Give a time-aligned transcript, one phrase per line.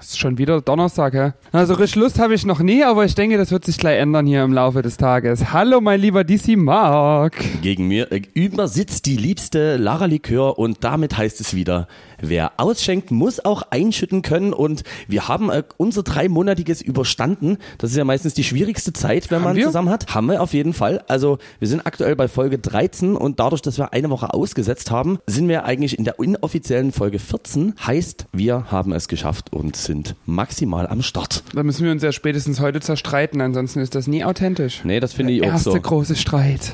[0.00, 1.32] ist schon wieder Donnerstag, hä?
[1.52, 4.26] Also richtig Lust habe ich noch nie, aber ich denke, das wird sich gleich ändern
[4.26, 5.52] hier im Laufe des Tages.
[5.52, 7.36] Hallo, mein lieber DC Mark.
[7.62, 11.88] Gegen mir äh, über sitzt die liebste Lara Likör und damit heißt es wieder,
[12.28, 17.58] wer ausschenkt, muss auch einschütten können und wir haben äh, unser dreimonatiges überstanden.
[17.78, 19.66] Das ist ja meistens die schwierigste Zeit, wenn Haben man wir?
[19.66, 20.14] zusammen hat.
[20.14, 21.02] Haben wir auf jeden Fall.
[21.08, 25.18] Also wir sind aktuell bei Folge 13 und dadurch, dass wir eine Woche ausgesetzt haben,
[25.26, 27.74] sind wir eigentlich in der inoffiziellen Folge 14.
[27.86, 31.44] Heißt, wir haben es geschafft und sind maximal am Start.
[31.54, 34.82] Da müssen wir uns ja spätestens heute zerstreiten, ansonsten ist das nie authentisch.
[34.84, 36.72] Nee, das finde ich auch Erste so große Streit.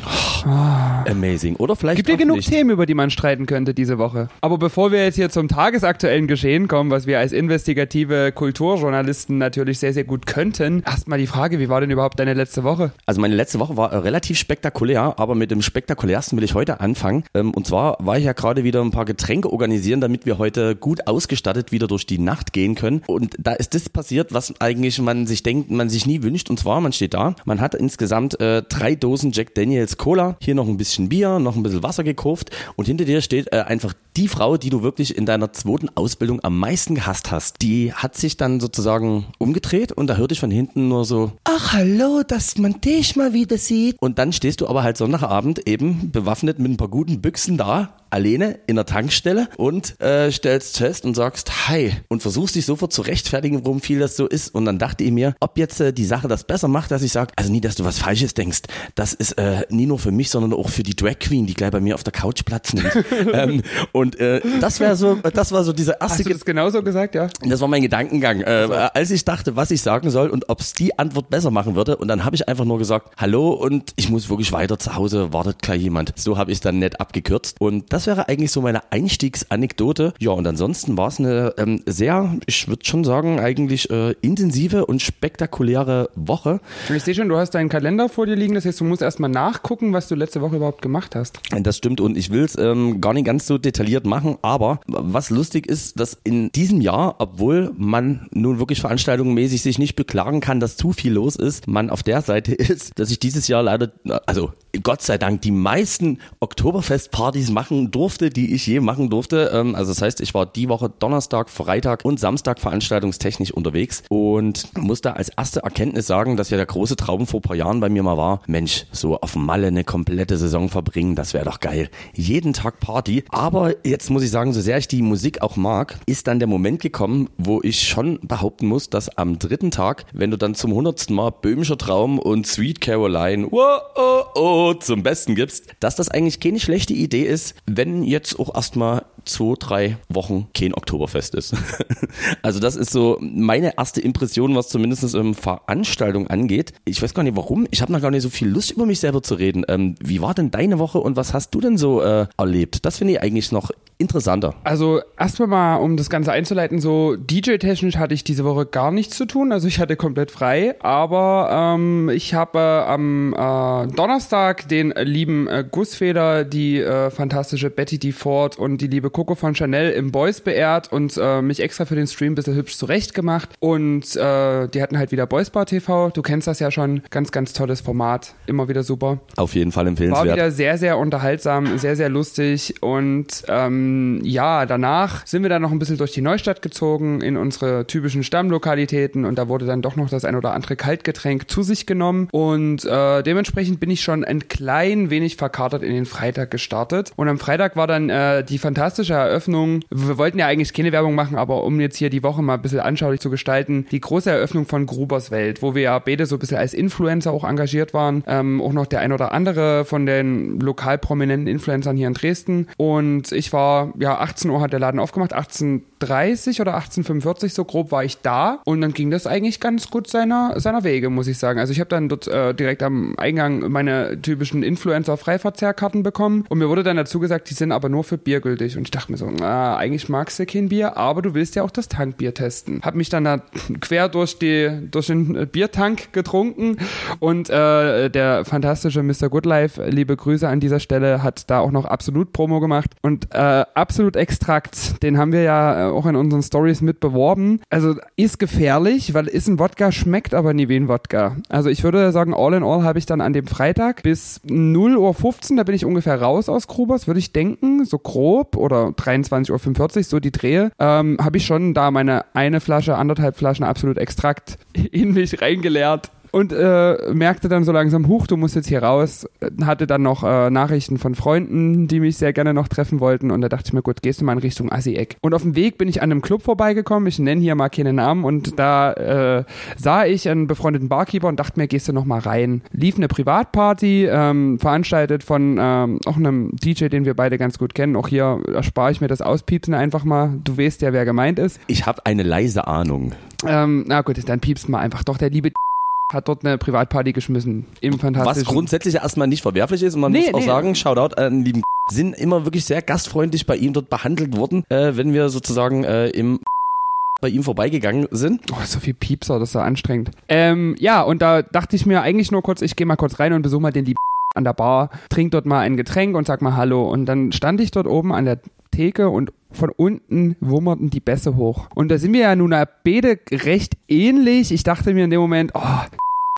[1.08, 1.56] amazing.
[1.56, 2.48] Oder vielleicht Gibt ja genug nicht.
[2.48, 4.28] Themen, über die man streiten könnte diese Woche.
[4.40, 9.78] Aber bevor wir jetzt hier zum tagesaktuellen Geschehen kommen, was wir als investigative Kulturjournalisten natürlich
[9.78, 12.92] sehr, sehr gut könnten, erstmal die Frage, wie war denn überhaupt deine letzte Woche?
[13.06, 16.80] Also meine letzte Woche war äh, relativ spektakulär, aber mit dem spektakulärsten will ich heute
[16.80, 17.24] anfangen.
[17.32, 20.76] Ähm, und zwar war ich ja gerade wieder ein paar Getränke organisieren, damit wir heute
[20.76, 23.00] gut ausgestattet wieder durch die Nacht gehen können.
[23.06, 26.50] Und da ist das passiert, was eigentlich man sich denkt, man sich nie wünscht.
[26.50, 30.54] Und zwar, man steht da, man hat insgesamt äh, drei Dosen Jack Daniels Cola, hier
[30.54, 33.94] noch ein bisschen Bier, noch ein bisschen Wasser gekauft und hinter dir steht äh, einfach
[34.16, 37.62] die Frau, die du wirklich in deiner zweiten Ausbildung am meisten gehasst hast.
[37.62, 41.72] Die hat sich dann sozusagen umgedreht und da hörte ich von hinten nur so, ach
[41.72, 43.96] hallo, dass man dich mal wieder sieht.
[44.00, 47.99] Und dann stehst du aber halt Sonntagabend eben bewaffnet mit ein paar guten Büchsen da,
[48.10, 52.92] alleine in der Tankstelle und äh, stellst fest und sagst Hi und versuchst dich sofort
[52.92, 54.54] zu rechtfertigen, warum viel das so ist.
[54.54, 57.12] Und dann dachte ich mir, ob jetzt äh, die Sache das besser macht, dass ich
[57.12, 58.62] sage, also nie, dass du was Falsches denkst.
[58.94, 61.70] Das ist äh, nie nur für mich, sondern auch für die Drag Queen, die gleich
[61.70, 62.92] bei mir auf der Couch Platz nimmt.
[63.32, 66.82] ähm, und äh, das wäre so, das war so dieser erste Hast du das genauso
[66.82, 67.28] gesagt, ja?
[67.42, 70.72] das war mein Gedankengang, äh, als ich dachte, was ich sagen soll und ob es
[70.72, 71.96] die Antwort besser machen würde.
[71.96, 75.32] Und dann habe ich einfach nur gesagt, hallo und ich muss wirklich weiter zu Hause,
[75.32, 76.12] wartet gleich jemand.
[76.16, 77.56] So habe ich es dann nett abgekürzt.
[77.60, 80.14] Und das wäre eigentlich so meine Einstiegsanekdote.
[80.18, 84.86] Ja, und ansonsten war es eine ähm, sehr, ich würde schon sagen, eigentlich äh, intensive
[84.86, 86.60] und spektakuläre Woche.
[86.94, 89.30] Ich sehe schon, du hast deinen Kalender vor dir liegen, das heißt, du musst erstmal
[89.30, 91.40] nachgucken, was du letzte Woche überhaupt gemacht hast.
[91.50, 95.30] Das stimmt und ich will es ähm, gar nicht ganz so detailliert machen, aber was
[95.30, 100.60] lustig ist, dass in diesem Jahr, obwohl man nun wirklich veranstaltungsmäßig sich nicht beklagen kann,
[100.60, 103.92] dass zu viel los ist, man auf der Seite ist, dass ich dieses Jahr leider,
[104.26, 109.50] also Gott sei Dank, die meisten Oktoberfestpartys machen durfte, die ich je machen durfte.
[109.52, 114.76] Ähm, also das heißt, ich war die Woche Donnerstag, Freitag und Samstag veranstaltungstechnisch unterwegs und
[114.78, 117.80] muss da als erste Erkenntnis sagen, dass ja der große Traum vor ein paar Jahren
[117.80, 121.60] bei mir mal war, Mensch, so auf Malle eine komplette Saison verbringen, das wäre doch
[121.60, 121.90] geil.
[122.14, 123.24] Jeden Tag Party.
[123.30, 126.48] Aber jetzt muss ich sagen, so sehr ich die Musik auch mag, ist dann der
[126.48, 130.72] Moment gekommen, wo ich schon behaupten muss, dass am dritten Tag, wenn du dann zum
[130.72, 136.08] hundertsten Mal Böhmischer Traum und Sweet Caroline wow, oh, oh, zum Besten gibst, dass das
[136.08, 141.54] eigentlich keine schlechte Idee ist, wenn jetzt auch erstmal zwei, drei Wochen kein Oktoberfest ist.
[142.42, 146.72] also das ist so meine erste Impression, was zumindest ähm, Veranstaltung angeht.
[146.84, 147.66] Ich weiß gar nicht warum.
[147.70, 149.64] Ich habe noch gar nicht so viel Lust, über mich selber zu reden.
[149.68, 152.84] Ähm, wie war denn deine Woche und was hast du denn so äh, erlebt?
[152.84, 153.70] Das finde ich eigentlich noch
[154.00, 154.54] interessanter.
[154.64, 159.16] Also erstmal mal, um das Ganze einzuleiten, so DJ-technisch hatte ich diese Woche gar nichts
[159.16, 164.68] zu tun, also ich hatte komplett frei, aber ähm, ich habe äh, am äh, Donnerstag
[164.68, 168.12] den äh, lieben äh, Gussfeder, die äh, fantastische Betty D.
[168.12, 171.94] Ford und die liebe Coco von Chanel im Boys beehrt und äh, mich extra für
[171.94, 175.66] den Stream ein bisschen hübsch zurecht gemacht und äh, die hatten halt wieder Boys Bar
[175.66, 179.18] TV, du kennst das ja schon, ganz, ganz tolles Format, immer wieder super.
[179.36, 180.36] Auf jeden Fall War empfehlenswert.
[180.36, 183.89] wieder sehr, sehr unterhaltsam, sehr, sehr lustig und ähm,
[184.24, 188.22] ja, danach sind wir dann noch ein bisschen durch die Neustadt gezogen in unsere typischen
[188.22, 192.28] Stammlokalitäten und da wurde dann doch noch das ein oder andere Kaltgetränk zu sich genommen.
[192.32, 197.12] Und äh, dementsprechend bin ich schon ein klein wenig verkatert in den Freitag gestartet.
[197.16, 201.14] Und am Freitag war dann äh, die fantastische Eröffnung, wir wollten ja eigentlich keine Werbung
[201.14, 204.30] machen, aber um jetzt hier die Woche mal ein bisschen anschaulich zu gestalten, die große
[204.30, 207.94] Eröffnung von Grubers Welt, wo wir ja beide so ein bisschen als Influencer auch engagiert
[207.94, 212.14] waren, ähm, auch noch der ein oder andere von den lokal prominenten Influencern hier in
[212.14, 212.68] Dresden.
[212.76, 217.92] Und ich war, ja 18 Uhr hat der Laden aufgemacht, 18.30 oder 18.45 so grob
[217.92, 221.38] war ich da und dann ging das eigentlich ganz gut seiner, seiner Wege, muss ich
[221.38, 221.58] sagen.
[221.58, 226.68] Also ich habe dann dort äh, direkt am Eingang meine typischen Influencer-Freiverzehrkarten bekommen und mir
[226.68, 229.18] wurde dann dazu gesagt, die sind aber nur für Bier gültig und ich dachte mir
[229.18, 232.80] so, na, eigentlich magst du kein Bier, aber du willst ja auch das Tankbier testen.
[232.82, 233.42] Hab mich dann da
[233.80, 236.78] quer durch, die, durch den äh, Biertank getrunken
[237.18, 239.28] und äh, der fantastische Mr.
[239.28, 243.59] Goodlife, liebe Grüße an dieser Stelle, hat da auch noch absolut Promo gemacht und äh,
[243.60, 247.60] äh, absolut Extrakt, den haben wir ja äh, auch in unseren Stories mit beworben.
[247.70, 251.36] Also ist gefährlich, weil ist ein Wodka, schmeckt aber nie wie ein Wodka.
[251.48, 254.96] Also ich würde sagen, all in all habe ich dann an dem Freitag bis 0
[254.96, 258.88] Uhr 15, da bin ich ungefähr raus aus Grubers, würde ich denken, so grob oder
[258.88, 263.64] 23.45 Uhr, so die Drehe, ähm, habe ich schon da meine eine Flasche, anderthalb Flaschen
[263.64, 264.58] absolut Extrakt
[264.92, 269.28] in mich reingeleert und äh, merkte dann so langsam, huch, du musst jetzt hier raus.
[269.64, 273.30] Hatte dann noch äh, Nachrichten von Freunden, die mich sehr gerne noch treffen wollten.
[273.30, 275.16] Und da dachte ich mir, gut, gehst du mal in Richtung Assi-Eck.
[275.20, 277.06] Und auf dem Weg bin ich an einem Club vorbeigekommen.
[277.08, 278.24] Ich nenne hier mal keinen Namen.
[278.24, 279.44] Und da äh,
[279.76, 282.62] sah ich einen befreundeten Barkeeper und dachte mir, gehst du noch mal rein.
[282.72, 287.74] Lief eine Privatparty, ähm, veranstaltet von ähm, auch einem DJ, den wir beide ganz gut
[287.74, 287.96] kennen.
[287.96, 290.38] Auch hier erspare ich mir das Auspiepsen einfach mal.
[290.44, 291.60] Du weißt ja, wer gemeint ist.
[291.66, 293.12] Ich habe eine leise Ahnung.
[293.46, 295.02] Ähm, na gut, dann piepst mal einfach.
[295.02, 295.50] Doch, der liebe
[296.12, 297.66] hat dort eine Privatparty geschmissen.
[297.80, 298.46] Im Fantastischen.
[298.46, 300.46] Was grundsätzlich erstmal nicht verwerflich ist und man Nee, muss auch nee.
[300.46, 304.64] sagen, Shoutout an den lieben sind immer wirklich sehr gastfreundlich bei ihm dort behandelt worden,
[304.68, 306.40] äh, wenn wir sozusagen äh, im
[307.20, 308.40] bei ihm vorbeigegangen sind.
[308.50, 310.10] Oh, so viel Piepser, das ist so anstrengend.
[310.28, 313.34] Ähm, ja, und da dachte ich mir eigentlich nur kurz, ich gehe mal kurz rein
[313.34, 313.98] und besuche mal den lieben
[314.34, 316.88] an der Bar, trink dort mal ein Getränk und sag mal Hallo.
[316.88, 321.36] Und dann stand ich dort oben an der Theke und von unten wummerten die Bässe
[321.36, 321.68] hoch.
[321.74, 324.52] Und da sind wir ja nun beide recht ähnlich.
[324.52, 325.80] Ich dachte mir in dem Moment, oh,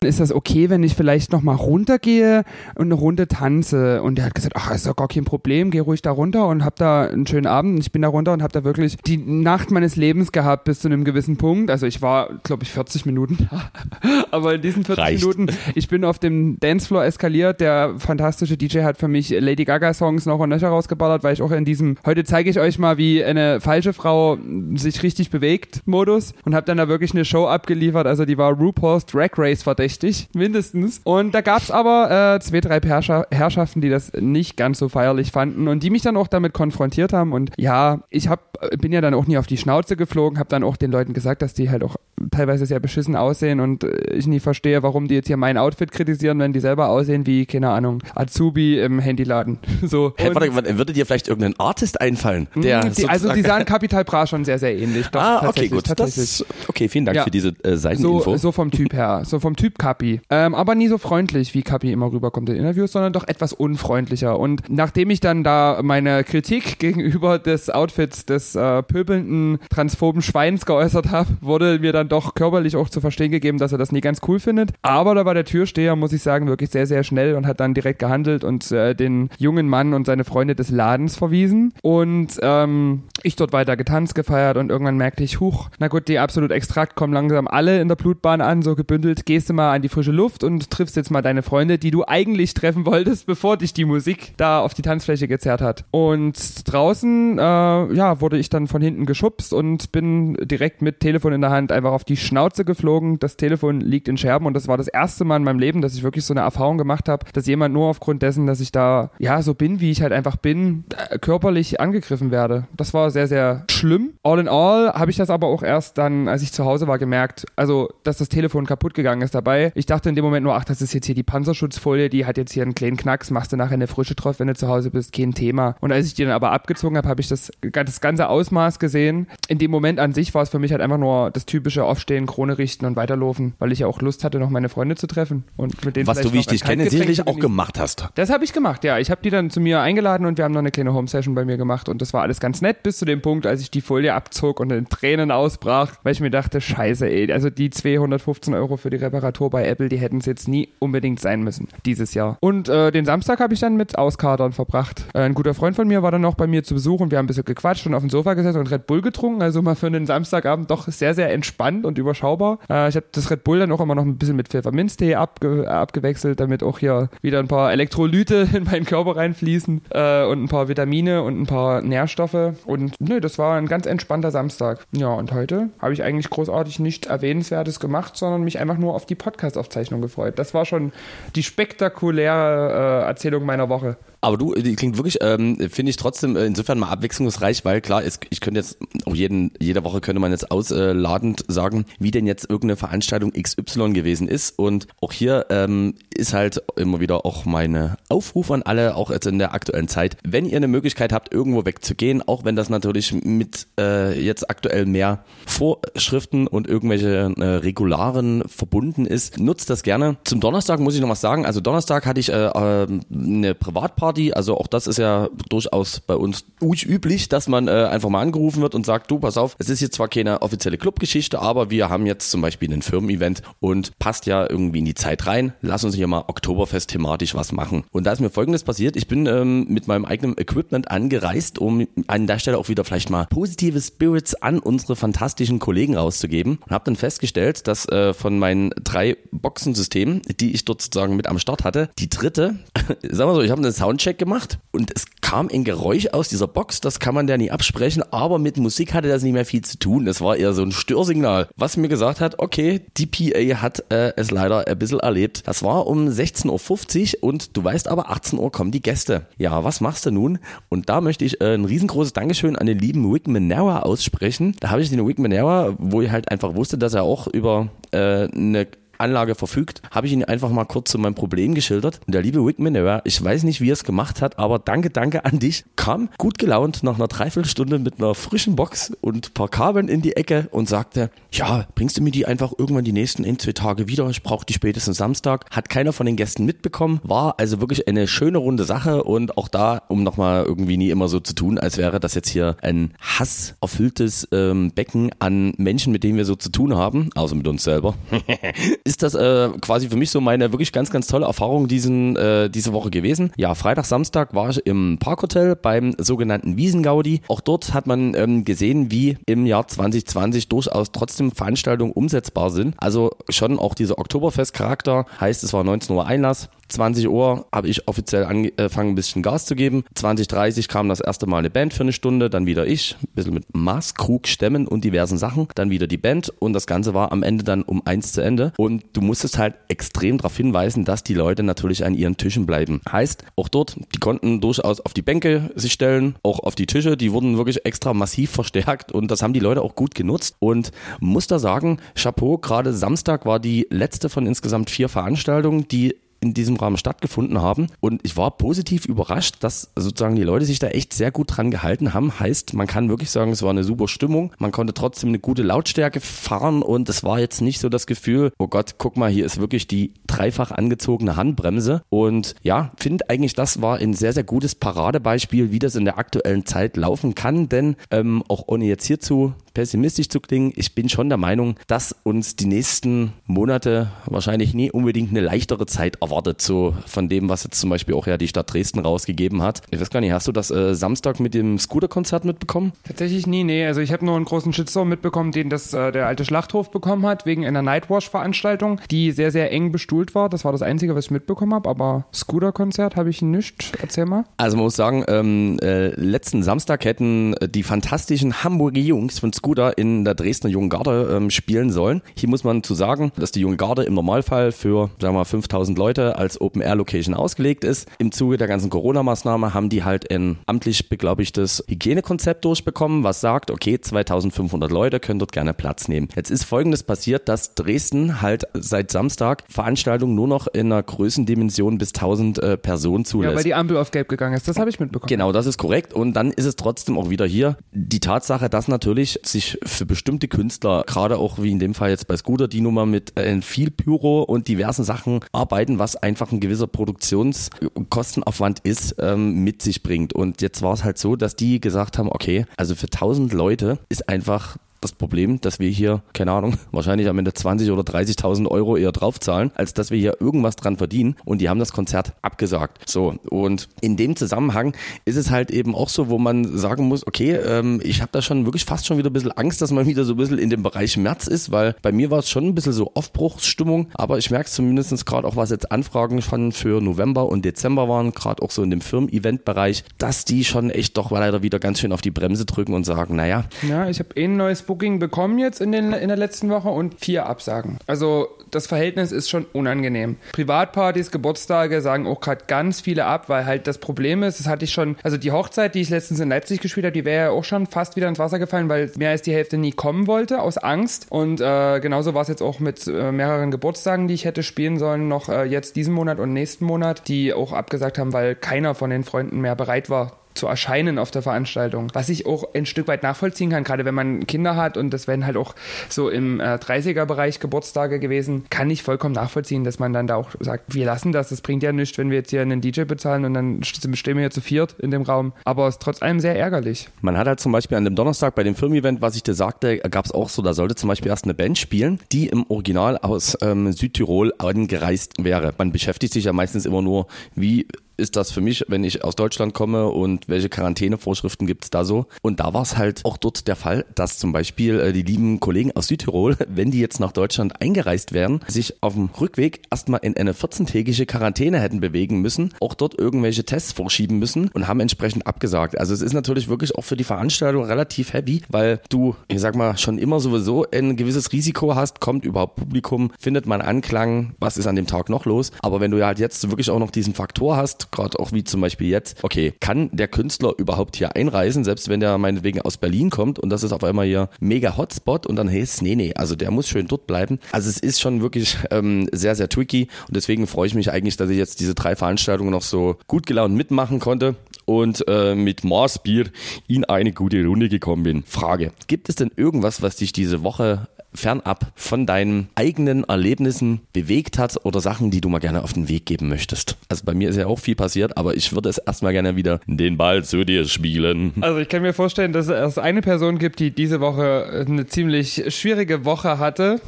[0.05, 2.43] ist das okay, wenn ich vielleicht nochmal runtergehe
[2.75, 4.01] und eine Runde tanze?
[4.01, 6.63] Und er hat gesagt, ach, ist doch gar kein Problem, geh ruhig da runter und
[6.63, 7.75] hab da einen schönen Abend.
[7.75, 10.79] Und ich bin da runter und hab da wirklich die Nacht meines Lebens gehabt bis
[10.79, 11.69] zu einem gewissen Punkt.
[11.69, 13.71] Also ich war, glaube ich, 40 Minuten da.
[14.31, 15.21] Aber in diesen 40 Reicht.
[15.21, 17.61] Minuten, ich bin auf dem Dancefloor eskaliert.
[17.61, 21.41] Der fantastische DJ hat für mich Lady Gaga Songs noch und nöcher rausgeballert, weil ich
[21.41, 24.37] auch in diesem, heute zeige ich euch mal, wie eine falsche Frau
[24.75, 28.07] sich richtig bewegt Modus und habe dann da wirklich eine Show abgeliefert.
[28.07, 29.92] Also die war RuPaul's Drag Race verdächtig,
[30.33, 31.01] mindestens.
[31.03, 35.31] Und da gab's aber äh, zwei, drei Herrscher Herrschaften, die das nicht ganz so feierlich
[35.31, 37.33] fanden und die mich dann auch damit konfrontiert haben.
[37.33, 40.63] Und ja, ich hab, bin ja dann auch nie auf die Schnauze geflogen, habe dann
[40.63, 41.95] auch den Leuten gesagt, dass die halt auch
[42.31, 45.91] teilweise sehr beschissen aussehen und äh, ich nie verstehe, warum die jetzt hier mein Outfit
[45.91, 49.59] kritisieren, wenn die selber aussehen wie, keine Ahnung, Azubi im Handyladen.
[49.85, 50.13] So.
[50.17, 52.47] Hey, warte, würde dir vielleicht irgendein Artist einfallen?
[52.55, 55.07] Der die, also die sahen Capital Bra schon sehr, sehr ähnlich.
[55.07, 55.83] Doch, Ah, okay, gut.
[55.99, 57.23] Das, okay, vielen Dank Ja.
[57.25, 58.37] für diese äh, so, Seiteninfo.
[58.37, 60.21] so vom Typ her, so vom Typ Kapi.
[60.29, 64.39] Ähm, aber nie so freundlich, wie Kapi immer rüberkommt in Interviews, sondern doch etwas unfreundlicher.
[64.39, 70.65] Und nachdem ich dann da meine Kritik gegenüber des Outfits des äh, pöbelnden, transphoben Schweins
[70.65, 73.99] geäußert habe, wurde mir dann doch körperlich auch zu verstehen gegeben, dass er das nie
[73.99, 74.71] ganz cool findet.
[74.83, 77.73] Aber da war der Türsteher, muss ich sagen, wirklich sehr, sehr schnell und hat dann
[77.73, 81.73] direkt gehandelt und äh, den jungen Mann und seine Freunde des Ladens verwiesen.
[81.81, 86.19] Und ähm, ich dort weiter getanzt, gefeiert und irgendwann merkte ich, huch, na gut, die
[86.19, 89.81] absolut Extrakt kommen langsam alle in der Blutbahn an, so gebündelt, gehst du mal an
[89.81, 93.57] die frische Luft und triffst jetzt mal deine Freunde, die du eigentlich treffen wolltest, bevor
[93.57, 95.85] dich die Musik da auf die Tanzfläche gezerrt hat.
[95.91, 101.33] Und draußen, äh, ja, wurde ich dann von hinten geschubst und bin direkt mit Telefon
[101.33, 103.19] in der Hand einfach auf die Schnauze geflogen.
[103.19, 105.95] Das Telefon liegt in Scherben und das war das erste Mal in meinem Leben, dass
[105.95, 109.11] ich wirklich so eine Erfahrung gemacht habe, dass jemand nur aufgrund dessen, dass ich da,
[109.19, 112.67] ja, so bin, wie ich halt einfach bin, äh, körperlich angegriffen werde.
[112.75, 114.13] Das war sehr, sehr schlimm.
[114.23, 116.99] All in all habe ich das aber auch erst dann, als ich zu Hause war,
[116.99, 119.62] gemerkt, also, dass das Telefon kaputt gegangen ist dabei.
[119.75, 122.37] Ich dachte in dem Moment nur, ach, das ist jetzt hier die Panzerschutzfolie, die hat
[122.37, 124.91] jetzt hier einen kleinen Knacks, machst du nachher eine frische drauf, wenn du zu Hause
[124.91, 125.75] bist, kein Thema.
[125.79, 129.27] Und als ich die dann aber abgezogen habe, habe ich das, das ganze Ausmaß gesehen.
[129.47, 132.25] In dem Moment an sich war es für mich halt einfach nur das typische Aufstehen,
[132.25, 135.43] Krone richten und weiterlaufen, weil ich ja auch Lust hatte, noch meine Freunde zu treffen
[135.57, 138.09] und mit denen Was du, wie ich dich kenne, sicherlich auch gemacht hast.
[138.15, 138.97] Das habe ich gemacht, ja.
[138.99, 141.45] Ich habe die dann zu mir eingeladen und wir haben noch eine kleine Home-Session bei
[141.45, 143.81] mir gemacht und das war alles ganz nett bis zu dem Punkt, als ich die
[143.81, 148.53] Folie abzog und in Tränen ausbrach, weil ich mir dachte, scheiße, ey, also die 215
[148.53, 152.13] Euro für die Reparatur bei Apple, die hätten es jetzt nie unbedingt sein müssen, dieses
[152.13, 152.37] Jahr.
[152.39, 155.05] Und äh, den Samstag habe ich dann mit Auskadern verbracht.
[155.13, 157.17] Äh, ein guter Freund von mir war dann noch bei mir zu Besuch und wir
[157.17, 159.75] haben ein bisschen gequatscht und auf dem Sofa gesessen und Red Bull getrunken, also mal
[159.75, 162.59] für einen Samstagabend doch sehr, sehr entspannt und überschaubar.
[162.69, 165.69] Äh, ich habe das Red Bull dann auch immer noch ein bisschen mit Pfefferminztee abge
[165.69, 170.47] abgewechselt, damit auch hier wieder ein paar Elektrolyte in meinen Körper reinfließen äh, und ein
[170.47, 172.53] paar Vitamine und ein paar Nährstoffe.
[172.65, 174.85] Und nö, das war ein ganz entspannter Samstag.
[174.91, 179.05] Ja, und heute habe ich eigentlich großartig nicht Erwähnenswertes gemacht, sondern mich einfach nur auf
[179.05, 180.37] die Podcast-Aufzeichnung gefreut.
[180.37, 180.93] Das war schon
[181.35, 183.97] die spektakuläre äh, Erzählung meiner Woche.
[184.23, 188.05] Aber du, die klingt wirklich, ähm, finde ich trotzdem äh, insofern mal abwechslungsreich, weil klar,
[188.05, 192.25] es, ich könnte jetzt, auch jeden, jede Woche könnte man jetzt ausladend sagen, wie denn
[192.25, 194.57] jetzt irgendeine Veranstaltung XY gewesen ist.
[194.57, 199.27] Und auch hier ähm, ist halt immer wieder auch meine Aufruf an alle, auch jetzt
[199.27, 203.13] in der aktuellen Zeit, wenn ihr eine Möglichkeit habt, irgendwo wegzugehen, auch wenn das natürlich
[203.25, 210.15] mit äh, jetzt aktuell mehr Vorschriften und irgendwelche äh, Regularen verbunden ist, nutzt das gerne.
[210.23, 211.45] Zum Donnerstag muss ich noch was sagen.
[211.45, 214.33] Also Donnerstag hatte ich äh, äh, eine Privatparty Party.
[214.33, 218.61] Also auch das ist ja durchaus bei uns üblich, dass man äh, einfach mal angerufen
[218.61, 221.89] wird und sagt, du, pass auf, es ist jetzt zwar keine offizielle Clubgeschichte, aber wir
[221.89, 225.53] haben jetzt zum Beispiel ein Firmen-Event und passt ja irgendwie in die Zeit rein.
[225.61, 227.85] Lass uns hier mal Oktoberfest thematisch was machen.
[227.91, 228.95] Und da ist mir Folgendes passiert.
[228.95, 233.09] Ich bin ähm, mit meinem eigenen Equipment angereist, um an der Stelle auch wieder vielleicht
[233.09, 238.37] mal positive Spirits an unsere fantastischen Kollegen rauszugeben und habe dann festgestellt, dass äh, von
[238.37, 242.55] meinen drei Boxensystemen, die ich dort sozusagen mit am Start hatte, die dritte,
[243.09, 243.71] sagen wir so, ich habe einen
[244.03, 247.51] Soundcheck gemacht und es kam ein Geräusch aus dieser Box, das kann man ja nie
[247.51, 250.03] absprechen, aber mit Musik hatte das nicht mehr viel zu tun.
[250.03, 254.11] Das war eher so ein Störsignal, was mir gesagt hat, okay, die PA hat äh,
[254.17, 255.43] es leider ein bisschen erlebt.
[255.45, 259.27] Das war um 16.50 Uhr und du weißt aber, 18 Uhr kommen die Gäste.
[259.37, 260.39] Ja, was machst du nun?
[260.69, 264.55] Und da möchte ich äh, ein riesengroßes Dankeschön an den lieben Wick Manera aussprechen.
[264.59, 267.69] Da habe ich den Wick Manera, wo ich halt einfach wusste, dass er auch über
[267.91, 271.99] äh, eine Anlage verfügt, habe ich ihn einfach mal kurz zu meinem Problem geschildert.
[272.05, 274.89] Und der liebe Wick Minera, ich weiß nicht, wie er es gemacht hat, aber danke,
[274.89, 279.49] danke an dich, kam gut gelaunt nach einer Dreiviertelstunde mit einer frischen Box und paar
[279.49, 283.25] Kabeln in die Ecke und sagte, ja, bringst du mir die einfach irgendwann die nächsten
[283.25, 284.09] ein, zwei Tage wieder?
[284.09, 285.45] Ich brauche die spätestens Samstag.
[285.51, 286.99] Hat keiner von den Gästen mitbekommen.
[287.03, 291.07] War also wirklich eine schöne runde Sache und auch da, um nochmal irgendwie nie immer
[291.07, 296.03] so zu tun, als wäre das jetzt hier ein hasserfülltes ähm, Becken an Menschen, mit
[296.03, 297.95] denen wir so zu tun haben, außer mit uns selber.
[298.83, 302.49] ist das äh, quasi für mich so meine wirklich ganz, ganz tolle Erfahrung diesen, äh,
[302.49, 303.31] diese Woche gewesen.
[303.37, 307.21] Ja, Freitag, Samstag war ich im Parkhotel beim sogenannten Wiesengaudi.
[307.27, 312.75] Auch dort hat man ähm, gesehen, wie im Jahr 2020 durchaus trotzdem Veranstaltungen umsetzbar sind.
[312.77, 315.05] Also schon auch dieser Oktoberfest-Charakter.
[315.19, 316.49] Heißt, es war 19 Uhr Einlass.
[316.73, 319.83] 20 Uhr habe ich offiziell angefangen, ein bisschen Gas zu geben.
[319.95, 323.33] 20.30 kam das erste Mal eine Band für eine Stunde, dann wieder ich, ein bisschen
[323.33, 325.47] mit Maßkrug, Stämmen und diversen Sachen.
[325.55, 328.53] Dann wieder die Band und das Ganze war am Ende dann um eins zu Ende.
[328.57, 332.81] Und du musstest halt extrem darauf hinweisen, dass die Leute natürlich an ihren Tischen bleiben.
[332.91, 336.97] Heißt, auch dort, die konnten durchaus auf die Bänke sich stellen, auch auf die Tische,
[336.97, 340.35] die wurden wirklich extra massiv verstärkt und das haben die Leute auch gut genutzt.
[340.39, 345.95] Und muss da sagen, Chapeau, gerade Samstag war die letzte von insgesamt vier Veranstaltungen, die
[346.23, 347.67] in diesem Rahmen stattgefunden haben.
[347.81, 351.51] Und ich war positiv überrascht, dass sozusagen die Leute sich da echt sehr gut dran
[351.51, 352.19] gehalten haben.
[352.19, 354.31] Heißt, man kann wirklich sagen, es war eine super Stimmung.
[354.39, 358.31] Man konnte trotzdem eine gute Lautstärke fahren und es war jetzt nicht so das Gefühl,
[358.39, 361.83] oh Gott, guck mal, hier ist wirklich die dreifach angezogene Handbremse.
[361.89, 365.97] Und ja, finde eigentlich, das war ein sehr, sehr gutes Paradebeispiel, wie das in der
[365.97, 367.49] aktuellen Zeit laufen kann.
[367.49, 371.95] Denn ähm, auch ohne jetzt hierzu pessimistisch zu klingen, ich bin schon der Meinung, dass
[372.03, 377.43] uns die nächsten Monate wahrscheinlich nie unbedingt eine leichtere Zeit erwartet, so von dem, was
[377.43, 379.61] jetzt zum Beispiel auch ja die Stadt Dresden rausgegeben hat.
[379.71, 382.73] Ich weiß gar nicht, hast du das äh, Samstag mit dem Scooter-Konzert mitbekommen?
[382.83, 383.65] Tatsächlich nie, nee.
[383.65, 387.05] Also ich habe nur einen großen Shitstorm mitbekommen, den das äh, der alte Schlachthof bekommen
[387.05, 390.29] hat, wegen einer Nightwash-Veranstaltung, die sehr, sehr eng bestuhlt war.
[390.29, 393.73] Das war das Einzige, was ich mitbekommen habe, aber Scooter-Konzert habe ich nicht.
[393.81, 394.25] Erzähl mal.
[394.37, 399.31] Also man muss sagen, ähm, äh, letzten Samstag hätten äh, die fantastischen Hamburger Jungs von
[399.31, 399.42] Scooter
[399.77, 402.01] in der Dresdner Jungen Garde ähm, spielen sollen.
[402.15, 405.25] Hier muss man zu sagen, dass die Junge Garde im Normalfall für, sagen wir mal,
[405.25, 407.87] 5000 Leute als Open-Air-Location ausgelegt ist.
[407.99, 413.51] Im Zuge der ganzen Corona-Maßnahme haben die halt ein amtlich beglaubigtes Hygienekonzept durchbekommen, was sagt,
[413.51, 416.07] okay, 2500 Leute können dort gerne Platz nehmen.
[416.15, 421.77] Jetzt ist Folgendes passiert, dass Dresden halt seit Samstag Veranstaltungen nur noch in einer Größendimension
[421.77, 423.31] bis 1000 äh, Personen zulässt.
[423.31, 424.47] Ja, weil die Ampel auf Gelb gegangen ist.
[424.47, 425.09] Das habe ich mitbekommen.
[425.09, 425.93] Genau, das ist korrekt.
[425.93, 430.27] Und dann ist es trotzdem auch wieder hier die Tatsache, dass natürlich sich für bestimmte
[430.27, 433.41] Künstler, gerade auch wie in dem Fall jetzt bei Scooter, die nun mal mit äh,
[433.41, 439.83] viel Pyro und diversen Sachen arbeiten, was einfach ein gewisser Produktionskostenaufwand ist, ähm, mit sich
[439.83, 440.13] bringt.
[440.13, 443.79] Und jetzt war es halt so, dass die gesagt haben, okay, also für 1000 Leute
[443.89, 448.47] ist einfach das Problem, dass wir hier, keine Ahnung, wahrscheinlich am Ende 20 oder 30.000
[448.47, 451.15] Euro eher draufzahlen, als dass wir hier irgendwas dran verdienen.
[451.25, 452.89] Und die haben das Konzert abgesagt.
[452.89, 454.75] So, und in dem Zusammenhang
[455.05, 458.21] ist es halt eben auch so, wo man sagen muss, okay, ähm, ich habe da
[458.21, 460.49] schon wirklich fast schon wieder ein bisschen Angst, dass man wieder so ein bisschen in
[460.49, 464.17] dem Bereich März ist, weil bei mir war es schon ein bisschen so Aufbruchsstimmung, aber
[464.17, 468.11] ich merke es zumindest gerade auch, was jetzt Anfragen schon für November und Dezember waren,
[468.11, 471.91] gerade auch so in dem Firmen-Event-Bereich, dass die schon echt doch leider wieder ganz schön
[471.91, 473.45] auf die Bremse drücken und sagen, naja.
[473.67, 476.49] Ja, ich habe eh ein neues Buch Booking bekommen jetzt in, den, in der letzten
[476.49, 477.77] Woche und vier Absagen.
[477.85, 480.15] Also das Verhältnis ist schon unangenehm.
[480.31, 484.65] Privatpartys, Geburtstage sagen auch gerade ganz viele ab, weil halt das Problem ist, das hatte
[484.65, 487.29] ich schon, also die Hochzeit, die ich letztens in Leipzig gespielt habe, die wäre ja
[487.29, 490.41] auch schon fast wieder ins Wasser gefallen, weil mehr als die Hälfte nie kommen wollte,
[490.41, 491.05] aus Angst.
[491.09, 494.79] Und äh, genauso war es jetzt auch mit äh, mehreren Geburtstagen, die ich hätte spielen
[494.79, 498.73] sollen, noch äh, jetzt diesen Monat und nächsten Monat, die auch abgesagt haben, weil keiner
[498.73, 501.89] von den Freunden mehr bereit war, zu erscheinen auf der Veranstaltung.
[501.93, 505.07] Was ich auch ein Stück weit nachvollziehen kann, gerade wenn man Kinder hat und das
[505.07, 505.55] werden halt auch
[505.89, 510.31] so im äh, 30er-Bereich Geburtstage gewesen, kann ich vollkommen nachvollziehen, dass man dann da auch
[510.39, 513.25] sagt, wir lassen das, das bringt ja nichts, wenn wir jetzt hier einen DJ bezahlen
[513.25, 515.33] und dann stehen wir hier zu viert in dem Raum.
[515.45, 516.89] Aber es ist trotz allem sehr ärgerlich.
[517.01, 519.77] Man hat halt zum Beispiel an dem Donnerstag bei dem Firmen-Event, was ich dir sagte,
[519.77, 522.97] gab es auch so, da sollte zum Beispiel erst eine Band spielen, die im Original
[522.97, 525.53] aus ähm, Südtirol angereist wäre.
[525.57, 529.15] Man beschäftigt sich ja meistens immer nur, wie ist das für mich, wenn ich aus
[529.15, 532.07] Deutschland komme und welche Quarantänevorschriften gibt es da so?
[532.21, 535.39] Und da war es halt auch dort der Fall, dass zum Beispiel äh, die lieben
[535.39, 539.99] Kollegen aus Südtirol, wenn die jetzt nach Deutschland eingereist wären, sich auf dem Rückweg erstmal
[540.03, 544.79] in eine 14-tägige Quarantäne hätten bewegen müssen, auch dort irgendwelche Tests vorschieben müssen und haben
[544.79, 545.77] entsprechend abgesagt.
[545.77, 549.55] Also es ist natürlich wirklich auch für die Veranstaltung relativ heavy, weil du, ich sag
[549.55, 554.57] mal, schon immer sowieso ein gewisses Risiko hast, kommt überhaupt Publikum, findet man Anklang, was
[554.57, 555.51] ist an dem Tag noch los.
[555.61, 558.43] Aber wenn du ja halt jetzt wirklich auch noch diesen Faktor hast, gerade auch wie
[558.43, 562.77] zum Beispiel jetzt, okay, kann der Künstler überhaupt hier einreisen, selbst wenn der meinetwegen aus
[562.77, 566.13] Berlin kommt und das ist auf einmal hier mega Hotspot und dann heißt nee, nee,
[566.15, 567.39] also der muss schön dort bleiben.
[567.51, 571.17] Also es ist schon wirklich ähm, sehr, sehr tricky und deswegen freue ich mich eigentlich,
[571.17, 574.35] dass ich jetzt diese drei Veranstaltungen noch so gut gelaunt mitmachen konnte
[574.65, 576.25] und äh, mit Maßbier
[576.67, 578.23] in eine gute Runde gekommen bin.
[578.23, 584.37] Frage, gibt es denn irgendwas, was dich diese Woche fernab von deinen eigenen Erlebnissen bewegt
[584.37, 586.77] hat oder Sachen, die du mal gerne auf den Weg geben möchtest?
[586.89, 589.59] Also bei mir ist ja auch viel passiert, aber ich würde es erstmal gerne wieder
[589.67, 591.33] den Ball zu dir spielen.
[591.41, 595.43] Also ich kann mir vorstellen, dass es eine Person gibt, die diese Woche eine ziemlich
[595.49, 596.81] schwierige Woche hatte.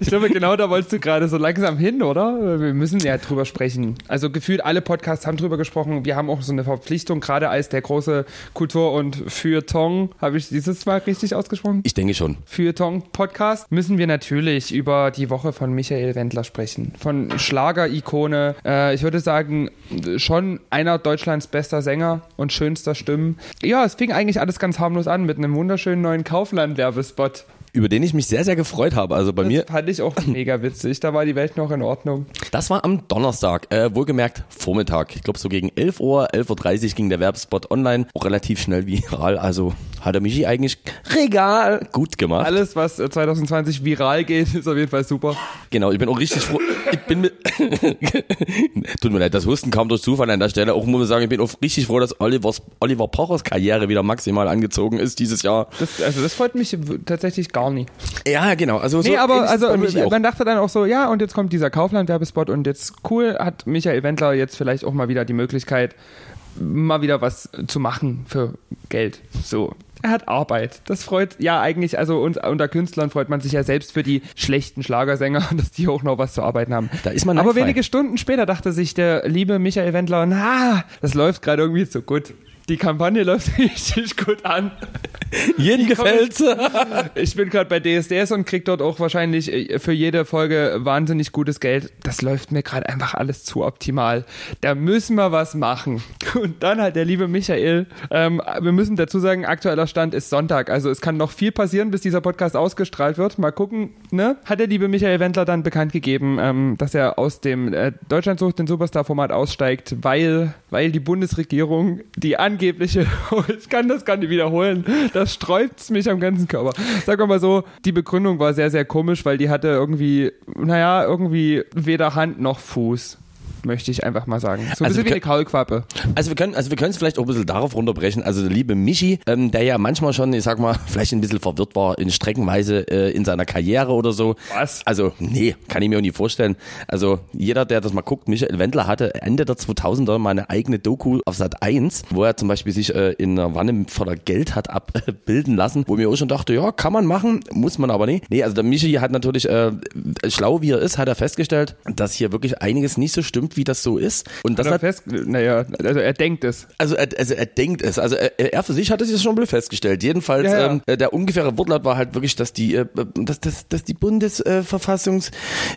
[0.00, 2.58] Ich glaube, genau da wolltest du gerade so langsam hin, oder?
[2.60, 3.96] Wir müssen ja drüber sprechen.
[4.08, 6.04] Also gefühlt alle Podcasts haben drüber gesprochen.
[6.06, 10.48] Wir haben auch so eine Verpflichtung, gerade als der große Kultur- und Feuilleton, habe ich
[10.48, 11.80] dieses Mal richtig ausgesprochen?
[11.84, 12.38] Ich denke schon.
[12.90, 16.92] Feuilleton-Podcast, müssen wir natürlich über die Woche von Michael Wendler sprechen.
[16.98, 18.56] Von Schlager-Ikone.
[18.64, 19.70] Äh, ich würde sagen,
[20.16, 23.38] schon einer Deutschlands bester Sänger und schönster Stimmen.
[23.62, 28.02] Ja, es fing eigentlich alles ganz harmlos an mit einem wunderschönen neuen Kaufland-Werbespot über den
[28.02, 29.14] ich mich sehr, sehr gefreut habe.
[29.14, 29.64] Also bei das mir.
[29.66, 31.00] fand ich auch mega witzig.
[31.00, 32.26] Da war die Welt noch in Ordnung.
[32.50, 35.14] Das war am Donnerstag, äh, wohlgemerkt Vormittag.
[35.16, 38.06] Ich glaube so gegen 11 Uhr, 11.30 Uhr ging der Werbespot online.
[38.14, 39.38] Auch relativ schnell viral.
[39.38, 40.78] Also hat er Michi eigentlich
[41.14, 42.46] regal gut gemacht.
[42.46, 45.36] Alles, was 2020 viral geht, ist auf jeden Fall super.
[45.70, 46.60] Genau, ich bin auch richtig froh.
[46.90, 47.34] Ich bin mit.
[49.00, 50.74] Tut mir leid, das Husten kam durch Zufall an der Stelle.
[50.74, 54.02] Auch muss man sagen, ich bin auch richtig froh, dass Olivers, Oliver Pochers Karriere wieder
[54.02, 55.68] maximal angezogen ist dieses Jahr.
[55.78, 57.90] Das, also das freut mich tatsächlich gar nicht.
[58.26, 58.78] Ja, genau.
[58.78, 59.76] Also nee, so aber also
[60.08, 63.66] man dachte dann auch so, ja, und jetzt kommt dieser Kaufland-Werbespot und jetzt cool hat
[63.66, 65.94] Michael Wendler jetzt vielleicht auch mal wieder die Möglichkeit,
[66.58, 68.54] mal wieder was zu machen für
[68.88, 69.20] Geld.
[69.42, 69.74] So.
[70.02, 70.80] Er hat Arbeit.
[70.86, 74.22] Das freut ja eigentlich, also uns, unter Künstlern freut man sich ja selbst für die
[74.34, 76.88] schlechten Schlagersänger, dass die auch noch was zu arbeiten haben.
[77.02, 81.14] Da ist man Aber wenige Stunden später dachte sich der liebe Michael Wendler, na, das
[81.14, 82.32] läuft gerade irgendwie so gut
[82.70, 84.70] die Kampagne läuft richtig gut an.
[85.56, 86.42] Jeden gefällt's.
[87.14, 91.32] Ich bin gerade bei DSDS und krieg dort auch wahrscheinlich äh, für jede Folge wahnsinnig
[91.32, 91.92] gutes Geld.
[92.02, 94.24] Das läuft mir gerade einfach alles zu optimal.
[94.60, 96.02] Da müssen wir was machen.
[96.34, 97.86] Und dann halt der liebe Michael.
[98.10, 100.70] Ähm, wir müssen dazu sagen, aktueller Stand ist Sonntag.
[100.70, 103.38] Also es kann noch viel passieren, bis dieser Podcast ausgestrahlt wird.
[103.38, 104.36] Mal gucken, ne?
[104.44, 108.38] Hat der liebe Michael Wendler dann bekannt gegeben, ähm, dass er aus dem äh, Deutschland
[108.38, 113.06] sucht den Superstar-Format aussteigt, weil, weil die Bundesregierung die angebliche,
[113.58, 116.72] ich kann das gar nicht wiederholen, das sträubt mich am ganzen Körper.
[116.76, 121.64] Wir mal so, die Begründung war sehr, sehr komisch, weil die hatte irgendwie, naja, irgendwie
[121.74, 123.18] weder Hand noch Fuß
[123.64, 124.62] möchte ich einfach mal sagen.
[124.62, 125.84] So ein also bisschen wie eine Kaulquappe.
[126.14, 128.22] Also wir können, also wir können es vielleicht auch ein bisschen darauf runterbrechen.
[128.22, 131.40] Also der liebe Michi, ähm, der ja manchmal schon, ich sag mal, vielleicht ein bisschen
[131.40, 134.36] verwirrt war in Streckenweise äh, in seiner Karriere oder so.
[134.54, 134.86] Was?
[134.86, 136.56] Also nee, kann ich mir auch nie vorstellen.
[136.88, 140.78] Also jeder, der das mal guckt, Michael Wendler hatte Ende der 2000er mal eine eigene
[140.78, 144.54] Doku auf Sat 1, wo er zum Beispiel sich äh, in einer Wanne voller Geld
[144.54, 148.06] hat abbilden lassen, wo mir auch schon dachte, ja, kann man machen, muss man aber
[148.06, 148.30] nicht.
[148.30, 149.72] Nee, also der Michi hat natürlich, äh,
[150.28, 153.64] schlau wie er ist, hat er festgestellt, dass hier wirklich einiges nicht so stimmt, wie
[153.64, 154.28] das so ist.
[154.42, 156.66] Und das hat, fest, naja, also er denkt es.
[156.78, 157.98] Also er, also er denkt es.
[157.98, 160.02] Also er, er für sich hat es jetzt schon festgestellt.
[160.02, 160.80] Jedenfalls, ja, ja.
[160.86, 165.22] Ähm, der ungefähre Wortlaut war halt wirklich, dass die, äh, dass, dass, dass die Bundesverfassung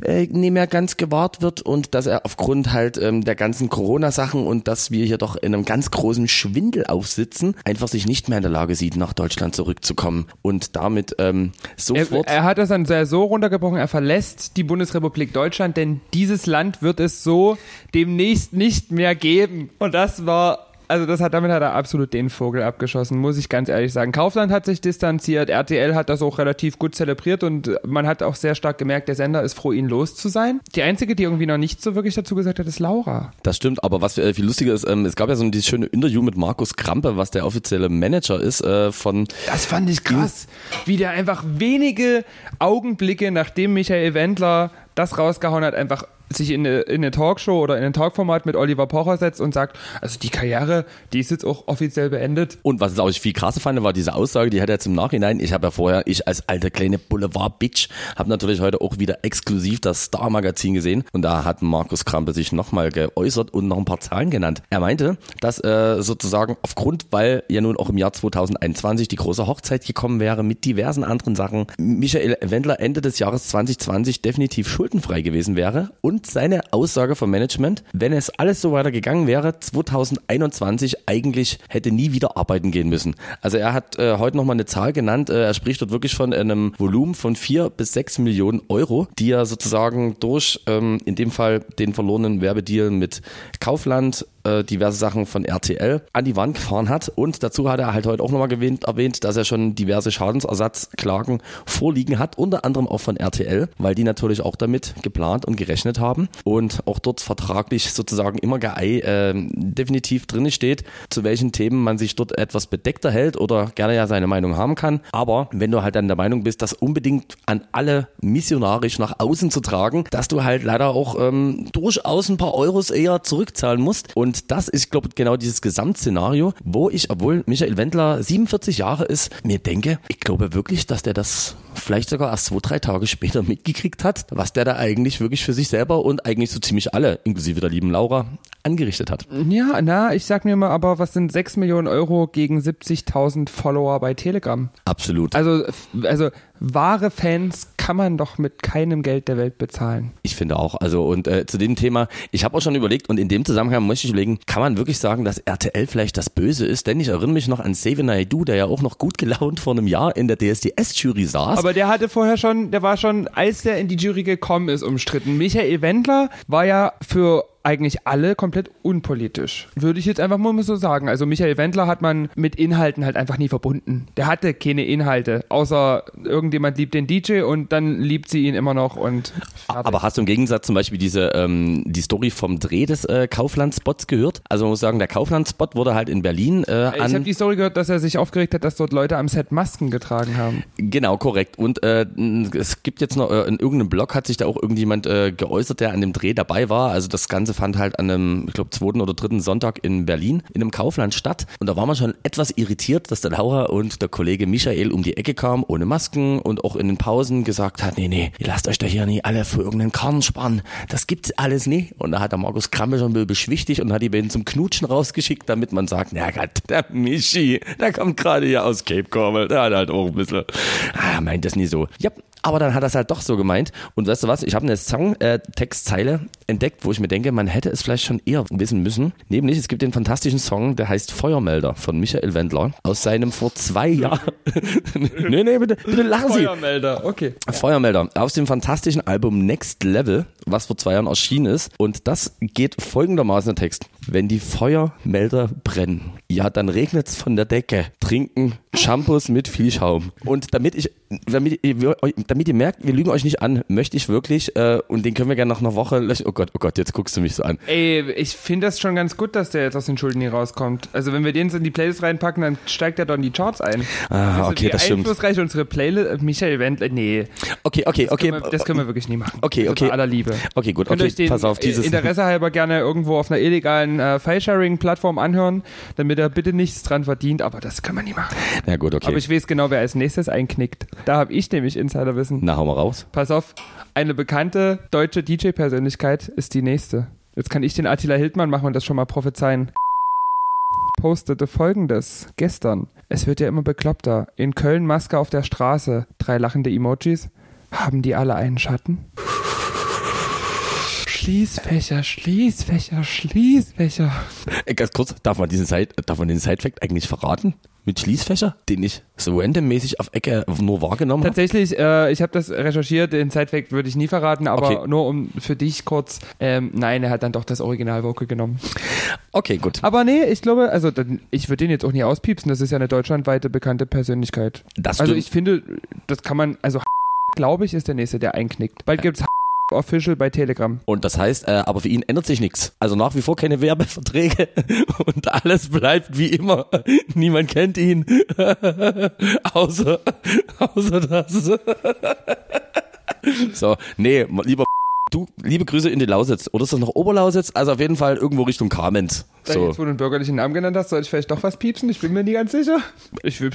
[0.04, 4.46] äh, nicht mehr ganz gewahrt wird und dass er aufgrund halt ähm, der ganzen Corona-Sachen
[4.46, 8.38] und dass wir hier doch in einem ganz großen Schwindel aufsitzen, einfach sich nicht mehr
[8.38, 12.28] in der Lage sieht, nach Deutschland zurückzukommen und damit ähm, sofort.
[12.28, 16.46] Er, er hat das dann sehr so runtergebrochen, er verlässt die Bundesrepublik Deutschland, denn dieses
[16.46, 17.58] Land wird es so
[17.94, 19.70] demnächst nicht mehr geben.
[19.80, 23.48] Und das war Also das hat, damit hat er absolut den Vogel abgeschossen, muss ich
[23.48, 24.12] ganz ehrlich sagen.
[24.12, 28.36] Kaufland hat sich distanziert, RTL hat das auch relativ gut zelebriert und man hat auch
[28.36, 30.60] sehr stark gemerkt, der Sender ist froh, ihn los zu sein.
[30.76, 33.32] Die einzige, die irgendwie noch nicht so wirklich dazu gesagt hat, ist Laura.
[33.44, 35.86] Das stimmt, aber was äh, viel lustiger ist, ähm, es gab ja so dieses schöne
[35.88, 39.26] Interview mit Markus Krampe, was der offizielle Manager ist äh, von...
[39.48, 40.48] Das fand ich krass,
[40.86, 42.26] wie der einfach wenige
[42.60, 46.04] Augenblicke, nachdem Michael Wendler das rausgehauen hat, einfach
[46.36, 49.54] sich in eine, in eine Talkshow oder in ein Talkformat mit Oliver Pocher setzt und
[49.54, 52.58] sagt, also die Karriere, die ist jetzt auch offiziell beendet.
[52.64, 54.94] Und was ich auch viel krasser fand, war diese Aussage, die hat er jetzt im
[54.94, 59.20] Nachhinein, ich habe ja vorher, ich als alte kleine Boulevard-Bitch, habe natürlich heute auch wieder
[59.24, 63.86] exklusiv das Star-Magazin gesehen und da hat Markus Krampe sich nochmal geäußert und noch ein
[63.86, 64.64] paar Zahlen genannt.
[64.70, 69.48] Er meinte, dass äh, sozusagen aufgrund, weil ja nun auch im Jahr 2021 die große
[69.48, 75.22] Hochzeit gekommen wäre mit diversen anderen Sachen, Michael Wendler Ende des Jahres 2020 definitiv schuldenfrei
[75.22, 81.08] gewesen wäre und seine Aussage vom Management, wenn es alles so weiter gegangen wäre, 2021
[81.08, 83.16] eigentlich hätte nie wieder arbeiten gehen müssen.
[83.42, 86.34] Also er hat äh, heute nochmal eine Zahl genannt, äh, er spricht dort wirklich von
[86.34, 91.32] einem Volumen von vier bis sechs Millionen Euro, die er sozusagen durch ähm, in dem
[91.32, 93.22] Fall den verlorenen Werbedeal mit
[93.60, 97.12] Kaufland äh, diverse Sachen von RTL an die Wand gefahren hat.
[97.16, 102.20] Und dazu hat er halt heute auch nochmal erwähnt, dass er schon diverse Schadensersatzklagen vorliegen
[102.20, 106.30] hat, unter anderem auch von RTL, weil die natürlich auch damit geplant und gerechnet haben
[106.44, 112.16] und auch dort vertraglich sozusagen immer äh, definitiv drin steht, zu welchen Themen man sich
[112.16, 115.02] dort etwas bedeckter hält oder gerne ja seine Meinung haben kann.
[115.12, 119.52] Aber wenn du halt dann der Meinung bist, das unbedingt an alle missionarisch nach außen
[119.52, 124.16] zu tragen, dass du halt leider auch ähm, durchaus ein paar Euros eher zurückzahlen musst
[124.16, 128.80] und und das ist, glaube ich, genau dieses Gesamtszenario, wo ich, obwohl Michael Wendler 47
[128.80, 132.80] Jahre ist, mir denke, ich glaube wirklich, dass der das vielleicht sogar erst zwei, drei
[132.80, 136.60] Tage später mitgekriegt hat, was der da eigentlich wirklich für sich selber und eigentlich so
[136.60, 138.26] ziemlich alle, inklusive der lieben Laura,
[138.64, 139.28] angerichtet hat.
[139.50, 144.00] Ja, na, ich sag mir mal, aber was sind 6 Millionen Euro gegen 70.000 Follower
[144.00, 144.70] bei Telegram?
[144.86, 145.36] Absolut.
[145.36, 145.64] Also,
[146.04, 150.12] also wahre Fans kann man doch mit keinem Geld der Welt bezahlen.
[150.22, 150.76] Ich finde auch.
[150.76, 153.86] Also und äh, zu dem Thema, ich habe auch schon überlegt und in dem Zusammenhang
[153.86, 156.88] möchte ich überlegen, kann man wirklich sagen, dass RTL vielleicht das Böse ist?
[156.88, 159.74] Denn ich erinnere mich noch an Seven Naidu, der ja auch noch gut gelaunt vor
[159.74, 161.60] einem Jahr in der DSDS-Jury saß.
[161.60, 164.82] Aber der hatte vorher schon, der war schon, als der in die Jury gekommen ist,
[164.82, 165.38] umstritten.
[165.38, 169.70] Michael Wendler war ja für eigentlich alle komplett unpolitisch.
[169.76, 171.08] Würde ich jetzt einfach mal so sagen.
[171.08, 174.08] Also Michael Wendler hat man mit Inhalten halt einfach nie verbunden.
[174.18, 178.74] Der hatte keine Inhalte, außer irgendjemand liebt den DJ und dann liebt sie ihn immer
[178.74, 179.30] noch und
[179.66, 179.86] fertig.
[179.86, 183.28] Aber hast du im Gegensatz zum Beispiel diese ähm, die Story vom Dreh des äh,
[183.28, 184.42] Kaufland-Spots gehört?
[184.50, 186.94] Also man muss sagen, der Kaufland-Spot wurde halt in Berlin äh, an...
[187.08, 189.52] Ich habe die Story gehört, dass er sich aufgeregt hat, dass dort Leute am Set
[189.52, 190.64] Masken getragen haben.
[190.78, 191.58] Genau, korrekt.
[191.58, 192.06] Und äh,
[192.54, 195.80] es gibt jetzt noch, äh, in irgendeinem Blog hat sich da auch irgendjemand äh, geäußert,
[195.80, 196.92] der an dem Dreh dabei war.
[196.92, 200.44] Also das Ganze fand halt an einem, ich glaube, zweiten oder dritten Sonntag in Berlin
[200.54, 201.46] in einem Kaufland statt.
[201.60, 205.04] Und da war man schon etwas irritiert, dass der Laura und der Kollege Michael um
[205.04, 208.48] die Ecke kamen, ohne Masken und auch in den Pausen gesagt hat, nee, nee, ihr
[208.48, 210.62] lasst euch da hier nie alle für irgendeinen Karren spannen.
[210.90, 211.94] Das gibt's alles nicht.
[212.00, 215.48] Und da hat der Markus Kramme schon beschwichtigt und hat die beiden zum Knutschen rausgeschickt,
[215.48, 219.62] damit man sagt, na Gott, der Michi, der kommt gerade hier aus Cape Cornwall, der
[219.62, 220.44] hat halt auch ein bisschen,
[220.94, 221.88] ah, meint das nie so.
[222.00, 222.12] Ja,
[222.46, 223.72] aber dann hat er es halt doch so gemeint.
[223.96, 224.44] Und weißt du was?
[224.44, 228.22] Ich habe eine Song-Textzeile äh, entdeckt, wo ich mir denke, man hätte es vielleicht schon
[228.26, 229.14] eher wissen müssen.
[229.30, 233.54] Nämlich, es gibt den fantastischen Song, der heißt Feuermelder von Michael Wendler aus seinem vor
[233.56, 234.32] zwei Jahren.
[235.30, 236.46] nee, nee, bitte, bitte lachen Sie.
[236.46, 237.36] Feuermelder, okay.
[237.50, 241.72] Feuermelder aus dem fantastischen Album Next Level, was vor zwei Jahren erschienen ist.
[241.78, 243.86] Und das geht folgendermaßen der Text.
[244.08, 247.86] Wenn die Feuermelder brennen, ja, dann regnet es von der Decke.
[248.00, 250.12] Trinken Shampoos mit viel Schaum.
[250.26, 250.92] Und damit ich,
[251.28, 251.60] damit,
[252.28, 255.30] damit ihr merkt, wir lügen euch nicht an, möchte ich wirklich, äh, und den können
[255.30, 256.26] wir gerne nach einer Woche löschen.
[256.28, 257.60] Oh Gott, oh Gott, jetzt guckst du mich so an.
[257.68, 260.90] Ey, ich finde das schon ganz gut, dass der jetzt aus den Schulden hier rauskommt.
[260.92, 263.62] Also wenn wir den in die Playlist reinpacken, dann steigt er doch in die Charts
[263.62, 263.86] ein.
[264.10, 265.02] Ah, also okay, das stimmt.
[265.02, 267.26] Einflussreich unsere Playlist, äh, Michael Wendler, nee.
[267.64, 268.30] Okay, okay, das okay.
[268.30, 269.40] Können wir, das können wir wirklich nie machen.
[269.42, 269.92] Okay, okay.
[269.92, 270.34] aller Liebe.
[270.56, 271.60] Okay, gut, okay, den, pass auf.
[271.60, 275.64] Dieses Interesse halber gerne irgendwo auf einer illegalen äh, File-Sharing-Plattform anhören,
[275.96, 278.36] damit er bitte nichts dran verdient, aber das können wir nie machen.
[278.66, 279.08] Ja gut, okay.
[279.08, 280.88] Aber ich weiß genau, wer als nächstes einknickt.
[281.06, 282.40] Da habe ich nämlich Insiderwissen.
[282.42, 283.08] Na, hau mal raus.
[283.12, 283.56] Pass auf,
[283.94, 287.08] eine bekannte deutsche DJ-Persönlichkeit ist die nächste.
[287.36, 289.72] Jetzt kann ich den Attila Hildmann machen und das schon mal prophezeien.
[291.00, 292.88] Postete folgendes gestern.
[293.10, 294.28] Es wird ja immer bekloppter.
[294.36, 296.08] In Köln Maske auf der Straße.
[296.18, 297.30] Drei lachende Emojis.
[297.72, 299.06] Haben die alle einen Schatten?
[301.24, 304.12] Schließfächer, Schließfächer, Schließfächer.
[304.66, 307.54] Äh, Ganz kurz, darf man diesen Side, darf man den Sidefact eigentlich verraten?
[307.86, 311.30] Mit Schließfächer, den ich so randommäßig auf Ecke nur wahrgenommen habe?
[311.30, 314.88] Tatsächlich, äh, ich habe das recherchiert, den Sidefact würde ich nie verraten, aber Okay.
[314.90, 318.60] nur um für dich kurz, ähm, nein, er hat dann doch das Original-Vocal genommen.
[319.32, 319.80] Okay, gut.
[319.82, 322.72] Aber nee, ich glaube, also dann, ich würde den jetzt auch nie auspiepsen, das ist
[322.72, 324.66] ja eine deutschlandweite bekannte Persönlichkeit.
[324.76, 325.64] Das Also ich finde,
[326.08, 326.82] das kann man, also
[327.38, 328.84] glaube ich, ist der nächste, der einknickt.
[328.84, 329.24] Bald gibt's
[329.74, 330.80] Official bei Telegram.
[330.86, 332.74] Und das heißt, äh, aber für ihn ändert sich nichts.
[332.80, 334.50] Also nach wie vor keine Werbeverträge
[335.06, 336.68] und alles bleibt wie immer.
[337.14, 338.06] Niemand kennt ihn.
[339.54, 340.00] außer,
[340.60, 341.52] außer das.
[343.54, 344.66] so, nee, lieber
[345.14, 346.50] du, liebe Grüße in die Lausitz.
[346.52, 347.52] Oder ist das noch Oberlausitz?
[347.54, 349.26] Also auf jeden Fall irgendwo Richtung Kamenz.
[349.46, 349.68] Da So.
[349.68, 351.90] Jetzt, wo du einen bürgerlichen Namen genannt hast, soll ich vielleicht doch was piepsen?
[351.90, 352.80] Ich bin mir nie ganz sicher.
[353.24, 353.52] Ich, will,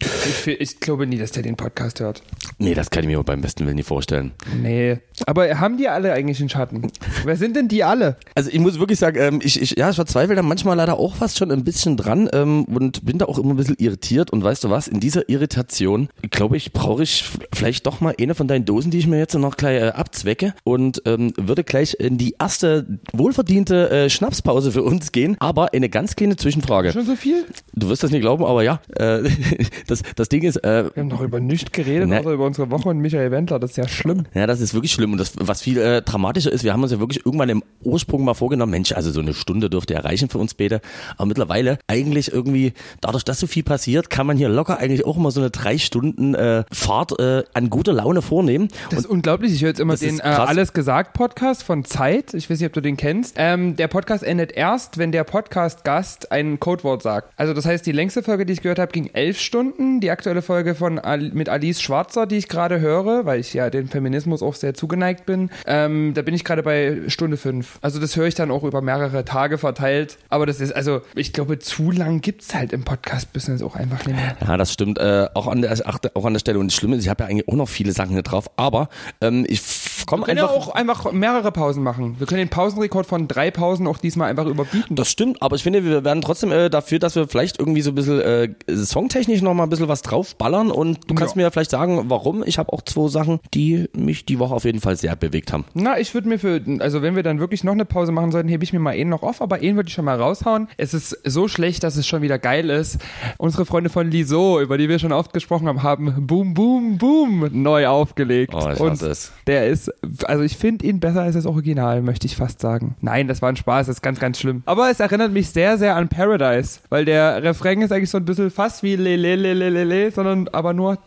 [0.00, 2.22] ich, ich glaube nie, dass der den Podcast hört.
[2.58, 4.32] Nee, das kann ich mir beim besten Willen nicht vorstellen.
[4.62, 4.98] Nee.
[5.26, 6.90] Aber haben die alle eigentlich einen Schatten?
[7.24, 8.16] Wer sind denn die alle?
[8.34, 11.14] Also ich muss wirklich sagen, ähm, ich, ich, ja, ich verzweifle da manchmal leider auch
[11.14, 14.30] fast schon ein bisschen dran ähm, und bin da auch immer ein bisschen irritiert.
[14.30, 18.34] Und weißt du was, in dieser Irritation, glaube ich, brauche ich vielleicht doch mal eine
[18.34, 21.96] von deinen Dosen, die ich mir jetzt noch gleich äh, abzwecke und ähm, würde gleich
[21.98, 25.36] in die erste wohlverdiente äh, Schnapspause für uns gehen.
[25.40, 26.92] Aber eine ganz kleine Zwischenfrage.
[26.92, 27.44] Schon so viel?
[27.74, 29.22] Du wirst das nicht glauben, aber ja, äh,
[29.86, 32.20] das, das Ding ist, äh, Wir haben doch über nichts geredet, Ne.
[32.20, 33.58] außer über unsere Woche und Michael Wendler.
[33.58, 34.24] Das ist ja schlimm.
[34.34, 35.12] Ja, das ist wirklich schlimm.
[35.12, 38.24] Und das, was viel äh, dramatischer ist, wir haben uns ja wirklich irgendwann im Ursprung
[38.24, 40.80] mal vorgenommen, Mensch, also so eine Stunde dürfte erreichen für uns beide.
[41.16, 45.16] Aber mittlerweile eigentlich irgendwie, dadurch, dass so viel passiert, kann man hier locker eigentlich auch
[45.16, 48.68] immer so eine drei Stunden äh, Fahrt äh, an guter Laune vornehmen.
[48.90, 49.52] Das ist unglaublich.
[49.52, 50.48] Ich höre jetzt immer den äh, krass.
[50.70, 52.32] Alles gesagt Podcast von Zeit.
[52.32, 53.34] Ich weiß nicht, ob du den kennst.
[53.38, 57.32] Ähm, der Podcast endet erst, wenn der Podcast-Gast ein Codewort sagt.
[57.36, 60.00] Also das heißt, die längste Folge, die ich gehört habe, ging elf Stunden.
[60.00, 63.68] Die aktuelle Folge von Al mit Alice Schwarzer, die ich gerade höre, weil ich ja
[63.68, 67.78] dem Feminismus auch sehr zugeneigt bin, ähm, da bin ich gerade bei Stunde fünf.
[67.80, 70.18] Also das höre ich dann auch über mehrere Tage verteilt.
[70.28, 74.14] Aber das ist, also ich glaube, zu lang gibt's halt im Podcast-Business auch einfach nicht
[74.14, 74.36] mehr.
[74.40, 74.98] Ja, das stimmt.
[74.98, 75.76] Äh, auch, an der,
[76.14, 76.60] auch an der Stelle.
[76.60, 78.48] Und das Schlimme ist, ich habe ja eigentlich auch noch viele Sachen hier drauf.
[78.56, 78.88] Aber
[79.20, 79.60] ähm, ich
[80.06, 80.68] komme Wir können ja einfach...
[80.68, 82.16] auch einfach mehrere Pausen machen.
[82.18, 84.96] Wir können den Pausenrekord von drei Pausen auch diesmal einfach überbieten.
[84.96, 87.90] Das stimmt, aber ich finde, wir werden trotzdem äh, dafür, dass wir vielleicht irgendwie so
[87.90, 91.38] ein bisschen äh, songtechnisch noch mal ein bisschen was draufballern und du kannst Ja.
[91.38, 92.42] mir ja vielleicht sagen, warum.
[92.46, 95.64] Ich habe auch zwei Sachen, die mich die Woche auf jeden Fall sehr bewegt haben.
[95.74, 98.48] Na, ich würde mir für, also wenn wir dann wirklich noch eine Pause machen sollten,
[98.48, 100.68] hebe ich mir mal einen noch auf, aber einen würde ich schon mal raushauen.
[100.76, 102.98] Es ist so schlecht, dass es schon wieder geil ist.
[103.38, 107.48] Unsere Freunde von Liso, über die wir schon oft gesprochen haben, haben Boom, Boom, Boom
[107.52, 108.52] neu aufgelegt.
[108.54, 109.32] Oh, ich Und es.
[109.46, 109.89] der ist,
[110.24, 112.96] also ich finde ihn besser als das Original, möchte ich fast sagen.
[113.00, 114.62] Nein, das war ein Spaß, das ist ganz, ganz schlimm.
[114.66, 118.24] Aber es erinnert mich sehr, sehr an Paradise, weil der Refrain ist eigentlich so ein
[118.24, 120.98] bisschen fast wie le, le, le, le, le, le, sondern aber nur.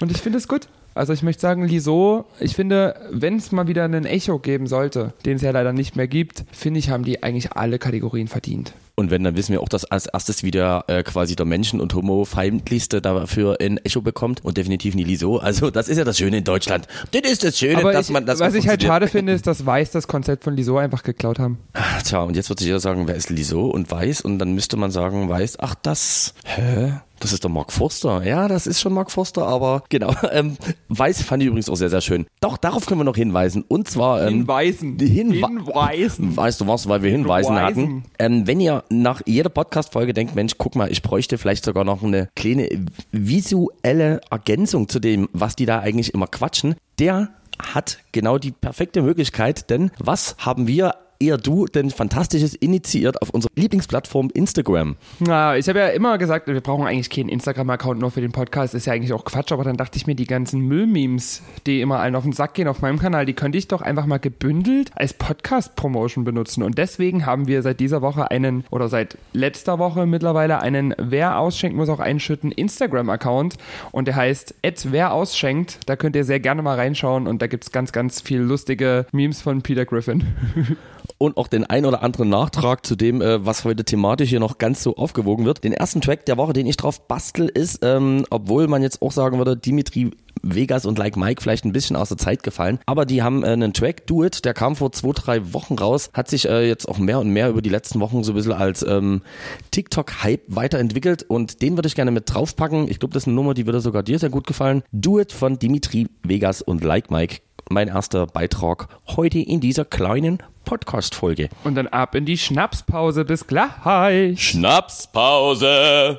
[0.00, 0.68] Und ich finde es gut.
[0.94, 5.12] Also ich möchte sagen, Liso, ich finde, wenn es mal wieder einen Echo geben sollte,
[5.26, 8.74] den es ja leider nicht mehr gibt, finde ich, haben die eigentlich alle Kategorien verdient.
[8.96, 11.94] Und wenn, dann wissen wir auch, dass als erstes wieder äh, quasi der Menschen- und
[11.94, 15.38] Homo-feindlichste dafür ein Echo bekommt und definitiv nie Liso.
[15.38, 16.86] Also das ist ja das Schöne in Deutschland.
[17.10, 19.46] Das ist das Schöne, Aber dass ich, man das was ich halt schade finde, ist,
[19.48, 21.58] dass Weiß das Konzept von Liso einfach geklaut haben.
[22.04, 24.20] Tja, und jetzt wird sich jeder sagen, wer ist Liso und Weiß?
[24.20, 26.92] Und dann müsste man sagen, Weiß, ach das, hä?
[27.24, 28.22] Das ist doch Mark Forster.
[28.22, 30.14] Ja, das ist schon Mark Forster, aber genau.
[30.34, 30.56] Ähm,
[30.88, 32.26] Weiß fand ich übrigens auch sehr, sehr schön.
[32.40, 33.64] Doch, darauf können wir noch hinweisen.
[33.66, 34.26] Und zwar...
[34.26, 34.98] Ähm, Hinweisen.
[34.98, 36.36] Hinwa Hinweisen.
[36.36, 37.82] Weißt du was, weil wir Hinweisen Hinweisen.
[37.82, 38.04] hatten.
[38.18, 42.02] Ähm, wenn ihr nach jeder Podcast-Folge denkt, Mensch, guck mal, ich bräuchte vielleicht sogar noch
[42.02, 42.68] eine kleine
[43.12, 49.00] visuelle Ergänzung zu dem, was die da eigentlich immer quatschen, der hat genau die perfekte
[49.00, 54.96] Möglichkeit, denn was haben wir eher du denn Fantastisches initiiert auf unserer Lieblingsplattform Instagram?
[55.20, 58.74] Na, ich habe ja immer gesagt, wir brauchen eigentlich keinen Instagram-Account nur für den Podcast.
[58.74, 62.00] Ist ja eigentlich auch Quatsch, aber dann dachte ich mir, die ganzen Müllmemes, die immer
[62.00, 64.90] allen auf den Sack gehen auf meinem Kanal, die könnte ich doch einfach mal gebündelt
[64.94, 66.62] als Podcast-Promotion benutzen.
[66.62, 71.38] Und deswegen haben wir seit dieser Woche einen, oder seit letzter Woche mittlerweile einen Wer
[71.38, 73.56] ausschenkt, muss auch einschütten Instagram-Account.
[73.92, 74.54] Und der heißt
[74.90, 75.78] wer ausschenkt.
[75.86, 79.42] Da könnt ihr sehr gerne mal reinschauen und da gibt's ganz, ganz viel lustige Memes
[79.42, 80.24] von Peter Griffin.
[81.18, 84.58] und auch den ein oder anderen Nachtrag zu dem, äh, was heute thematisch hier noch
[84.58, 85.64] ganz so aufgewogen wird.
[85.64, 89.12] Den ersten Track der Woche, den ich drauf bastel, ist, ähm, obwohl man jetzt auch
[89.12, 90.10] sagen würde, Dimitri
[90.42, 93.48] Vegas und Like Mike vielleicht ein bisschen aus der Zeit gefallen, aber die haben äh,
[93.48, 96.88] einen Track, Do It, der kam vor zwei, drei Wochen raus, hat sich äh, jetzt
[96.88, 99.22] auch mehr und mehr über die letzten Wochen so ein bisschen als ähm,
[99.70, 102.88] TikTok-Hype weiterentwickelt und den würde ich gerne mit draufpacken.
[102.88, 104.82] Ich glaube, das ist eine Nummer, die würde sogar dir sehr gut gefallen.
[104.92, 107.38] Do It von Dimitri Vegas und Like Mike.
[107.70, 111.48] Mein erster Beitrag heute in dieser kleinen Podcast-Folge.
[111.64, 113.24] Und dann ab in die Schnapspause.
[113.24, 114.50] Bis gleich.
[114.50, 116.18] Schnapspause.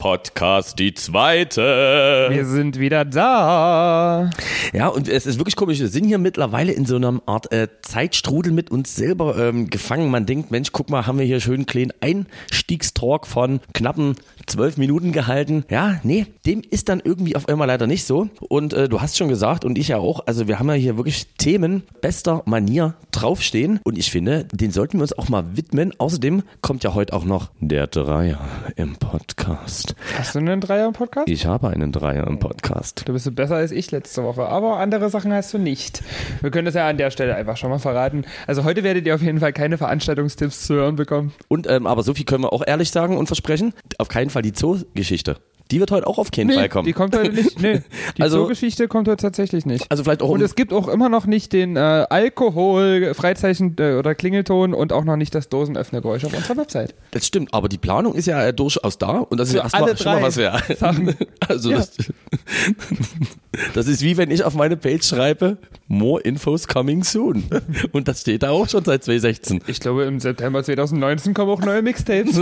[0.00, 2.28] Podcast die zweite.
[2.30, 4.30] Wir sind wieder da.
[4.72, 5.78] Ja, und es ist wirklich komisch.
[5.78, 10.10] Wir sind hier mittlerweile in so einer Art äh, Zeitstrudel mit uns selber ähm, gefangen.
[10.10, 14.78] Man denkt, Mensch, guck mal, haben wir hier schön einen kleinen Einstiegstalk von knappen zwölf
[14.78, 15.64] Minuten gehalten.
[15.68, 18.28] Ja, nee, dem ist dann irgendwie auf einmal leider nicht so.
[18.40, 20.96] Und äh, du hast schon gesagt und ich ja auch, also wir haben ja hier
[20.96, 23.80] wirklich Themen bester Manier draufstehen.
[23.84, 25.92] Und ich finde, den sollten wir uns auch mal widmen.
[25.98, 28.40] Außerdem kommt ja heute auch noch der Dreier
[28.76, 29.89] im Podcast.
[30.16, 31.28] Hast du einen Dreier im Podcast?
[31.28, 33.02] Ich habe einen Dreier im Podcast.
[33.06, 36.02] Du bist so besser als ich letzte Woche, aber andere Sachen hast du nicht.
[36.40, 38.24] Wir können das ja an der Stelle einfach schon mal verraten.
[38.46, 41.32] Also heute werdet ihr auf jeden Fall keine Veranstaltungstipps zu hören bekommen.
[41.48, 44.42] Und ähm, aber so viel können wir auch ehrlich sagen und versprechen: Auf keinen Fall
[44.42, 45.36] die Zoo-Geschichte.
[45.70, 46.86] Die wird heute auch auf keinen Nee, Fall kommen.
[46.86, 47.60] die kommt heute nicht.
[47.60, 47.82] Nee,
[48.16, 49.86] die Also- Zoogeschichte kommt heute tatsächlich nicht.
[49.90, 51.80] also vielleicht auch Und es gibt auch immer noch nicht den äh,
[52.10, 56.94] Alkohol, Freizeichen äh, oder Klingelton und auch noch nicht das Dosenöffnergeräusch auf unserer Website.
[57.12, 59.96] Das stimmt, aber die Planung ist ja äh, durchaus da und das ist ja erstmal
[59.96, 60.62] schon mal was wert.
[61.48, 61.78] Also Ja.
[61.78, 61.92] das,
[63.74, 65.56] das ist wie wenn ich auf meine Page schreibe,
[65.88, 67.44] more infos coming soon.
[67.92, 69.60] Und das steht da auch schon seit 2016.
[69.66, 72.38] Ich glaube, im September 2019 kommen auch neue Mixtapes.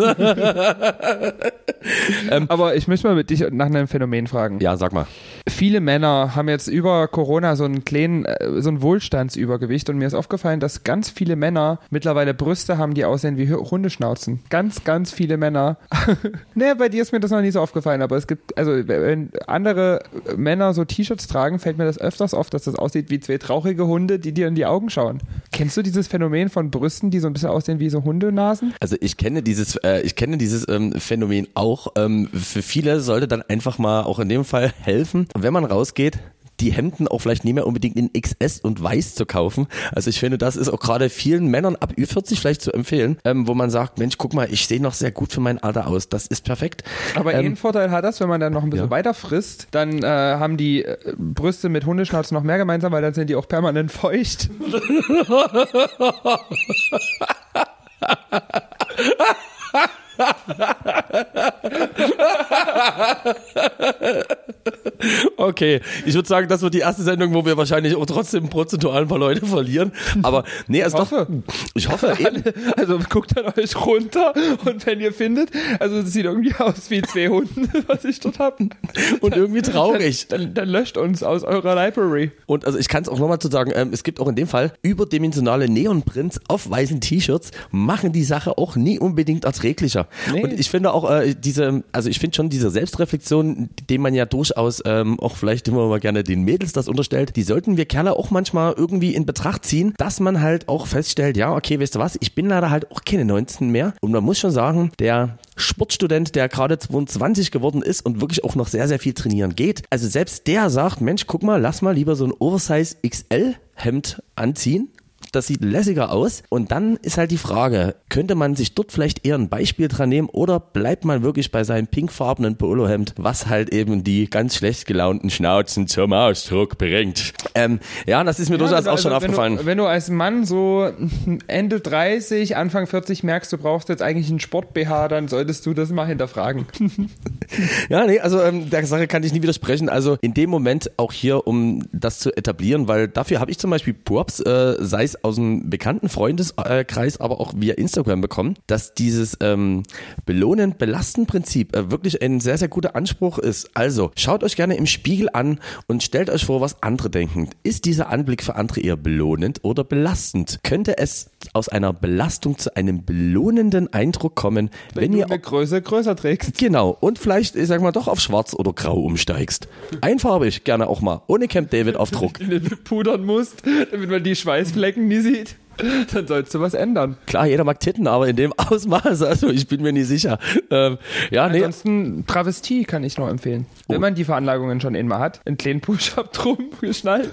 [2.48, 4.58] Aber ich möchte mal mit dich nach einem Phänomen fragen.
[4.60, 5.06] Ja, sag mal.
[5.48, 10.06] Viele Männer haben jetzt über Corona so einen kleinen, äh, so ein Wohlstandsübergewicht und mir
[10.06, 14.40] ist aufgefallen, dass ganz viele Männer mittlerweile Brüste haben, die aussehen wie Hu- Hundeschnauzen.
[14.50, 15.76] Ganz, ganz viele Männer.
[16.54, 19.30] naja, bei dir ist mir das noch nie so aufgefallen, aber es gibt, also wenn
[19.46, 20.00] andere
[20.36, 23.86] Männer so T-Shirts tragen, fällt mir das öfters auf, dass das aussieht wie zwei traurige
[23.86, 25.18] Hunde, die dir in die Augen schauen.
[25.58, 28.74] Kennst du dieses Phänomen von Brüsten, die so ein bisschen aussehen wie so Hundenasen?
[28.78, 31.88] Also ich kenne dieses, äh, ich kenne dieses ähm, Phänomen auch.
[31.96, 36.20] Ähm, für viele sollte dann einfach mal auch in dem Fall helfen, wenn man rausgeht.
[36.60, 39.66] Die Hemden auch vielleicht nicht mehr unbedingt in XS und weiß zu kaufen.
[39.92, 43.46] Also ich finde, das ist auch gerade vielen Männern ab Ü40 vielleicht zu empfehlen, ähm,
[43.46, 46.08] wo man sagt, Mensch, guck mal, ich sehe noch sehr gut für mein Alter aus.
[46.08, 46.82] Das ist perfekt.
[47.14, 48.90] Aber Ähm, einen Vorteil hat das, wenn man dann noch ein bisschen ja.
[48.90, 53.14] weiter frisst, dann äh, haben die äh, Brüste mit Hundeschnauzen noch mehr gemeinsam, weil dann
[53.14, 54.50] sind die auch permanent feucht.
[65.36, 69.02] Okay, ich würde sagen, das wird die erste Sendung, wo wir wahrscheinlich auch trotzdem prozentual
[69.02, 69.92] ein paar Leute verlieren.
[70.22, 71.26] Aber nee, hoffe.
[71.28, 71.54] doch.
[71.74, 72.42] Ich hoffe eben.
[72.76, 74.32] Also guckt dann euch runter
[74.64, 78.38] und wenn ihr findet, also es sieht irgendwie aus wie zwei Hunde, was ich dort
[78.38, 78.68] habe.
[79.20, 80.26] Und irgendwie traurig.
[80.28, 82.32] Dann, dann löscht uns aus eurer Library.
[82.46, 84.48] Und also ich kann es auch nochmal zu sagen, ähm, es gibt auch in dem
[84.48, 90.07] Fall überdimensionale Neonprints auf weißen T-Shirts, machen die Sache auch nie unbedingt erträglicher.
[90.32, 90.42] Nee.
[90.42, 94.26] Und ich finde auch äh, diese, also ich finde schon diese Selbstreflexion, dem man ja
[94.26, 98.16] durchaus ähm, auch vielleicht immer mal gerne den Mädels das unterstellt, die sollten wir Kerle
[98.16, 101.98] auch manchmal irgendwie in Betracht ziehen, dass man halt auch feststellt, ja, okay, weißt du
[101.98, 103.94] was, ich bin leider halt auch keine 19 mehr.
[104.00, 108.54] Und man muss schon sagen, der Sportstudent, der gerade 22 geworden ist und wirklich auch
[108.54, 109.82] noch sehr, sehr viel trainieren geht.
[109.90, 114.22] Also selbst der sagt, Mensch, guck mal, lass mal lieber so ein Oversize XL Hemd
[114.34, 114.88] anziehen.
[115.32, 116.42] Das sieht lässiger aus.
[116.48, 120.08] Und dann ist halt die Frage, könnte man sich dort vielleicht eher ein Beispiel dran
[120.08, 124.86] nehmen oder bleibt man wirklich bei seinem pinkfarbenen Polohemd, was halt eben die ganz schlecht
[124.86, 127.32] gelaunten Schnauzen zum Ausdruck bringt.
[127.54, 129.58] Ähm, ja, das ist mir durchaus also, auch schon also, aufgefallen.
[129.58, 130.90] Wenn du, wenn du als Mann so
[131.46, 135.90] Ende 30, Anfang 40 merkst, du brauchst jetzt eigentlich einen Sport-BH, dann solltest du das
[135.90, 136.66] mal hinterfragen.
[137.88, 139.88] Ja, nee, also ähm, der Sache kann ich nie widersprechen.
[139.88, 143.70] Also in dem Moment auch hier, um das zu etablieren, weil dafür habe ich zum
[143.70, 148.94] Beispiel Props, äh, sei es aus einem bekannten Freundeskreis, aber auch via Instagram bekommen, dass
[148.94, 149.82] dieses ähm,
[150.26, 153.70] Belohnen-Belasten-Prinzip äh, wirklich ein sehr, sehr guter Anspruch ist.
[153.74, 157.50] Also schaut euch gerne im Spiegel an und stellt euch vor, was andere denken.
[157.62, 160.60] Ist dieser Anblick für andere eher belohnend oder belastend?
[160.62, 165.38] Könnte es aus einer Belastung zu einem belohnenden Eindruck kommen, wenn, Wenn, du ihr eine
[165.38, 166.58] Größe größer trägst.
[166.58, 166.96] Genau.
[167.00, 169.68] Und vielleicht, ich sag mal, doch auf schwarz oder grau umsteigst.
[170.00, 171.22] Einfarbig, gerne auch mal.
[171.26, 172.38] Ohne Camp David auf Druck.
[172.40, 175.56] Wenn du pudern musst, damit man die Schweißflecken nie sieht,
[176.12, 177.16] dann sollst du was ändern.
[177.26, 180.38] Klar, jeder mag Titten, aber in dem Ausmaß, also ich bin mir nicht sicher.
[180.70, 180.98] Ähm,
[181.30, 181.56] ja, nee.
[181.64, 183.66] Ansonsten Travestie kann ich noch empfehlen.
[183.86, 184.00] Wenn Oh.
[184.00, 187.30] man die Veranlagungen schon einmal hat, einen kleinen Push-Up drum geschnallt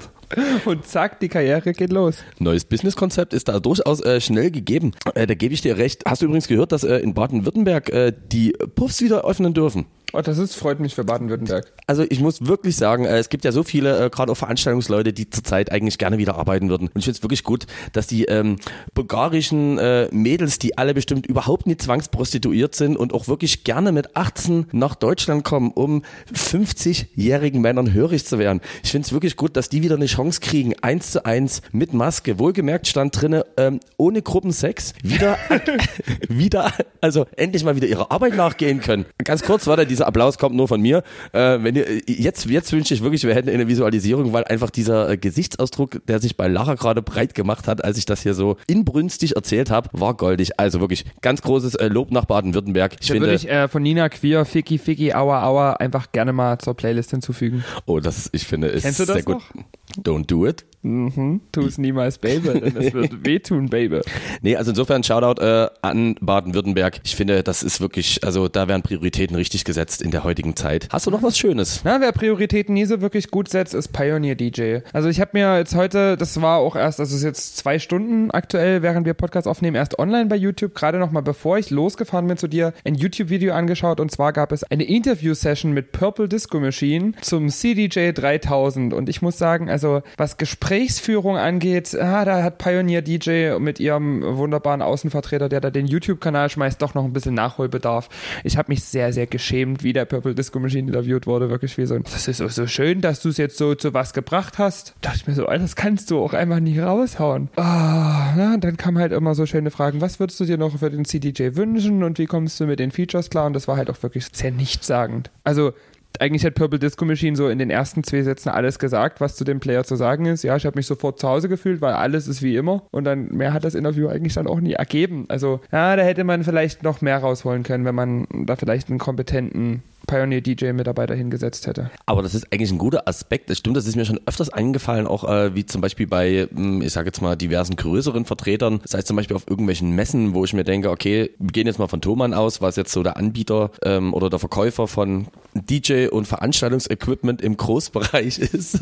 [0.65, 2.17] und zack, die Karriere geht los.
[2.39, 4.91] Neues Businesskonzept ist da durchaus äh, schnell gegeben.
[5.13, 6.03] Äh, da gebe ich dir recht.
[6.07, 9.85] Hast du übrigens gehört, dass äh, in Baden-Württemberg äh, die Puffs wieder öffnen dürfen?
[10.13, 11.71] Oh, das ist, freut mich für Baden-Württemberg.
[11.87, 15.13] Also ich muss wirklich sagen, äh, es gibt ja so viele, äh, gerade auch Veranstaltungsleute,
[15.13, 16.87] die zurzeit eigentlich gerne wieder arbeiten würden.
[16.87, 18.57] Und ich finde es wirklich gut, dass die ähm,
[18.93, 24.15] bulgarischen äh, Mädels, die alle bestimmt überhaupt nicht zwangsprostituiert sind und auch wirklich gerne mit
[24.15, 28.61] 18 nach Deutschland kommen, um 50-jährigen Männern hörig zu werden.
[28.83, 31.93] Ich finde es wirklich gut, dass die wieder eine Chance kriegen, eins zu eins mit
[31.93, 32.39] Maske.
[32.39, 35.37] Wohlgemerkt stand drinne, ähm, ohne Gruppensex, wieder,
[36.29, 39.05] wieder, also endlich mal wieder ihrer Arbeit nachgehen können.
[39.23, 41.03] Ganz kurz war da dieser Also Applaus kommt nur von mir.
[41.33, 45.09] Äh, wenn ihr, jetzt, jetzt wünsche ich wirklich, wir hätten eine Visualisierung, weil einfach dieser
[45.09, 48.57] äh, Gesichtsausdruck, der sich bei Lara gerade breit gemacht hat, als ich das hier so
[48.67, 50.59] inbrünstig erzählt habe, war goldig.
[50.59, 52.93] Also wirklich ganz großes äh, Lob nach Baden-Württemberg.
[52.93, 56.33] Ich, ich finde, würde ich äh, von Nina Queer, Ficky, Ficky, Aua, Aua einfach gerne
[56.33, 57.63] mal zur Playlist hinzufügen.
[57.85, 59.35] Oh, das, ich finde, ist Kennst du das sehr gut.
[59.55, 59.63] Noch?
[60.03, 60.65] Don't do it.
[60.81, 61.41] Mhm.
[61.51, 64.01] Tu es niemals, Baby, denn es wird wehtun, Baby.
[64.41, 67.01] Nee, also insofern Shoutout äh, an Baden-Württemberg.
[67.03, 70.87] Ich finde, das ist wirklich, also da werden Prioritäten richtig gesetzt in der heutigen Zeit.
[70.91, 71.81] Hast du noch was Schönes?
[71.83, 74.79] Na, wer Prioritäten nie so wirklich gut setzt, ist Pioneer DJ.
[74.93, 77.79] Also ich habe mir jetzt heute, das war auch erst, also es ist jetzt zwei
[77.79, 82.27] Stunden aktuell, während wir Podcast aufnehmen, erst online bei YouTube, gerade nochmal bevor ich losgefahren
[82.27, 86.59] bin zu dir, ein YouTube-Video angeschaut und zwar gab es eine Interview-Session mit Purple Disco
[86.59, 92.57] Machine zum CDJ 3000 und ich muss sagen, also was Gesprächsführung angeht, ah, da hat
[92.57, 97.35] Pioneer DJ mit ihrem wunderbaren Außenvertreter, der da den YouTube-Kanal schmeißt, doch noch ein bisschen
[97.35, 98.09] Nachholbedarf.
[98.43, 101.85] Ich habe mich sehr, sehr geschämt, wie der Purple Disco Machine interviewt wurde, wirklich wie
[101.85, 104.95] so, das ist so schön, dass du es jetzt so zu was gebracht hast.
[105.01, 107.49] Da dachte ich mir so, das kannst du auch einfach nicht raushauen.
[107.55, 110.89] Ah, na, dann kamen halt immer so schöne Fragen, was würdest du dir noch für
[110.89, 113.45] den CDJ wünschen und wie kommst du mit den Features klar?
[113.45, 115.31] Und das war halt auch wirklich sehr nichtssagend.
[115.43, 115.73] Also
[116.21, 119.43] eigentlich hat Purple Disco Machine so in den ersten zwei Sätzen alles gesagt, was zu
[119.43, 120.43] dem Player zu sagen ist.
[120.43, 122.83] Ja, ich habe mich sofort zu Hause gefühlt, weil alles ist wie immer.
[122.91, 125.25] Und dann mehr hat das Interview eigentlich dann auch nie ergeben.
[125.27, 128.99] Also, ja, da hätte man vielleicht noch mehr rausholen können, wenn man da vielleicht einen
[128.99, 131.91] kompetenten Pioneer DJ Mitarbeiter hingesetzt hätte.
[132.05, 133.49] Aber das ist eigentlich ein guter Aspekt.
[133.49, 136.81] Das stimmt, das ist mir schon öfters eingefallen, auch äh, wie zum Beispiel bei, hm,
[136.81, 138.79] ich sage jetzt mal, diversen größeren Vertretern.
[138.83, 141.79] Das heißt zum Beispiel auf irgendwelchen Messen, wo ich mir denke, okay, wir gehen jetzt
[141.79, 146.07] mal von Thomann aus, was jetzt so der Anbieter ähm, oder der Verkäufer von DJ
[146.07, 148.79] und Veranstaltungsequipment im Großbereich ist.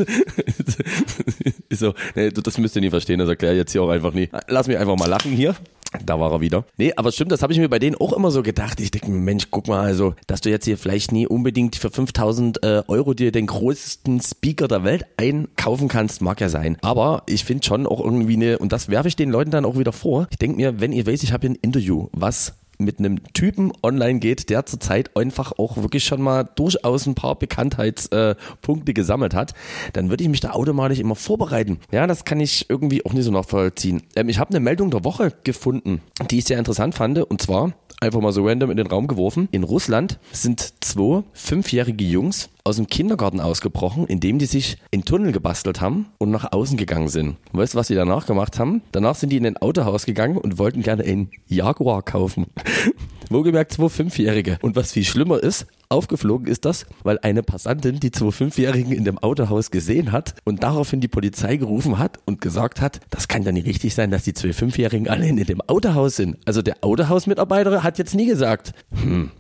[1.69, 4.29] so, nee, das müsst ihr nie verstehen, das erkläre ich jetzt hier auch einfach nie.
[4.47, 5.55] Lass mich einfach mal lachen hier.
[6.05, 6.65] Da war er wieder.
[6.77, 8.79] Nee, aber stimmt, das habe ich mir bei denen auch immer so gedacht.
[8.79, 11.89] Ich denke mir, Mensch, guck mal, also, dass du jetzt hier vielleicht nie unbedingt für
[11.89, 16.77] 5000 äh, Euro dir den größten Speaker der Welt einkaufen kannst, mag ja sein.
[16.81, 19.77] Aber ich finde schon auch irgendwie eine, und das werfe ich den Leuten dann auch
[19.77, 20.27] wieder vor.
[20.31, 22.53] Ich denke mir, wenn ihr wisst, ich habe hier ein Interview, was
[22.83, 27.35] mit einem Typen online geht, der zurzeit einfach auch wirklich schon mal durchaus ein paar
[27.35, 29.53] Bekanntheitspunkte gesammelt hat,
[29.93, 31.79] dann würde ich mich da automatisch immer vorbereiten.
[31.91, 34.03] Ja, das kann ich irgendwie auch nicht so nachvollziehen.
[34.15, 37.73] Ähm, ich habe eine Meldung der Woche gefunden, die ich sehr interessant fand, und zwar
[38.03, 39.47] einfach mal so random in den Raum geworfen.
[39.51, 45.31] In Russland sind zwei fünfjährige Jungs aus dem Kindergarten ausgebrochen, indem die sich in Tunnel
[45.31, 47.37] gebastelt haben und nach außen gegangen sind.
[47.51, 48.81] Weißt du, was sie danach gemacht haben?
[48.91, 52.45] Danach sind die in ein Autohaus gegangen und wollten gerne einen Jaguar kaufen.
[53.29, 54.59] Wohlgemerkt zwei Fünfjährige.
[54.61, 59.05] Und was viel schlimmer ist, aufgeflogen ist das, weil eine Passantin die zwei Fünfjährigen in
[59.05, 63.43] dem Autohaus gesehen hat und daraufhin die Polizei gerufen hat und gesagt hat, das kann
[63.43, 66.37] ja nicht richtig sein, dass die zwei Fünfjährigen allein in dem Autohaus sind.
[66.45, 69.31] Also der Autohausmitarbeiter hat jetzt nie gesagt, hm,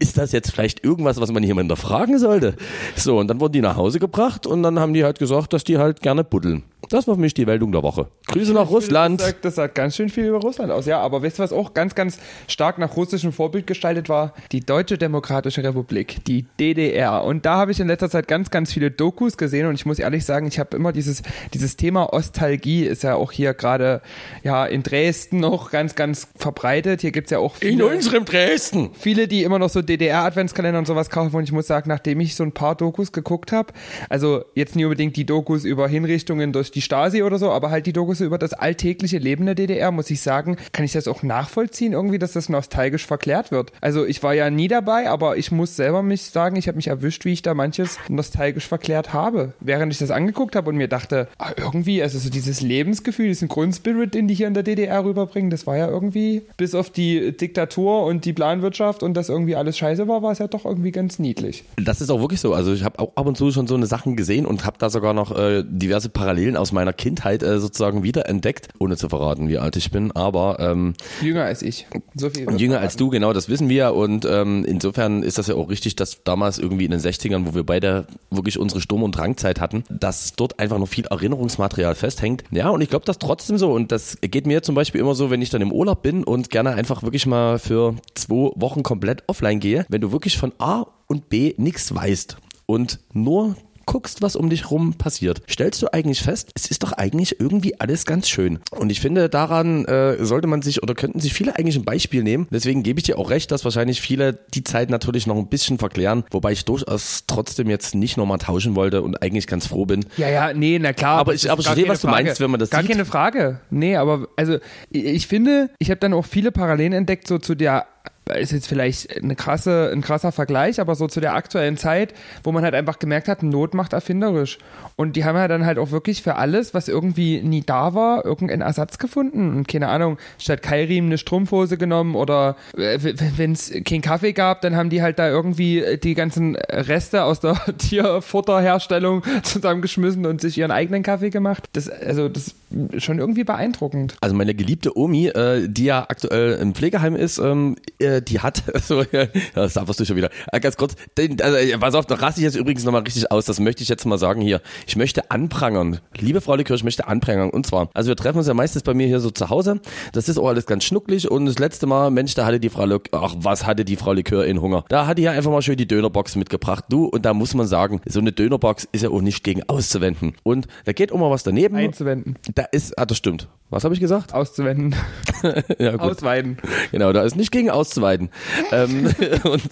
[0.00, 2.56] ist das jetzt vielleicht irgendwas, was man jemanden fragen sollte?
[2.96, 5.64] So, und dann wurden die nach Hause gebracht und dann haben die halt gesagt, dass
[5.64, 6.64] die halt gerne buddeln.
[6.92, 8.08] Das war für mich die Meldung der Woche.
[8.26, 9.18] Grüße nach Russland.
[9.18, 11.00] Das sagt, das sagt ganz schön viel über Russland aus, ja.
[11.00, 12.18] Aber weißt du, was auch ganz, ganz
[12.48, 14.34] stark nach russischem Vorbild gestaltet war?
[14.52, 17.24] Die Deutsche Demokratische Republik, die DDR.
[17.24, 19.98] Und da habe ich in letzter Zeit ganz, ganz viele Dokus gesehen und ich muss
[19.98, 21.22] ehrlich sagen, ich habe immer dieses,
[21.54, 24.02] dieses Thema Ostalgie ist ja auch hier gerade
[24.42, 27.00] ja in Dresden noch ganz, ganz verbreitet.
[27.00, 27.72] Hier gibt es ja auch viele.
[27.72, 28.90] In unserem Dresden!
[28.92, 32.34] Viele, die immer noch so DDR-Adventskalender und sowas kaufen und ich muss sagen, nachdem ich
[32.34, 33.72] so ein paar Dokus geguckt habe,
[34.10, 37.86] also jetzt nie unbedingt die Dokus über Hinrichtungen durch die Stasi oder so, aber halt
[37.86, 41.22] die Dokus über das alltägliche Leben der DDR, muss ich sagen, kann ich das auch
[41.22, 43.72] nachvollziehen irgendwie, dass das nostalgisch verklärt wird.
[43.80, 46.88] Also ich war ja nie dabei, aber ich muss selber mich sagen, ich habe mich
[46.88, 50.88] erwischt, wie ich da manches nostalgisch verklärt habe, während ich das angeguckt habe und mir
[50.88, 55.04] dachte, ah, irgendwie, also so dieses Lebensgefühl, diesen Grundspirit, den die hier in der DDR
[55.04, 59.56] rüberbringen, das war ja irgendwie, bis auf die Diktatur und die Planwirtschaft und das irgendwie
[59.56, 61.64] alles scheiße war, war es ja doch irgendwie ganz niedlich.
[61.76, 62.54] Das ist auch wirklich so.
[62.54, 64.90] Also ich habe auch ab und zu schon so eine Sachen gesehen und habe da
[64.90, 69.58] sogar noch äh, diverse Parallelen aus meiner Kindheit äh, sozusagen wiederentdeckt, ohne zu verraten, wie
[69.58, 71.86] alt ich bin, aber ähm, jünger als ich.
[72.14, 73.94] So viel und jünger als du, genau, das wissen wir.
[73.94, 77.54] Und ähm, insofern ist das ja auch richtig, dass damals irgendwie in den 60ern, wo
[77.54, 82.44] wir beide wirklich unsere Sturm- und Drangzeit hatten, dass dort einfach noch viel Erinnerungsmaterial festhängt.
[82.50, 83.72] Ja, und ich glaube das trotzdem so.
[83.72, 86.50] Und das geht mir zum Beispiel immer so, wenn ich dann im Urlaub bin und
[86.50, 90.86] gerne einfach wirklich mal für zwei Wochen komplett offline gehe, wenn du wirklich von A
[91.06, 93.56] und B nichts weißt und nur
[93.86, 97.80] guckst, was um dich rum passiert, stellst du eigentlich fest, es ist doch eigentlich irgendwie
[97.80, 98.60] alles ganz schön.
[98.70, 102.22] Und ich finde, daran äh, sollte man sich oder könnten sich viele eigentlich ein Beispiel
[102.22, 102.46] nehmen.
[102.50, 105.78] Deswegen gebe ich dir auch recht, dass wahrscheinlich viele die Zeit natürlich noch ein bisschen
[105.78, 110.04] verklären, wobei ich durchaus trotzdem jetzt nicht nochmal tauschen wollte und eigentlich ganz froh bin.
[110.16, 111.18] Ja, ja, nee, na klar.
[111.18, 112.90] Aber ich, aber ich verstehe, was du meinst, wenn man das gar sieht.
[112.90, 113.60] Gar keine Frage.
[113.70, 114.58] Nee, aber also
[114.90, 117.86] ich finde, ich habe dann auch viele Parallelen entdeckt so zu der
[118.30, 122.14] ist jetzt vielleicht eine krasse, ein krasser Vergleich, aber so zu der aktuellen Zeit,
[122.44, 124.58] wo man halt einfach gemerkt hat, Not macht erfinderisch.
[124.96, 128.24] Und die haben ja dann halt auch wirklich für alles, was irgendwie nie da war,
[128.24, 129.56] irgendeinen Ersatz gefunden.
[129.56, 132.98] Und keine Ahnung, statt Keilriemen eine Strumpfhose genommen oder äh,
[133.36, 137.40] wenn es keinen Kaffee gab, dann haben die halt da irgendwie die ganzen Reste aus
[137.40, 141.64] der Tierfutterherstellung zusammengeschmissen und sich ihren eigenen Kaffee gemacht.
[141.72, 142.54] Das, also, das
[142.92, 144.16] ist schon irgendwie beeindruckend.
[144.20, 148.62] Also meine geliebte Omi, äh, die ja aktuell im Pflegeheim ist, ähm, äh, die hat,
[148.82, 152.16] so, ja, das darfst du schon wieder, äh, ganz kurz, den, also, pass auf, da
[152.16, 154.60] raste ich jetzt übrigens nochmal richtig aus, das möchte ich jetzt mal sagen hier.
[154.86, 158.48] Ich möchte anprangern, liebe Frau Likör, ich möchte anprangern und zwar, also wir treffen uns
[158.48, 159.80] ja meistens bei mir hier so zu Hause,
[160.12, 162.84] das ist auch alles ganz schnucklig und das letzte Mal, Mensch, da hatte die Frau
[162.84, 164.84] Likör, ach was hatte die Frau Likör in Hunger.
[164.88, 167.66] Da hatte die ja einfach mal schön die Dönerbox mitgebracht, du, und da muss man
[167.66, 171.42] sagen, so eine Dönerbox ist ja auch nicht gegen auszuwenden und da geht immer was
[171.42, 171.76] daneben.
[171.76, 172.36] Einzuwenden.
[172.54, 173.48] Da ist, ah, das stimmt.
[173.72, 174.34] Was habe ich gesagt?
[174.34, 174.94] Auszuwenden.
[175.78, 175.96] ja.
[175.96, 176.58] Ausweiden.
[176.90, 178.28] Genau, da ist nicht gegen auszuweiden.
[178.70, 179.06] ähm,
[179.44, 179.62] und,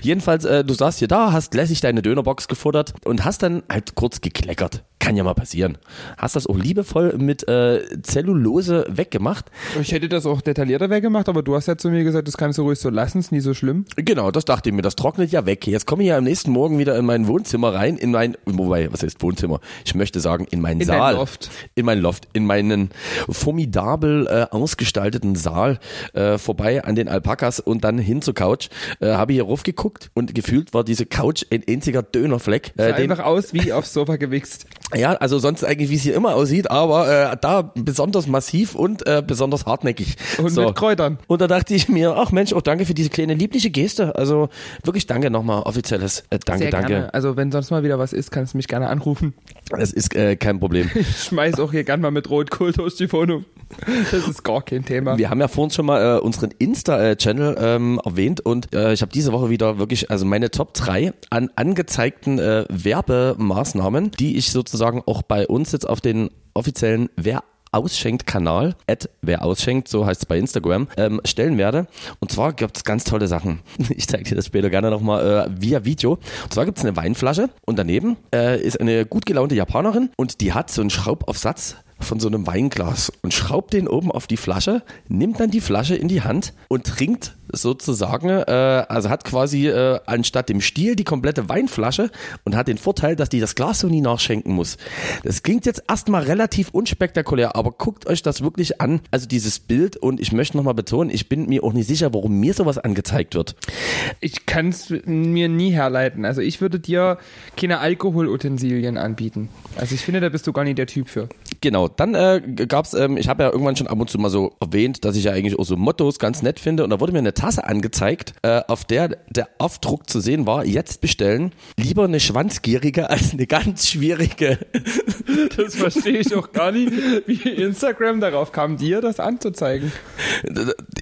[0.00, 3.94] jedenfalls, äh, du saßt hier da, hast lässig deine Dönerbox gefuttert und hast dann halt
[3.96, 4.82] kurz gekleckert.
[5.00, 5.78] Kann ja mal passieren.
[6.18, 9.46] Hast das auch liebevoll mit äh, Zellulose weggemacht.
[9.80, 12.58] Ich hätte das auch detaillierter weggemacht, aber du hast ja zu mir gesagt, das kannst
[12.58, 13.86] du ruhig so lassen, ist nie so schlimm.
[13.96, 15.66] Genau, das dachte ich mir, das trocknet ja weg.
[15.66, 18.92] Jetzt komme ich ja am nächsten Morgen wieder in mein Wohnzimmer rein, in mein, wobei,
[18.92, 19.60] was heißt Wohnzimmer?
[19.84, 21.14] Ich möchte sagen, in meinen In Saal.
[21.14, 21.50] Loft.
[21.74, 22.90] In mein Loft, in meinen
[23.28, 25.80] formidabel äh, ausgestalteten Saal
[26.12, 28.68] äh, vorbei an den Alpakas und dann hin zur Couch.
[29.00, 32.72] Äh, Habe ich hier raufgeguckt und gefühlt war diese Couch ein einziger Dönerfleck.
[32.76, 34.66] Sah Äh, den, einfach aus wie aufs Sofa gewichst.
[34.94, 39.06] Ja, also sonst eigentlich, wie es hier immer aussieht, aber äh, da besonders massiv und
[39.06, 40.16] äh, besonders hartnäckig.
[40.38, 40.66] Und So.
[40.66, 41.18] mit Kräutern.
[41.26, 44.16] Und da dachte ich mir, ach Mensch, auch danke für diese kleine liebliche Geste.
[44.16, 44.48] Also
[44.82, 46.88] wirklich danke nochmal, offizielles äh, Danke, Sehr danke.
[46.88, 47.14] gerne.
[47.14, 49.34] Also wenn sonst mal wieder was ist, kannst du mich gerne anrufen.
[49.78, 50.90] Es ist äh, kein Problem.
[51.00, 53.44] Ich schmeiß auch hier gerne mal mit Rotkohl durch die Wohnung.
[54.10, 55.16] Das ist gar kein Thema.
[55.16, 59.12] Wir haben ja vorhin schon mal äh, unseren Insta-Channel ähm, erwähnt und äh, ich habe
[59.12, 64.79] diese Woche wieder wirklich, also meine Top 3 an angezeigten äh, Werbemaßnahmen, die ich sozusagen
[64.80, 70.22] auch bei uns jetzt auf den offiziellen Wer ausschenkt Kanal, at wer ausschenkt, so heißt
[70.22, 71.86] es bei Instagram, ähm, stellen werde.
[72.18, 73.60] Und zwar gibt es ganz tolle Sachen.
[73.90, 76.18] Ich zeige dir das später gerne nochmal äh, via Video.
[76.44, 80.40] Und zwar gibt es eine Weinflasche und daneben äh, ist eine gut gelaunte Japanerin und
[80.40, 84.36] die hat so einen Schraubaufsatz von so einem Weinglas und schraubt den oben auf die
[84.36, 89.68] Flasche, nimmt dann die Flasche in die Hand und trinkt sozusagen, äh, also hat quasi
[89.68, 92.10] äh, anstatt dem Stiel die komplette Weinflasche
[92.44, 94.76] und hat den Vorteil, dass die das Glas so nie nachschenken muss.
[95.24, 99.96] Das klingt jetzt erstmal relativ unspektakulär, aber guckt euch das wirklich an, also dieses Bild
[99.96, 103.34] und ich möchte nochmal betonen, ich bin mir auch nicht sicher, warum mir sowas angezeigt
[103.34, 103.56] wird.
[104.20, 106.24] Ich kann es mir nie herleiten.
[106.24, 107.18] Also ich würde dir
[107.56, 109.48] keine Alkoholutensilien anbieten.
[109.76, 111.28] Also ich finde, da bist du gar nicht der Typ für.
[111.60, 114.52] Genau, dann äh, gab's, ähm, ich habe ja irgendwann schon ab und zu mal so
[114.60, 117.18] erwähnt, dass ich ja eigentlich auch so Mottos ganz nett finde und da wurde mir
[117.18, 122.20] eine Tasse angezeigt, äh, auf der der Aufdruck zu sehen war, jetzt bestellen, lieber eine
[122.20, 124.58] schwanzgierige als eine ganz schwierige.
[125.56, 126.92] Das verstehe ich auch gar nicht,
[127.26, 129.92] wie Instagram darauf kam, dir das anzuzeigen.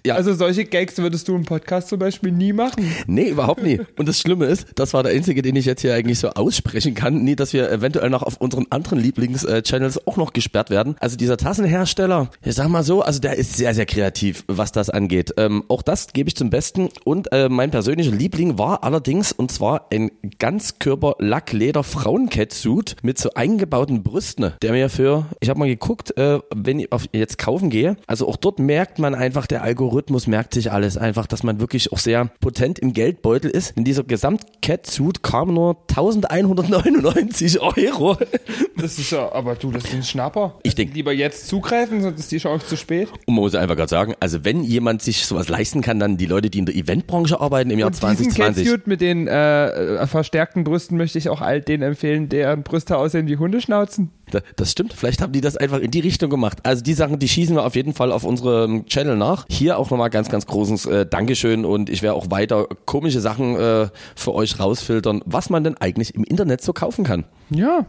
[0.04, 2.92] ja, Also solche Gags würdest du im Podcast zum Beispiel nie machen.
[3.06, 3.80] nee, überhaupt nie.
[3.96, 6.94] Und das Schlimme ist, das war der einzige, den ich jetzt hier eigentlich so aussprechen
[6.94, 10.77] kann, nie, dass wir eventuell noch auf unseren anderen Lieblings-Channels auch noch gesperrt werden.
[11.00, 14.90] Also dieser Tassenhersteller, ich sag mal so, also der ist sehr, sehr kreativ, was das
[14.90, 15.32] angeht.
[15.36, 16.88] Ähm, auch das gebe ich zum Besten.
[17.04, 24.52] Und äh, mein persönlicher Liebling war allerdings, und zwar ein Ganzkörper-Lackleder-Frauencatsuit mit so eingebauten Brüsten,
[24.62, 28.28] der mir für, ich habe mal geguckt, äh, wenn ich auf jetzt kaufen gehe, also
[28.28, 31.98] auch dort merkt man einfach, der Algorithmus merkt sich alles einfach, dass man wirklich auch
[31.98, 33.76] sehr potent im Geldbeutel ist.
[33.76, 38.16] In dieser Gesamt-Catsuit kam nur 1199 Euro.
[38.76, 40.58] Das ist ja, aber du, das ist ein Schnapper.
[40.68, 43.08] Ich denk- Lieber jetzt zugreifen, sonst ist die Chance zu spät.
[43.26, 46.26] Und man muss einfach gerade sagen, also wenn jemand sich sowas leisten kann, dann die
[46.26, 48.64] Leute, die in der Eventbranche arbeiten im Jahr Und diesen 2020.
[48.64, 53.26] Catsuit mit den äh, verstärkten Brüsten möchte ich auch all denen empfehlen, deren Brüste aussehen
[53.28, 54.10] wie Hundeschnauzen.
[54.30, 56.58] Da- Das stimmt, vielleicht haben die das einfach in die Richtung gemacht.
[56.62, 59.46] Also die Sachen, die schießen wir auf jeden Fall auf unserem Channel nach.
[59.48, 63.56] Hier auch nochmal ganz, ganz großes äh, Dankeschön und ich werde auch weiter komische Sachen
[63.56, 67.24] äh, für euch rausfiltern, was man denn eigentlich im Internet so kaufen kann.
[67.50, 67.86] Ja,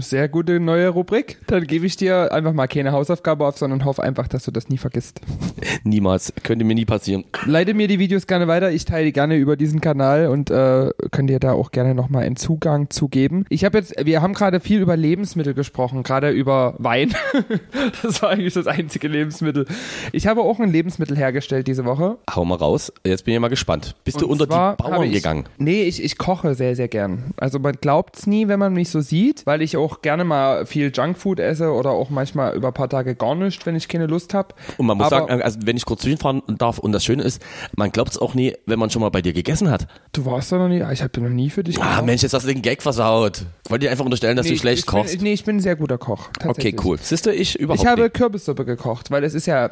[0.00, 1.38] sehr gute neue Rubrik.
[1.46, 4.68] Dann gebe ich dir einfach mal keine Hausaufgabe auf, sondern hoffe einfach, dass du das
[4.68, 5.20] nie vergisst.
[5.84, 7.24] Niemals, könnte mir nie passieren.
[7.46, 8.70] Leite mir die Videos gerne weiter.
[8.70, 12.24] Ich teile die gerne über diesen Kanal und äh, kann dir da auch gerne nochmal
[12.24, 13.46] einen Zugang zu geben.
[13.48, 17.14] Ich habe jetzt, wir haben gerade viel über Lebensmittel gesprochen, gerade über Wein.
[18.02, 19.66] das war eigentlich das einzige Lebensmittel.
[20.12, 22.18] Ich habe auch ein Lebensmittel hergestellt diese Woche.
[22.34, 22.92] Hau mal raus.
[23.06, 23.94] Jetzt bin ich mal gespannt.
[24.04, 25.44] Bist du Und unter zwar die Bauern ich, gegangen?
[25.56, 27.32] Nee, ich, ich koche sehr, sehr gern.
[27.38, 30.66] Also man glaubt es nie, wenn man mich so sieht, weil ich auch gerne mal
[30.66, 34.06] viel Junkfood esse oder auch manchmal über ein paar Tage gar nicht, wenn ich keine
[34.06, 34.54] Lust habe.
[34.78, 37.42] Und man muss Aber sagen, also wenn ich kurz zwischenfahren darf, und das Schöne ist,
[37.76, 39.86] man glaubt es auch nie, wenn man schon mal bei dir gegessen hat.
[40.12, 42.06] Du warst da noch nie, ich habe noch nie für dich Ah, gekocht.
[42.06, 43.44] Mensch, jetzt hast du den Gag versaut.
[43.64, 45.14] Ich wollte dir einfach unterstellen, dass Nee, du schlecht kochst.
[45.14, 46.28] Bin, nee, ich bin ein sehr guter Koch.
[46.44, 46.98] Okay, cool.
[47.00, 48.14] Siehst du, ich überhaupt Ich habe nicht.
[48.14, 49.70] Kürbissuppe gekocht, weil es ist ja,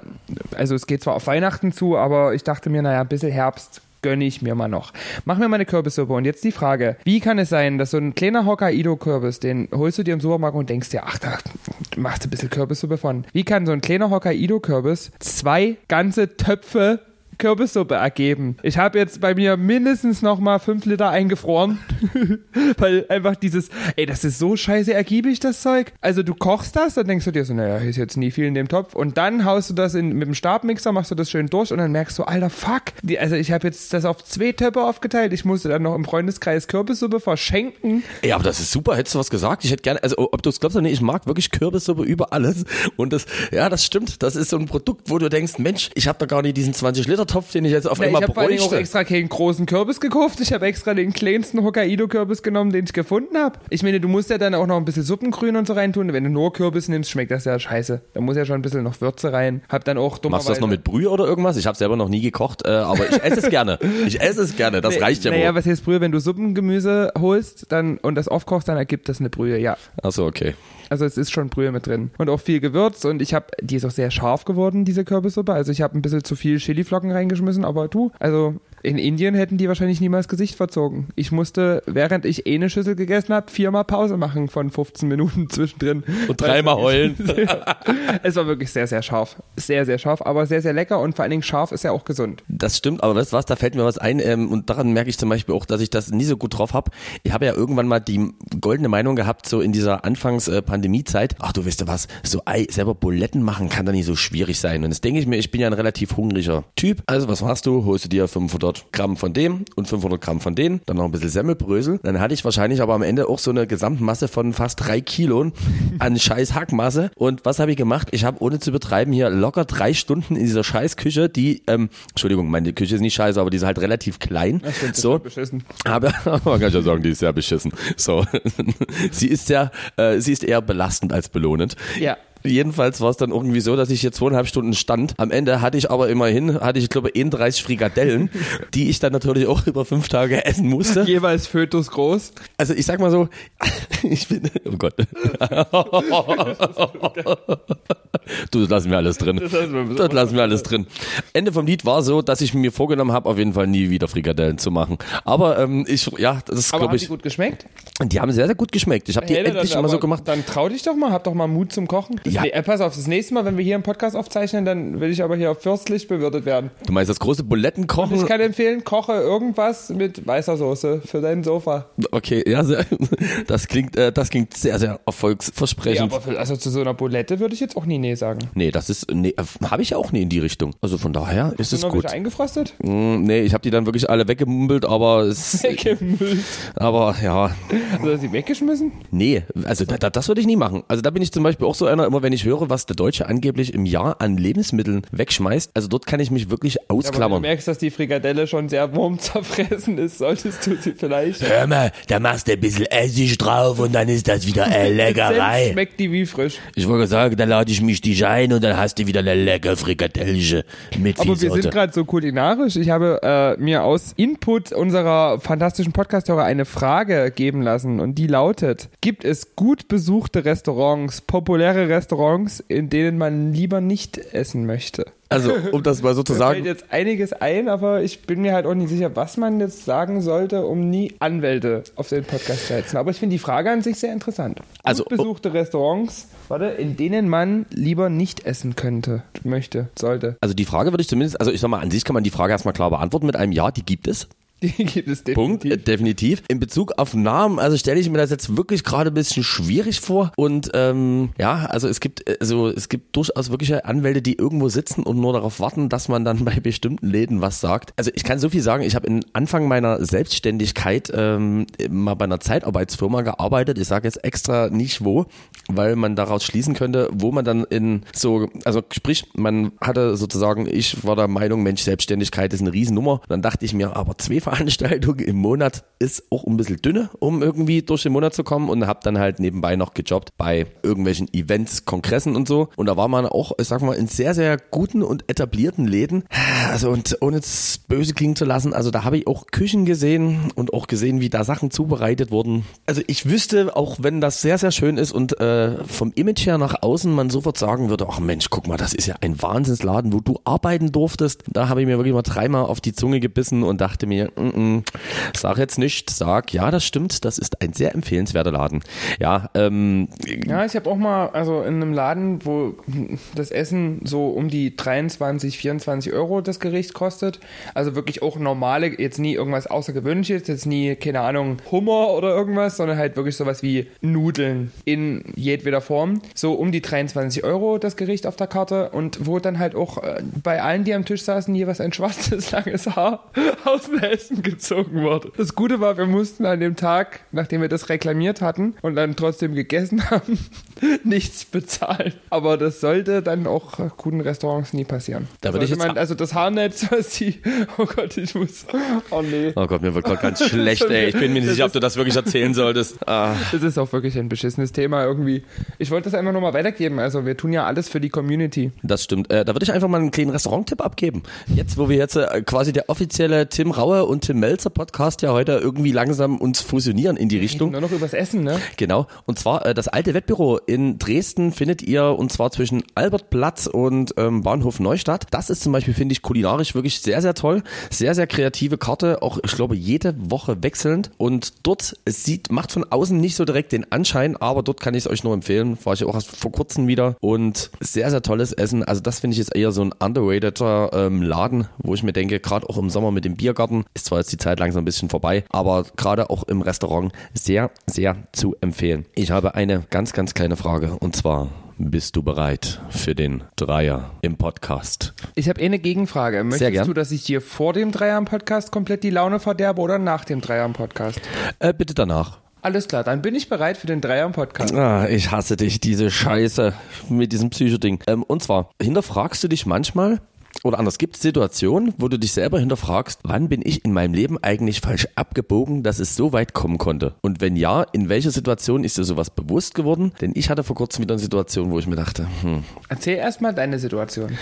[0.56, 3.80] also es geht zwar auf Weihnachten zu, aber ich dachte mir, naja, ein bisschen Herbst
[4.02, 4.92] gönne ich mir mal noch.
[5.24, 7.98] Mach mir mal eine Kürbissuppe und jetzt die Frage, wie kann es sein, dass so
[7.98, 11.38] ein kleiner Hokkaido-Kürbis, den holst du dir im Supermarkt und denkst dir, ach, da
[11.96, 13.24] machst du ein bisschen Kürbissuppe von.
[13.32, 17.00] Wie kann so ein kleiner Hokkaido-Kürbis zwei ganze Töpfe
[17.40, 18.56] Kürbissuppe ergeben.
[18.62, 21.78] Ich habe jetzt bei mir mindestens noch mal fünf Liter eingefroren,
[22.78, 25.92] weil einfach dieses, ey, das ist so scheiße ergiebig, das Zeug.
[26.00, 28.54] Also du kochst das, dann denkst du dir so, naja, ist jetzt nie viel in
[28.54, 31.46] dem Topf und dann haust du das in, mit dem Stabmixer, machst du das schön
[31.48, 32.82] durch und dann merkst du, alter, fuck.
[33.02, 35.32] Die, also ich habe jetzt das auf zwei Töpfe aufgeteilt.
[35.32, 38.02] Ich musste dann noch im Freundeskreis Kürbissuppe verschenken.
[38.22, 38.96] Ja, aber das ist super.
[38.96, 39.64] Hättest du was gesagt?
[39.64, 42.32] Ich hätte gerne, also ob du es glaubst oder nicht, ich mag wirklich Kürbissuppe über
[42.32, 42.64] alles.
[42.96, 44.22] Und das, ja, das stimmt.
[44.22, 46.74] Das ist so ein Produkt, wo du denkst, Mensch, ich habe da gar nicht diesen
[47.30, 48.80] 20-Liter-Topf, den ich jetzt auf Na, ich einmal habe vor allen Dingen auch bräuchte.
[48.80, 50.40] extra keinen großen Kürbis gekauft.
[50.40, 53.58] Ich habe extra den kleinsten Hokkaido-Kürbis genommen, den ich gefunden habe.
[53.70, 56.12] Ich meine, du musst ja dann auch noch ein bisschen Suppengrün und so reintun.
[56.12, 58.00] Wenn du nur Kürbis nimmst, schmeckt das ja scheiße.
[58.14, 59.62] Da muss ja schon ein bisschen noch Würze rein.
[59.68, 60.38] Hab dann auch dummerweise...
[60.40, 61.56] Machst du das noch mit Brühe oder irgendwas?
[61.56, 63.78] Ich habe selber noch nie gekocht, äh, aber ich esse es gerne.
[64.06, 64.80] Ich esse es gerne.
[64.80, 65.56] Das reicht ja Naja, wohl.
[65.56, 66.00] was heißt Brühe?
[66.00, 69.76] Wenn du Suppengemüse holst dann, und das aufkochst, dann ergibt das eine Brühe, ja.
[70.02, 70.54] Achso, okay.
[70.90, 72.10] Also es ist schon Brühe mit drin.
[72.18, 73.04] Und auch viel Gewürz.
[73.04, 75.52] Und ich habe, die ist auch sehr scharf geworden, diese Kürbissuppe.
[75.52, 79.58] Also ich habe ein bisschen zu viel Chiliflocken reingeschmissen, aber du, also in Indien hätten
[79.58, 81.08] die wahrscheinlich niemals Gesicht verzogen.
[81.16, 85.50] Ich musste, während ich eh eine Schüssel gegessen habe, viermal Pause machen von 15 Minuten
[85.50, 86.02] zwischendrin.
[86.28, 87.16] Und dreimal heulen.
[88.22, 89.42] es war wirklich sehr, sehr scharf.
[89.56, 91.00] Sehr, sehr scharf, aber sehr, sehr lecker.
[91.00, 92.42] Und vor allen Dingen scharf ist ja auch gesund.
[92.48, 95.10] Das stimmt, aber weißt du was, da fällt mir was ein ähm, und daran merke
[95.10, 96.90] ich zum Beispiel auch, dass ich das nie so gut drauf habe.
[97.22, 101.66] Ich habe ja irgendwann mal die goldene Meinung gehabt, so in dieser Anfangs-Pandemie-Zeit, ach du
[101.66, 104.84] weißt du was, so Ei, selber Buletten machen kann da nicht so schwierig sein.
[104.84, 107.02] Und jetzt denke ich mir, ich bin ja ein relativ hungriger Typ.
[107.06, 107.84] Also was machst du?
[107.84, 111.10] Holst du dir 500 Gramm von dem und 500 Gramm von denen, dann noch ein
[111.10, 112.00] bisschen Semmelbrösel.
[112.02, 115.52] Dann hatte ich wahrscheinlich aber am Ende auch so eine Gesamtmasse von fast drei Kilo
[115.98, 117.10] an scheiß Hackmasse.
[117.16, 118.08] Und was habe ich gemacht?
[118.10, 121.88] Ich habe ohne zu betreiben hier locker drei Stunden in dieser scheiß Küche, die, ähm,
[122.10, 124.62] Entschuldigung, meine Küche ist nicht scheiße, aber die ist halt relativ klein.
[124.92, 125.64] so, Beschissen.
[125.84, 126.12] aber
[126.44, 127.72] man kann ja sagen, die ist sehr beschissen.
[127.96, 128.24] So,
[129.10, 131.76] sie ist sehr, äh, sie ist eher belastend als belohnend.
[131.98, 132.16] Ja.
[132.42, 135.14] Jedenfalls war es dann irgendwie so, dass ich hier zweieinhalb Stunden stand.
[135.18, 138.30] Am Ende hatte ich aber immerhin, hatte ich glaube 31 Frikadellen,
[138.74, 141.02] die ich dann natürlich auch über fünf Tage essen musste.
[141.02, 142.32] Jeweils Fötus groß.
[142.56, 143.28] Also ich sag mal so,
[144.02, 144.94] ich bin, oh Gott.
[148.50, 149.40] Du, das lassen wir alles drin.
[149.96, 150.86] Das lassen wir alles drin.
[151.32, 154.08] Ende vom Lied war so, dass ich mir vorgenommen habe, auf jeden Fall nie wieder
[154.08, 154.98] Frikadellen zu machen.
[155.24, 157.66] Aber ähm, ich, ja, das ist Aber glaube haben die ich, gut geschmeckt?
[158.02, 159.08] die haben sehr, sehr gut geschmeckt.
[159.08, 160.22] Ich habe die endlich dann, mal so gemacht.
[160.26, 162.20] Dann trau dich doch mal, hab doch mal Mut zum Kochen.
[162.32, 162.42] Ja.
[162.42, 165.10] Nee, äh, pass auf, das nächste Mal, wenn wir hier einen Podcast aufzeichnen, dann will
[165.10, 166.70] ich aber hier fürstlich bewirtet werden.
[166.86, 168.16] Du meinst das große Bulettenkochen?
[168.16, 171.86] Ich kann empfehlen, koche irgendwas mit weißer Soße für dein Sofa.
[172.12, 172.84] Okay, ja, sehr,
[173.46, 176.12] das klingt, äh, das klingt sehr, sehr Ja, erfolgsversprechend.
[176.12, 178.40] aber für, also zu so einer Bulette würde ich jetzt auch nie Nee sagen.
[178.54, 179.34] nee, das ist, nee,
[179.70, 180.74] habe ich auch nie in die Richtung.
[180.80, 182.04] Also von daher ist es Sind noch gut.
[182.04, 182.74] welche eingefrostet?
[182.82, 186.38] Mm, Nee, ich habe die dann wirklich alle weggemumbelt, aber es, Weggemüllt.
[186.76, 187.50] aber ja,
[187.92, 188.92] Hast du sie weggeschmissen?
[189.10, 190.82] nee, also da, da, das würde ich nie machen.
[190.88, 192.96] Also da bin ich zum Beispiel auch so einer, immer wenn ich höre, was der
[192.96, 196.96] Deutsche angeblich im Jahr an Lebensmitteln wegschmeißt, also dort kann ich mich wirklich Aber wenn
[197.02, 197.42] du ausklammern.
[197.42, 201.42] merkst, dass die Frikadelle schon sehr wurmzerfressen ist, solltest du sie vielleicht.
[201.42, 204.90] Hör mal, da machst du ein bisschen Essig drauf und dann ist das wieder eine
[204.94, 205.70] Leckerei.
[205.72, 206.58] schmeckt die wie frisch.
[206.74, 209.34] Ich wollte sagen, da lade ich mich dich ein und dann hast du wieder eine
[209.34, 210.64] lecker Frikadellche
[210.98, 212.76] mit Aber wir sind gerade so kulinarisch.
[212.76, 218.26] Ich habe äh, mir aus Input unserer fantastischen Podcast-Hörer eine Frage geben lassen und die
[218.26, 222.09] lautet: Gibt es gut besuchte Restaurants, populäre Restaurants,
[222.60, 225.06] in denen man lieber nicht essen möchte?
[225.28, 228.42] Also, um das mal so zu Mir fällt sagen, jetzt einiges ein, aber ich bin
[228.42, 232.24] mir halt auch nicht sicher, was man jetzt sagen sollte, um nie Anwälte auf den
[232.24, 232.96] Podcast zu setzen.
[232.96, 234.60] Aber ich finde die Frage an sich sehr interessant.
[234.82, 240.36] Also, Gut besuchte Restaurants, warte, in denen man lieber nicht essen könnte, möchte, sollte.
[240.40, 242.30] also die Frage würde ich zumindest, also ich sag mal, an sich kann man die
[242.30, 244.28] Frage erstmal klar beantworten mit einem Ja, die gibt es.
[244.62, 245.34] Die gibt es definitiv.
[245.34, 246.42] Punkt, äh, definitiv.
[246.48, 250.00] In Bezug auf Namen, also stelle ich mir das jetzt wirklich gerade ein bisschen schwierig
[250.00, 250.32] vor.
[250.36, 255.02] Und ähm, ja, also es gibt also es gibt durchaus wirkliche Anwälte, die irgendwo sitzen
[255.02, 257.92] und nur darauf warten, dass man dann bei bestimmten Läden was sagt.
[257.96, 262.24] Also ich kann so viel sagen, ich habe in Anfang meiner Selbstständigkeit ähm, mal bei
[262.24, 263.78] einer Zeitarbeitsfirma gearbeitet.
[263.78, 265.26] Ich sage jetzt extra nicht wo,
[265.68, 270.66] weil man daraus schließen könnte, wo man dann in so, also sprich, man hatte sozusagen,
[270.66, 273.20] ich war der Meinung, Mensch, Selbstständigkeit ist eine Riesennummer.
[273.28, 277.42] Dann dachte ich mir, aber zwei Veranstaltungen im Monat ist auch ein bisschen dünne, um
[277.42, 281.32] irgendwie durch den Monat zu kommen und habe dann halt nebenbei noch gejobbt bei irgendwelchen
[281.32, 282.68] Events, Kongressen und so.
[282.74, 286.24] Und da war man auch, ich sag mal, in sehr, sehr guten und etablierten Läden.
[286.70, 290.50] Also und ohne es böse klingen zu lassen, also da habe ich auch Küchen gesehen
[290.56, 292.64] und auch gesehen, wie da Sachen zubereitet wurden.
[292.86, 296.58] Also ich wüsste, auch wenn das sehr, sehr schön ist und äh, vom Image her
[296.58, 300.12] nach außen man sofort sagen würde, ach Mensch, guck mal, das ist ja ein Wahnsinnsladen,
[300.12, 301.44] wo du arbeiten durftest.
[301.46, 304.84] Da habe ich mir wirklich mal dreimal auf die Zunge gebissen und dachte mir, mm
[305.36, 308.82] sag jetzt nicht, sag, ja, das stimmt, das ist ein sehr empfehlenswerter Laden.
[309.18, 310.08] Ja, ähm,
[310.46, 312.74] Ja, ich habe auch mal, also in einem Laden, wo
[313.34, 317.40] das Essen so um die 23, 24 Euro das Gericht kostet.
[317.74, 322.76] Also wirklich auch normale, jetzt nie irgendwas Außergewöhnliches, jetzt nie, keine Ahnung, Hummer oder irgendwas,
[322.76, 326.20] sondern halt wirklich sowas wie Nudeln in jedweder Form.
[326.34, 330.02] So um die 23 Euro das Gericht auf der Karte und wo dann halt auch
[330.02, 333.30] äh, bei allen, die am Tisch saßen, jeweils ein schwarzes, langes Haar
[333.64, 333.90] aus
[334.30, 335.32] Essen gezogen wurde.
[335.36, 339.16] Das Gute war, wir mussten an dem Tag, nachdem wir das reklamiert hatten und dann
[339.16, 340.38] trotzdem gegessen haben,
[341.04, 342.12] nichts bezahlen.
[342.30, 345.28] Aber das sollte dann auch guten Restaurants nie passieren.
[345.40, 347.40] Da würde ich Sollte jetzt- man, also das Haarnetz, was die,
[347.78, 348.66] oh Gott, ich muss,
[349.10, 349.52] oh nee.
[349.56, 351.06] Oh Gott, mir wird gerade ganz schlecht, ey.
[351.08, 352.96] Ich bin mir nicht sicher, ob du das wirklich erzählen solltest.
[353.06, 353.34] Ah.
[353.52, 355.44] Das ist auch wirklich ein beschissenes Thema irgendwie.
[355.78, 356.98] Ich wollte das einfach nur mal weitergeben.
[356.98, 358.72] Also wir tun ja alles für die Community.
[358.82, 359.30] Das stimmt.
[359.30, 361.22] Äh, da würde ich einfach mal einen kleinen Restaurant-Tipp abgeben.
[361.54, 365.32] Jetzt, wo wir jetzt äh, quasi der offizielle Tim Raue und Tim Melzer Podcast ja
[365.32, 367.72] heute irgendwie langsam uns fusionieren in die Richtung.
[367.72, 368.58] Nur noch übers Essen, ne?
[368.76, 369.06] Genau.
[369.26, 374.14] Und zwar äh, das alte Wettbüro in Dresden findet ihr und zwar zwischen Albertplatz und
[374.16, 375.26] ähm, Bahnhof Neustadt.
[375.32, 377.64] Das ist zum Beispiel, finde ich, kulinarisch wirklich sehr, sehr toll.
[377.90, 379.20] Sehr, sehr kreative Karte.
[379.20, 381.10] Auch, ich glaube, jede Woche wechselnd.
[381.18, 384.94] Und dort, es sieht, macht von außen nicht so direkt den Anschein, aber dort kann
[384.94, 385.76] ich es euch nur empfehlen.
[385.82, 387.16] War ich auch erst vor kurzem wieder.
[387.20, 388.84] Und sehr, sehr tolles Essen.
[388.84, 392.38] Also das finde ich jetzt eher so ein underrateder ähm, Laden, wo ich mir denke,
[392.38, 395.08] gerade auch im Sommer mit dem Biergarten, ist zwar jetzt die Zeit langsam ein bisschen
[395.08, 399.04] vorbei, aber gerade auch im Restaurant sehr, sehr zu empfehlen.
[399.16, 401.48] Ich habe eine ganz, ganz kleine Frage und zwar,
[401.78, 405.14] bist du bereit für den Dreier im Podcast?
[405.34, 406.44] Ich habe eh eine Gegenfrage.
[406.44, 410.42] Möchtest du, dass ich dir vor dem Dreier-Podcast komplett die Laune verderbe oder nach dem
[410.42, 411.18] Dreier-Podcast?
[411.60, 412.40] Äh, bitte danach.
[412.60, 414.74] Alles klar, dann bin ich bereit für den Dreier-Podcast.
[414.74, 416.74] Ah, ich hasse dich, diese Scheiße
[417.08, 418.00] mit diesem Psychoding.
[418.06, 420.20] Ähm, und zwar, hinterfragst du dich manchmal,
[420.62, 424.14] oder anders, gibt es Situationen, wo du dich selber hinterfragst, wann bin ich in meinem
[424.14, 427.14] Leben eigentlich falsch abgebogen, dass es so weit kommen konnte?
[427.22, 430.12] Und wenn ja, in welcher Situation ist dir sowas bewusst geworden?
[430.20, 433.54] Denn ich hatte vor kurzem wieder eine Situation, wo ich mir dachte, hm, Erzähl erstmal
[433.54, 434.36] deine Situation.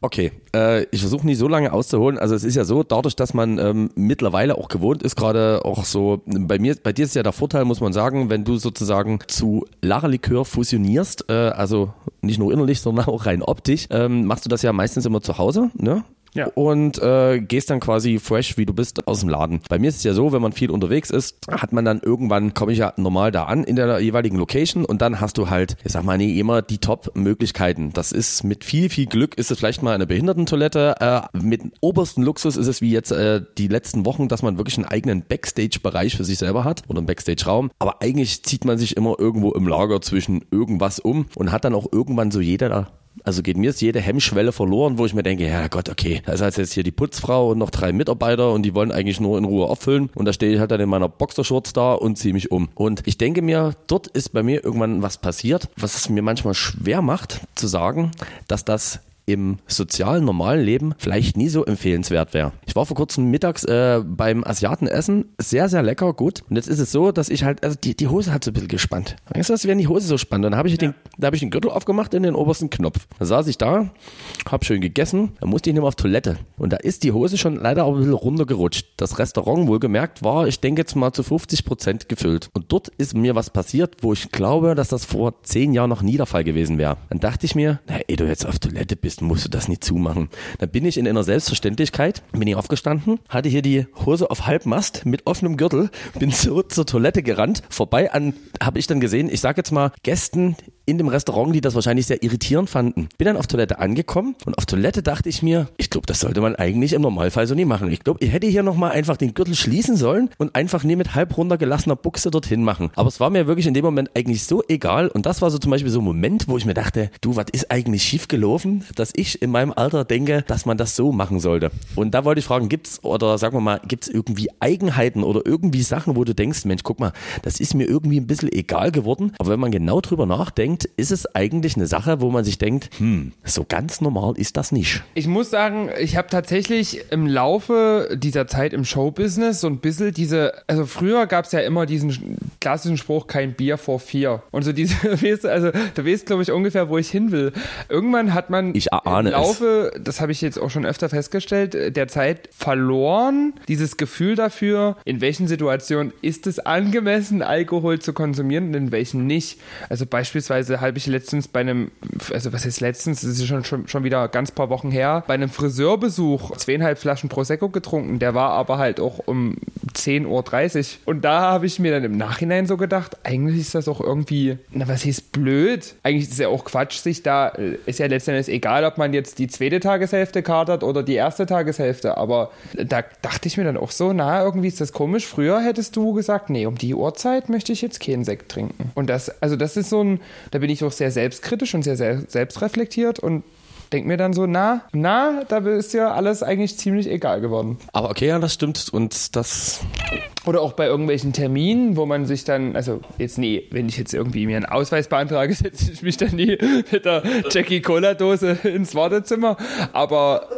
[0.00, 2.18] Okay, äh, ich versuche nicht so lange auszuholen.
[2.18, 5.84] Also es ist ja so, dadurch, dass man ähm, mittlerweile auch gewohnt ist, gerade auch
[5.84, 9.20] so, bei mir, bei dir ist ja der Vorteil, muss man sagen, wenn du sozusagen
[9.26, 11.92] zu Lara-Likör fusionierst, äh, also
[12.22, 15.38] nicht nur innerlich, sondern auch rein optisch, ähm, machst du das ja meistens immer zu
[15.38, 16.04] Hause, ne?
[16.34, 16.46] Ja.
[16.54, 19.60] Und äh, gehst dann quasi fresh, wie du bist, aus dem Laden.
[19.68, 22.54] Bei mir ist es ja so, wenn man viel unterwegs ist, hat man dann irgendwann,
[22.54, 25.76] komme ich ja normal da an in der jeweiligen Location und dann hast du halt,
[25.84, 27.92] ich sag mal, nee, immer die Top-Möglichkeiten.
[27.92, 30.94] Das ist mit viel, viel Glück ist es vielleicht mal eine Behindertentoilette.
[31.00, 34.76] Äh, mit obersten Luxus ist es wie jetzt äh, die letzten Wochen, dass man wirklich
[34.78, 37.70] einen eigenen Backstage-Bereich für sich selber hat oder einen Backstage-Raum.
[37.78, 41.74] Aber eigentlich zieht man sich immer irgendwo im Lager zwischen irgendwas um und hat dann
[41.74, 42.88] auch irgendwann so jeder da
[43.24, 46.32] also geht mir ist jede Hemmschwelle verloren, wo ich mir denke, ja Gott, okay, da
[46.32, 49.38] ist halt jetzt hier die Putzfrau und noch drei Mitarbeiter und die wollen eigentlich nur
[49.38, 52.34] in Ruhe auffüllen und da stehe ich halt dann in meiner Boxershorts da und ziehe
[52.34, 52.68] mich um.
[52.74, 56.54] Und ich denke mir, dort ist bei mir irgendwann was passiert, was es mir manchmal
[56.54, 58.12] schwer macht zu sagen,
[58.48, 59.00] dass das
[59.32, 62.52] im sozialen, normalen Leben vielleicht nie so empfehlenswert wäre.
[62.66, 66.42] Ich war vor kurzem mittags äh, beim Asiaten essen, sehr, sehr lecker, gut.
[66.48, 68.54] Und jetzt ist es so, dass ich halt, also die, die Hose hat so ein
[68.54, 69.16] bisschen gespannt.
[69.28, 70.46] Weißt du, als wäre die Hose so spannend.
[70.46, 73.06] Dann habe ich, den, da hab ich den Gürtel aufgemacht in den obersten Knopf.
[73.18, 73.90] Da saß ich da,
[74.50, 76.38] habe schön gegessen, dann musste ich nicht mehr auf Toilette.
[76.56, 78.86] Und da ist die Hose schon leider auch ein bisschen runtergerutscht.
[78.96, 82.50] Das Restaurant, wohlgemerkt, war, ich denke jetzt mal zu 50 Prozent gefüllt.
[82.52, 86.02] Und dort ist mir was passiert, wo ich glaube, dass das vor zehn Jahren noch
[86.02, 86.96] nie der Fall gewesen wäre.
[87.08, 89.84] Dann dachte ich mir, na, ehe du jetzt auf Toilette bist, musst du das nicht
[89.84, 90.28] zumachen.
[90.58, 95.06] Dann bin ich in einer Selbstverständlichkeit, bin ich aufgestanden, hatte hier die Hose auf Halbmast
[95.06, 99.40] mit offenem Gürtel, bin so zur Toilette gerannt, vorbei an, habe ich dann gesehen, ich
[99.40, 100.56] sag jetzt mal, Gästen
[100.90, 103.08] in dem Restaurant, die das wahrscheinlich sehr irritierend fanden.
[103.16, 106.40] Bin dann auf Toilette angekommen und auf Toilette dachte ich mir, ich glaube, das sollte
[106.40, 107.90] man eigentlich im Normalfall so nie machen.
[107.90, 111.14] Ich glaube, ich hätte hier nochmal einfach den Gürtel schließen sollen und einfach nie mit
[111.14, 112.90] halb runtergelassener Buchse dorthin machen.
[112.96, 115.58] Aber es war mir wirklich in dem Moment eigentlich so egal und das war so
[115.58, 119.12] zum Beispiel so ein Moment, wo ich mir dachte, du, was ist eigentlich schiefgelaufen, dass
[119.14, 121.70] ich in meinem Alter denke, dass man das so machen sollte.
[121.94, 125.82] Und da wollte ich fragen, gibt's oder sagen wir mal, gibt's irgendwie Eigenheiten oder irgendwie
[125.82, 127.12] Sachen, wo du denkst, Mensch, guck mal,
[127.42, 129.32] das ist mir irgendwie ein bisschen egal geworden.
[129.38, 132.90] Aber wenn man genau drüber nachdenkt, ist es eigentlich eine Sache, wo man sich denkt,
[132.98, 135.02] hm, so ganz normal ist das nicht.
[135.14, 140.12] Ich muss sagen, ich habe tatsächlich im Laufe dieser Zeit im Showbusiness so ein bisschen
[140.12, 144.42] diese, also früher gab es ja immer diesen klassischen Spruch, kein Bier vor vier.
[144.50, 144.94] Und so diese,
[145.50, 147.52] also du weißt, glaube ich, ungefähr, wo ich hin will.
[147.88, 150.02] Irgendwann hat man ich ahne im Laufe, es.
[150.02, 155.20] das habe ich jetzt auch schon öfter festgestellt, der Zeit verloren, dieses Gefühl dafür, in
[155.20, 159.60] welchen Situationen ist es angemessen, Alkohol zu konsumieren und in welchen nicht.
[159.88, 161.90] Also beispielsweise habe ich letztens bei einem,
[162.32, 165.34] also was ist letztens, das ist schon, schon, schon wieder ganz paar Wochen her, bei
[165.34, 168.18] einem Friseurbesuch zweieinhalb Flaschen Prosecco getrunken.
[168.18, 169.56] Der war aber halt auch um
[169.94, 170.84] 10.30 Uhr.
[171.06, 174.58] Und da habe ich mir dann im Nachhinein so gedacht, eigentlich ist das auch irgendwie,
[174.70, 175.94] na was hieß blöd?
[176.02, 177.48] Eigentlich ist es ja auch Quatsch, sich da,
[177.86, 182.16] ist ja letztendlich egal, ob man jetzt die zweite Tageshälfte katert oder die erste Tageshälfte.
[182.16, 185.26] Aber da dachte ich mir dann auch so, na, irgendwie ist das komisch.
[185.26, 188.90] Früher hättest du gesagt, nee, um die Uhrzeit möchte ich jetzt keinen Sekt trinken.
[188.94, 191.96] Und das, also das ist so ein, da bin ich auch sehr selbstkritisch und sehr,
[191.96, 193.44] sehr selbstreflektiert und
[193.90, 197.78] denke mir dann so, na, na, da ist ja alles eigentlich ziemlich egal geworden.
[197.92, 199.80] Aber okay, ja, das stimmt und das...
[200.46, 204.14] Oder auch bei irgendwelchen Terminen, wo man sich dann, also jetzt nee, wenn ich jetzt
[204.14, 206.56] irgendwie mir einen Ausweis beantrage, setze ich mich dann nie
[206.90, 209.56] mit der Jackie Cola Dose ins Wartezimmer.
[209.92, 210.48] Aber,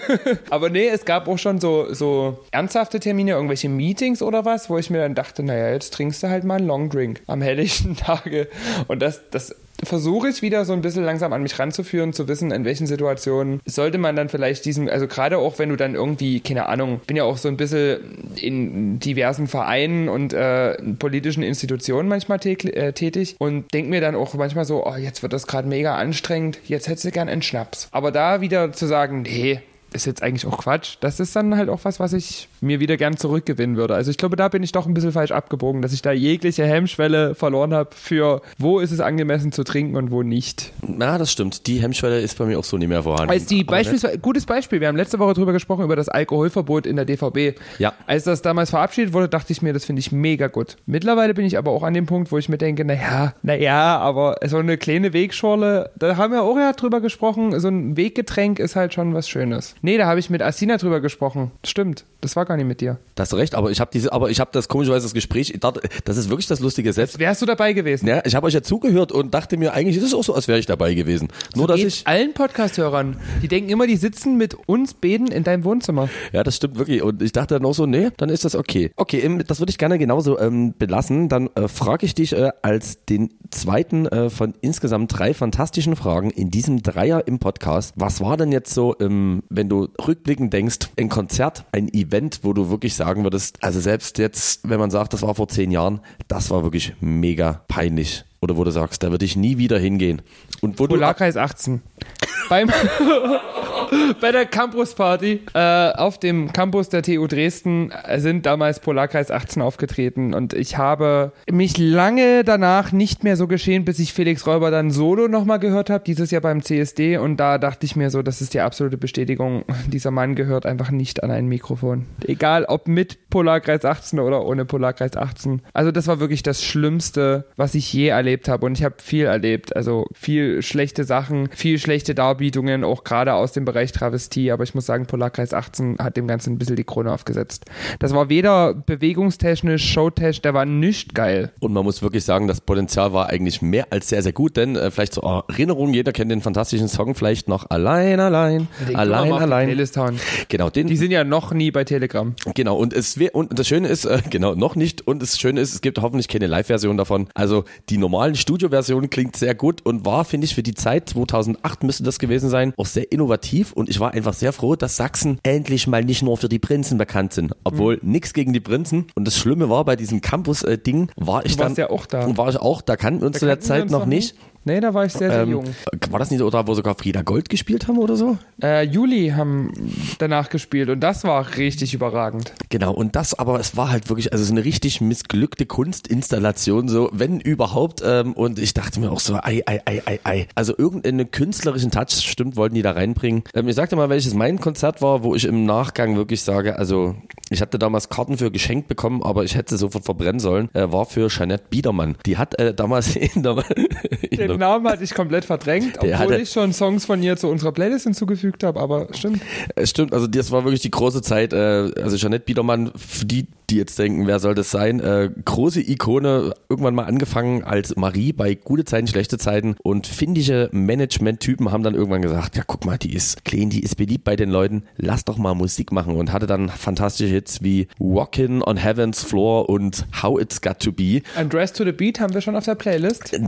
[0.50, 4.76] aber nee, es gab auch schon so, so ernsthafte Termine, irgendwelche Meetings oder was, wo
[4.76, 7.96] ich mir dann dachte, naja, jetzt trinkst du halt mal einen Long Drink am helllichten
[7.96, 8.48] Tage.
[8.88, 9.54] Und das, das
[9.84, 13.60] versuche ich wieder so ein bisschen langsam an mich ranzuführen, zu wissen, in welchen Situationen
[13.64, 17.16] sollte man dann vielleicht diesen, also gerade auch wenn du dann irgendwie, keine Ahnung, bin
[17.16, 23.36] ja auch so ein bisschen in diversen Vereinen und äh, politischen Institutionen manchmal äh, tätig
[23.38, 26.88] und denke mir dann auch manchmal so, oh, jetzt wird das gerade mega anstrengend, jetzt
[26.88, 27.88] hättest du gern einen Schnaps.
[27.92, 29.60] Aber da wieder zu sagen, nee,
[29.92, 30.96] ist jetzt eigentlich auch Quatsch.
[31.00, 33.94] Das ist dann halt auch was, was ich mir wieder gern zurückgewinnen würde.
[33.94, 36.64] Also ich glaube, da bin ich doch ein bisschen falsch abgebogen, dass ich da jegliche
[36.64, 40.72] Hemmschwelle verloren habe für wo ist es angemessen zu trinken und wo nicht.
[40.86, 41.66] Na, das stimmt.
[41.66, 43.30] Die Hemmschwelle ist bei mir auch so nicht mehr vorhanden.
[43.30, 46.96] Als die beispielsweise, gutes Beispiel, wir haben letzte Woche drüber gesprochen, über das Alkoholverbot in
[46.96, 47.58] der DVB.
[47.78, 47.94] Ja.
[48.06, 50.76] Als das damals verabschiedet wurde, dachte ich mir, das finde ich mega gut.
[50.86, 54.36] Mittlerweile bin ich aber auch an dem Punkt, wo ich mir denke, naja, naja, aber
[54.46, 58.76] so eine kleine Wegschorle, da haben wir auch ja drüber gesprochen, so ein Weggetränk ist
[58.76, 59.74] halt schon was Schönes.
[59.82, 61.50] Nee, da habe ich mit Asina drüber gesprochen.
[61.64, 62.98] Stimmt, das war gar nicht mit dir.
[63.14, 65.56] Da hast du recht, aber ich habe diese, aber ich habe das komischerweise das Gespräch,
[65.58, 67.18] dachte, das ist wirklich das Lustige selbst.
[67.18, 68.06] Wärst du dabei gewesen?
[68.06, 70.48] Ja, ich habe euch ja zugehört und dachte mir, eigentlich ist es auch so, als
[70.48, 71.28] wäre ich dabei gewesen.
[71.54, 75.44] Nur so dass ich allen Podcast-Hörern, die denken immer, die sitzen mit uns beten in
[75.44, 76.10] deinem Wohnzimmer.
[76.32, 77.02] Ja, das stimmt wirklich.
[77.02, 78.90] Und ich dachte dann auch so, nee, dann ist das okay.
[78.96, 81.30] Okay, das würde ich gerne genauso ähm, belassen.
[81.30, 86.30] Dann äh, frage ich dich äh, als den zweiten äh, von insgesamt drei fantastischen Fragen
[86.30, 87.94] in diesem Dreier im Podcast.
[87.96, 92.52] Was war denn jetzt so, ähm, wenn du rückblickend denkst, ein Konzert, ein Event, wo
[92.52, 96.00] du wirklich sagen würdest, also selbst jetzt, wenn man sagt, das war vor zehn Jahren,
[96.28, 98.24] das war wirklich mega peinlich.
[98.42, 100.22] Oder wo du sagst, da würde ich nie wieder hingehen.
[100.62, 101.82] Und wo Polarkreis du 18.
[102.48, 102.68] Beim
[104.20, 109.62] bei der Campus Party äh, auf dem Campus der TU Dresden sind damals Polarkreis 18
[109.62, 114.70] aufgetreten und ich habe mich lange danach nicht mehr so geschehen, bis ich Felix Räuber
[114.70, 118.22] dann solo nochmal gehört habe, dieses Jahr beim CSD und da dachte ich mir so,
[118.22, 122.06] das ist die absolute Bestätigung, dieser Mann gehört einfach nicht an ein Mikrofon.
[122.26, 125.62] Egal ob mit Polarkreis 18 oder ohne Polarkreis 18.
[125.72, 129.26] Also das war wirklich das Schlimmste, was ich je erlebt habe und ich habe viel
[129.26, 134.64] erlebt, also viel schlechte Sachen, viel schlechte Darbietungen, auch gerade aus dem Bereich Travestie, aber
[134.64, 137.64] ich muss sagen, Polarkreis 18 hat dem Ganzen ein bisschen die Krone aufgesetzt.
[137.98, 141.52] Das war weder bewegungstechnisch, showtechnisch, der war nicht geil.
[141.60, 144.76] Und man muss wirklich sagen, das Potenzial war eigentlich mehr als sehr, sehr gut, denn
[144.76, 149.32] äh, vielleicht zur Erinnerung, jeder kennt den fantastischen Song vielleicht noch Allein, allein, den allein,
[149.32, 150.18] allein.
[150.48, 150.86] Genau, den.
[150.86, 152.34] Die sind ja noch nie bei Telegram.
[152.54, 155.74] Genau, und es und das Schöne ist, äh, genau, noch nicht, und das Schöne ist,
[155.74, 157.28] es gibt hoffentlich keine Live-Version davon.
[157.34, 161.84] Also die normalen Studio-Versionen klingt sehr gut und war, finde ich, für die Zeit, 2008
[161.84, 165.38] müsste das gewesen sein, auch sehr innovativ und ich war einfach sehr froh, dass Sachsen
[165.42, 167.54] endlich mal nicht nur für die Prinzen bekannt sind.
[167.64, 168.12] Obwohl mhm.
[168.12, 169.06] nichts gegen die Prinzen.
[169.14, 171.74] Und das Schlimme war, bei diesem Campus-Ding war ich du dann.
[171.76, 172.36] ja auch da.
[172.36, 174.34] War ich auch, da kannten wir uns da zu der Zeit uns noch nicht.
[174.34, 174.49] nicht.
[174.64, 175.64] Nee, da war ich sehr, sehr Ähm, jung.
[176.10, 178.36] war das nicht so, da wo sogar Frieda Gold gespielt haben oder so?
[178.62, 179.72] Äh, Juli haben
[180.18, 182.52] danach gespielt und das war richtig überragend.
[182.68, 187.08] Genau, und das aber, es war halt wirklich, also so eine richtig missglückte Kunstinstallation, so,
[187.12, 188.02] wenn überhaupt.
[188.04, 190.46] Ähm, und ich dachte mir auch so, ei, ei, ei, ei, ei.
[190.54, 193.44] Also irgendeinen künstlerischen Touch, stimmt, wollten die da reinbringen.
[193.54, 197.14] Ähm, ich sagte mal, welches mein Konzert war, wo ich im Nachgang wirklich sage, also
[197.48, 200.92] ich hatte damals Karten für geschenkt bekommen, aber ich hätte sie sofort verbrennen sollen, äh,
[200.92, 202.16] war für Jeanette Biedermann.
[202.26, 203.64] Die hat äh, damals in der,
[204.30, 207.36] in Den der Namen hatte ich komplett verdrängt, obwohl hatte- ich schon Songs von ihr
[207.36, 209.42] zu unserer Playlist hinzugefügt habe, aber stimmt.
[209.76, 211.52] Es stimmt, also das war wirklich die große Zeit.
[211.52, 215.00] Äh, also Jeanette Biedermann, für die, die jetzt denken, wer soll das sein?
[215.00, 220.68] Äh, große Ikone, irgendwann mal angefangen als Marie bei gute Zeiten, schlechte Zeiten und findige
[220.72, 224.34] Management-Typen haben dann irgendwann gesagt, ja guck mal, die ist clean, die ist beliebt bei
[224.36, 228.76] den Leuten, lass doch mal Musik machen und hatte dann fantastische Hits wie Walkin' on
[228.76, 231.22] Heaven's Floor und How It's Got to Be.
[231.36, 233.38] And Dress to the Beat haben wir schon auf der Playlist.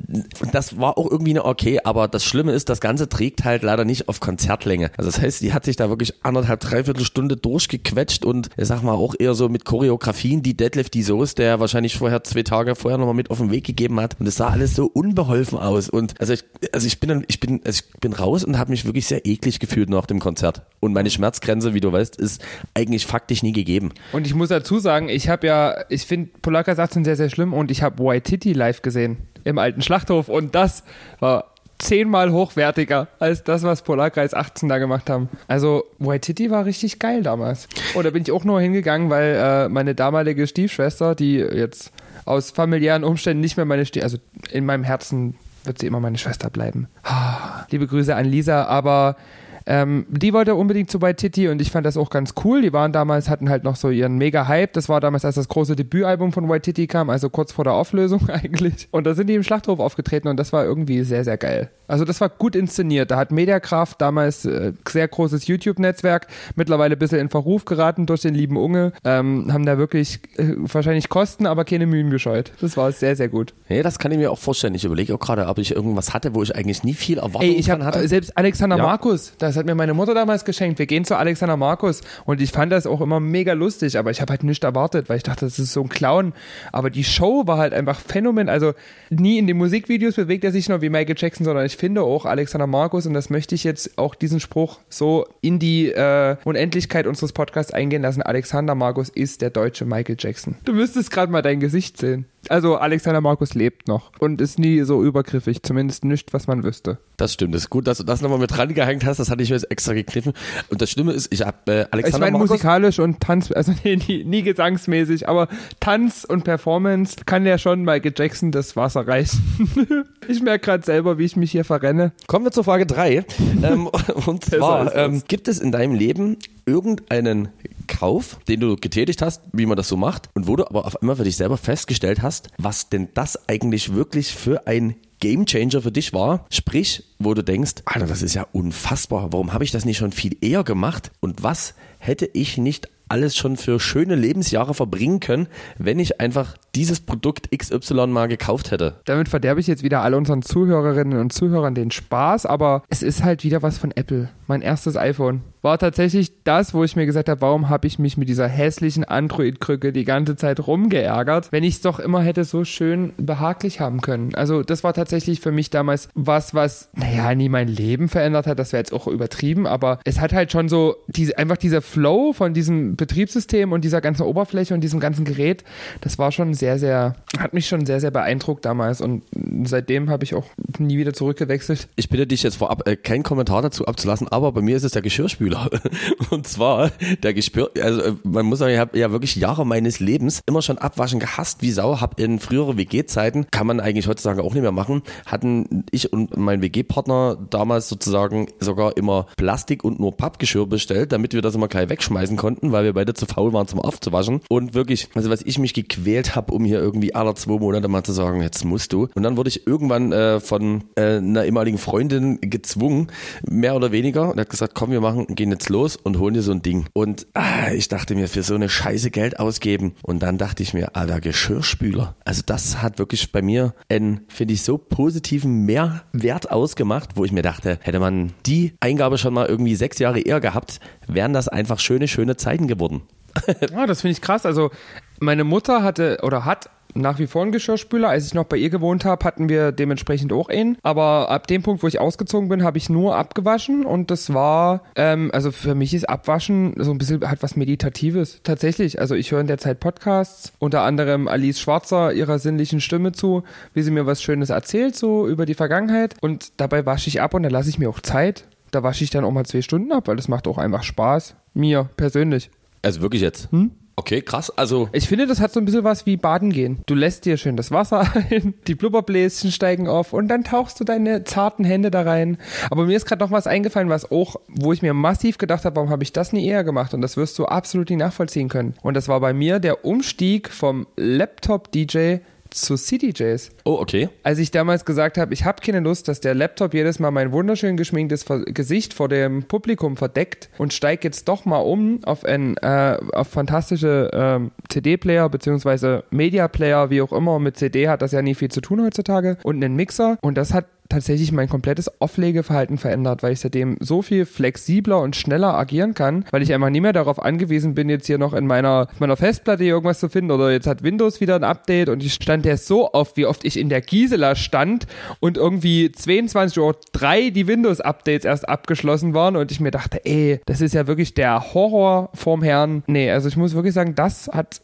[0.52, 3.84] Das war auch irgendwie eine okay, aber das Schlimme ist, das Ganze trägt halt leider
[3.84, 4.90] nicht auf Konzertlänge.
[4.96, 8.82] Also das heißt, die hat sich da wirklich anderthalb, dreiviertel Stunde durchgequetscht und ich sag
[8.82, 12.74] mal auch eher so mit Choreografien, die Deadlift die Soße, der wahrscheinlich vorher zwei Tage
[12.74, 14.16] vorher nochmal mit auf den Weg gegeben hat.
[14.20, 15.88] Und es sah alles so unbeholfen aus.
[15.88, 18.70] Und also ich, also ich bin dann, ich bin, also ich bin raus und habe
[18.70, 20.62] mich wirklich sehr eklig gefühlt nach dem Konzert.
[20.80, 22.42] Und meine Schmerzgrenze, wie du weißt, ist
[22.74, 23.90] eigentlich faktisch nie gegeben.
[24.12, 27.52] Und ich muss dazu sagen, ich habe ja, ich finde Polaka 18 sehr, sehr schlimm
[27.52, 30.82] und ich habe Waititi live gesehen im alten Schlachthof und das
[31.20, 35.28] war zehnmal hochwertiger als das, was Polarkreis 18 da gemacht haben.
[35.48, 37.68] Also Waititi war richtig geil damals.
[37.94, 41.90] Und da bin ich auch nur hingegangen, weil äh, meine damalige Stiefschwester, die jetzt
[42.24, 45.34] aus familiären Umständen nicht mehr meine Stiefschwester, also in meinem Herzen
[45.64, 46.88] wird sie immer meine Schwester bleiben.
[47.02, 49.16] Ah, Liebe Grüße an Lisa, aber
[49.66, 52.62] ähm, die wollte unbedingt zu bei Titi und ich fand das auch ganz cool.
[52.62, 54.72] Die waren damals, hatten halt noch so ihren Mega-Hype.
[54.72, 57.74] Das war damals, als das große Debütalbum von White Titi kam, also kurz vor der
[57.74, 58.88] Auflösung eigentlich.
[58.90, 61.70] Und da sind die im Schlachthof aufgetreten und das war irgendwie sehr, sehr geil.
[61.88, 63.10] Also das war gut inszeniert.
[63.10, 68.22] Da hat Mediakraft damals äh, sehr großes YouTube-Netzwerk, mittlerweile ein bisschen in Verruf geraten durch
[68.22, 72.52] den lieben Unge, ähm, haben da wirklich äh, wahrscheinlich Kosten, aber keine Mühen gescheut.
[72.60, 73.54] Das war sehr, sehr gut.
[73.68, 74.74] Nee, das kann ich mir auch vorstellen.
[74.74, 77.56] Ich überlege auch gerade, ob ich irgendwas hatte, wo ich eigentlich nie viel Erwartung Ey,
[77.56, 78.08] ich hatte.
[78.08, 78.82] selbst Alexander Ja.
[78.84, 80.78] Markus, das hat mir meine Mutter damals geschenkt.
[80.78, 84.20] Wir gehen zu Alexander Markus und ich fand das auch immer mega lustig, aber ich
[84.20, 86.32] habe halt nichts erwartet, weil ich dachte, das ist so ein Clown.
[86.72, 88.48] Aber die Show war halt einfach Phänomen.
[88.48, 88.74] Also
[89.10, 92.26] nie in den Musikvideos bewegt er sich nur wie Michael Jackson, sondern ich finde auch
[92.26, 97.06] Alexander Markus und das möchte ich jetzt auch diesen Spruch so in die äh, Unendlichkeit
[97.06, 98.22] unseres Podcasts eingehen lassen.
[98.22, 100.56] Alexander Markus ist der deutsche Michael Jackson.
[100.64, 102.26] Du müsstest gerade mal dein Gesicht sehen.
[102.48, 106.98] Also Alexander Markus lebt noch und ist nie so übergriffig, zumindest nicht, was man wüsste.
[107.16, 109.42] Das stimmt, das ist gut, dass du das nochmal mit dran gehängt hast, das hatte
[109.42, 110.32] ich mir jetzt extra gekniffen.
[110.68, 113.72] Und das Schlimme ist, ich habe äh, Ich Alexander meine Markus, musikalisch und Tanz, also
[113.84, 119.06] nee, nie, nie gesangsmäßig, aber Tanz und Performance kann ja schon Michael Jackson das Wasser
[119.06, 119.40] reichen.
[120.28, 122.12] ich merke gerade selber, wie ich mich hier verrenne.
[122.26, 123.24] Kommen wir zur Frage drei.
[123.62, 123.88] ähm,
[124.26, 127.48] und zwar, ähm, gibt es in deinem Leben irgendeinen
[127.92, 131.00] Kauf, den du getätigt hast, wie man das so macht, und wo du aber auf
[131.00, 135.92] einmal für dich selber festgestellt hast, was denn das eigentlich wirklich für ein Gamechanger für
[135.92, 136.46] dich war?
[136.50, 140.10] Sprich, wo du denkst, Alter, das ist ja unfassbar, warum habe ich das nicht schon
[140.10, 141.12] viel eher gemacht?
[141.20, 146.56] Und was hätte ich nicht alles schon für schöne Lebensjahre verbringen können, wenn ich einfach
[146.74, 149.00] dieses Produkt XY mal gekauft hätte?
[149.04, 153.22] Damit verderbe ich jetzt wieder all unseren Zuhörerinnen und Zuhörern den Spaß, aber es ist
[153.22, 154.30] halt wieder was von Apple.
[154.46, 158.16] Mein erstes iPhone war tatsächlich das, wo ich mir gesagt habe, warum habe ich mich
[158.16, 162.64] mit dieser hässlichen Android-Krücke die ganze Zeit rumgeärgert, wenn ich es doch immer hätte so
[162.64, 164.34] schön behaglich haben können.
[164.34, 168.58] Also das war tatsächlich für mich damals was, was, naja, nie mein Leben verändert hat,
[168.58, 172.32] das wäre jetzt auch übertrieben, aber es hat halt schon so diese, einfach dieser Flow
[172.32, 175.62] von diesem Betriebssystem und dieser ganzen Oberfläche und diesem ganzen Gerät,
[176.00, 179.22] das war schon sehr, sehr, hat mich schon sehr, sehr beeindruckt damals und
[179.64, 180.46] seitdem habe ich auch
[180.78, 181.88] nie wieder zurückgewechselt.
[181.94, 184.92] Ich bitte dich jetzt vorab, äh, keinen Kommentar dazu abzulassen, aber bei mir ist es
[184.92, 185.51] der Geschirrspüler.
[186.30, 186.90] Und zwar
[187.22, 190.62] der Geschirr, also äh, man muss sagen, ich habe ja wirklich Jahre meines Lebens immer
[190.62, 194.62] schon abwaschen gehasst wie Sau, hab in frühere WG-Zeiten, kann man eigentlich heutzutage auch nicht
[194.62, 200.66] mehr machen, hatten ich und mein WG-Partner damals sozusagen sogar immer Plastik und nur Pappgeschirr
[200.66, 203.80] bestellt, damit wir das immer gleich wegschmeißen konnten, weil wir beide zu faul waren zum
[203.80, 204.40] aufzuwaschen.
[204.48, 208.02] Und wirklich, also was ich mich gequält habe, um hier irgendwie alle zwei Monate mal
[208.02, 209.08] zu sagen, jetzt musst du.
[209.14, 213.08] Und dann wurde ich irgendwann äh, von äh, einer ehemaligen Freundin gezwungen,
[213.48, 216.42] mehr oder weniger, und hat gesagt, komm, wir machen, gehen jetzt los und holen dir
[216.42, 216.86] so ein Ding.
[216.92, 219.96] Und ah, ich dachte mir, für so eine Scheiße Geld ausgeben.
[220.02, 222.14] Und dann dachte ich mir, alter Geschirrspüler.
[222.24, 227.32] Also das hat wirklich bei mir einen, finde ich, so positiven Mehrwert ausgemacht, wo ich
[227.32, 230.78] mir dachte, hätte man die Eingabe schon mal irgendwie sechs Jahre eher gehabt,
[231.08, 233.02] wären das einfach schöne, schöne Zeiten geworden.
[233.74, 234.46] Ah, das finde ich krass.
[234.46, 234.70] Also
[235.18, 238.08] meine Mutter hatte oder hat nach wie vor einen Geschirrspüler.
[238.08, 240.76] Als ich noch bei ihr gewohnt habe, hatten wir dementsprechend auch einen.
[240.82, 244.82] Aber ab dem Punkt, wo ich ausgezogen bin, habe ich nur abgewaschen und das war,
[244.96, 248.40] ähm, also für mich ist Abwaschen so ein bisschen hat was Meditatives.
[248.42, 249.00] Tatsächlich.
[249.00, 253.42] Also ich höre in der Zeit Podcasts, unter anderem Alice Schwarzer ihrer sinnlichen Stimme zu,
[253.74, 256.14] wie sie mir was Schönes erzählt, so über die Vergangenheit.
[256.20, 258.44] Und dabei wasche ich ab und da lasse ich mir auch Zeit.
[258.70, 261.36] Da wasche ich dann auch mal zwei Stunden ab, weil das macht auch einfach Spaß.
[261.54, 262.50] Mir persönlich.
[262.80, 263.52] Also wirklich jetzt?
[263.52, 263.70] Hm?
[264.02, 264.50] Okay, krass.
[264.58, 266.80] Also ich finde, das hat so ein bisschen was wie Baden gehen.
[266.86, 268.00] Du lässt dir schön das Wasser
[268.30, 272.36] ein, die Blubberbläschen steigen auf und dann tauchst du deine zarten Hände da rein.
[272.68, 275.76] Aber mir ist gerade noch was eingefallen, was auch, wo ich mir massiv gedacht habe,
[275.76, 276.94] warum habe ich das nie eher gemacht?
[276.94, 278.74] Und das wirst du absolut nicht nachvollziehen können.
[278.82, 282.16] Und das war bei mir der Umstieg vom Laptop-DJ
[282.54, 283.50] zu CDJs.
[283.64, 284.08] Oh, okay.
[284.22, 287.32] Als ich damals gesagt habe, ich habe keine Lust, dass der Laptop jedes Mal mein
[287.32, 292.56] wunderschön geschminktes Gesicht vor dem Publikum verdeckt und steige jetzt doch mal um auf ein
[292.58, 297.38] äh, auf fantastische ähm, CD-Player beziehungsweise Media-Player, wie auch immer.
[297.38, 300.52] Mit CD hat das ja nie viel zu tun heutzutage und einen Mixer und das
[300.52, 305.94] hat tatsächlich mein komplettes Auflegeverhalten verändert, weil ich seitdem so viel flexibler und schneller agieren
[305.94, 309.16] kann, weil ich einfach nie mehr darauf angewiesen bin, jetzt hier noch in meiner, meiner
[309.16, 312.56] Festplatte irgendwas zu finden oder jetzt hat Windows wieder ein Update und ich stand der
[312.56, 314.86] so oft, wie oft ich in der Gisela stand
[315.20, 316.76] und irgendwie 22 Uhr
[317.32, 321.54] die Windows-Updates erst abgeschlossen waren und ich mir dachte, ey, das ist ja wirklich der
[321.54, 322.82] Horror vorm Herrn.
[322.86, 324.62] Nee, also ich muss wirklich sagen, das hat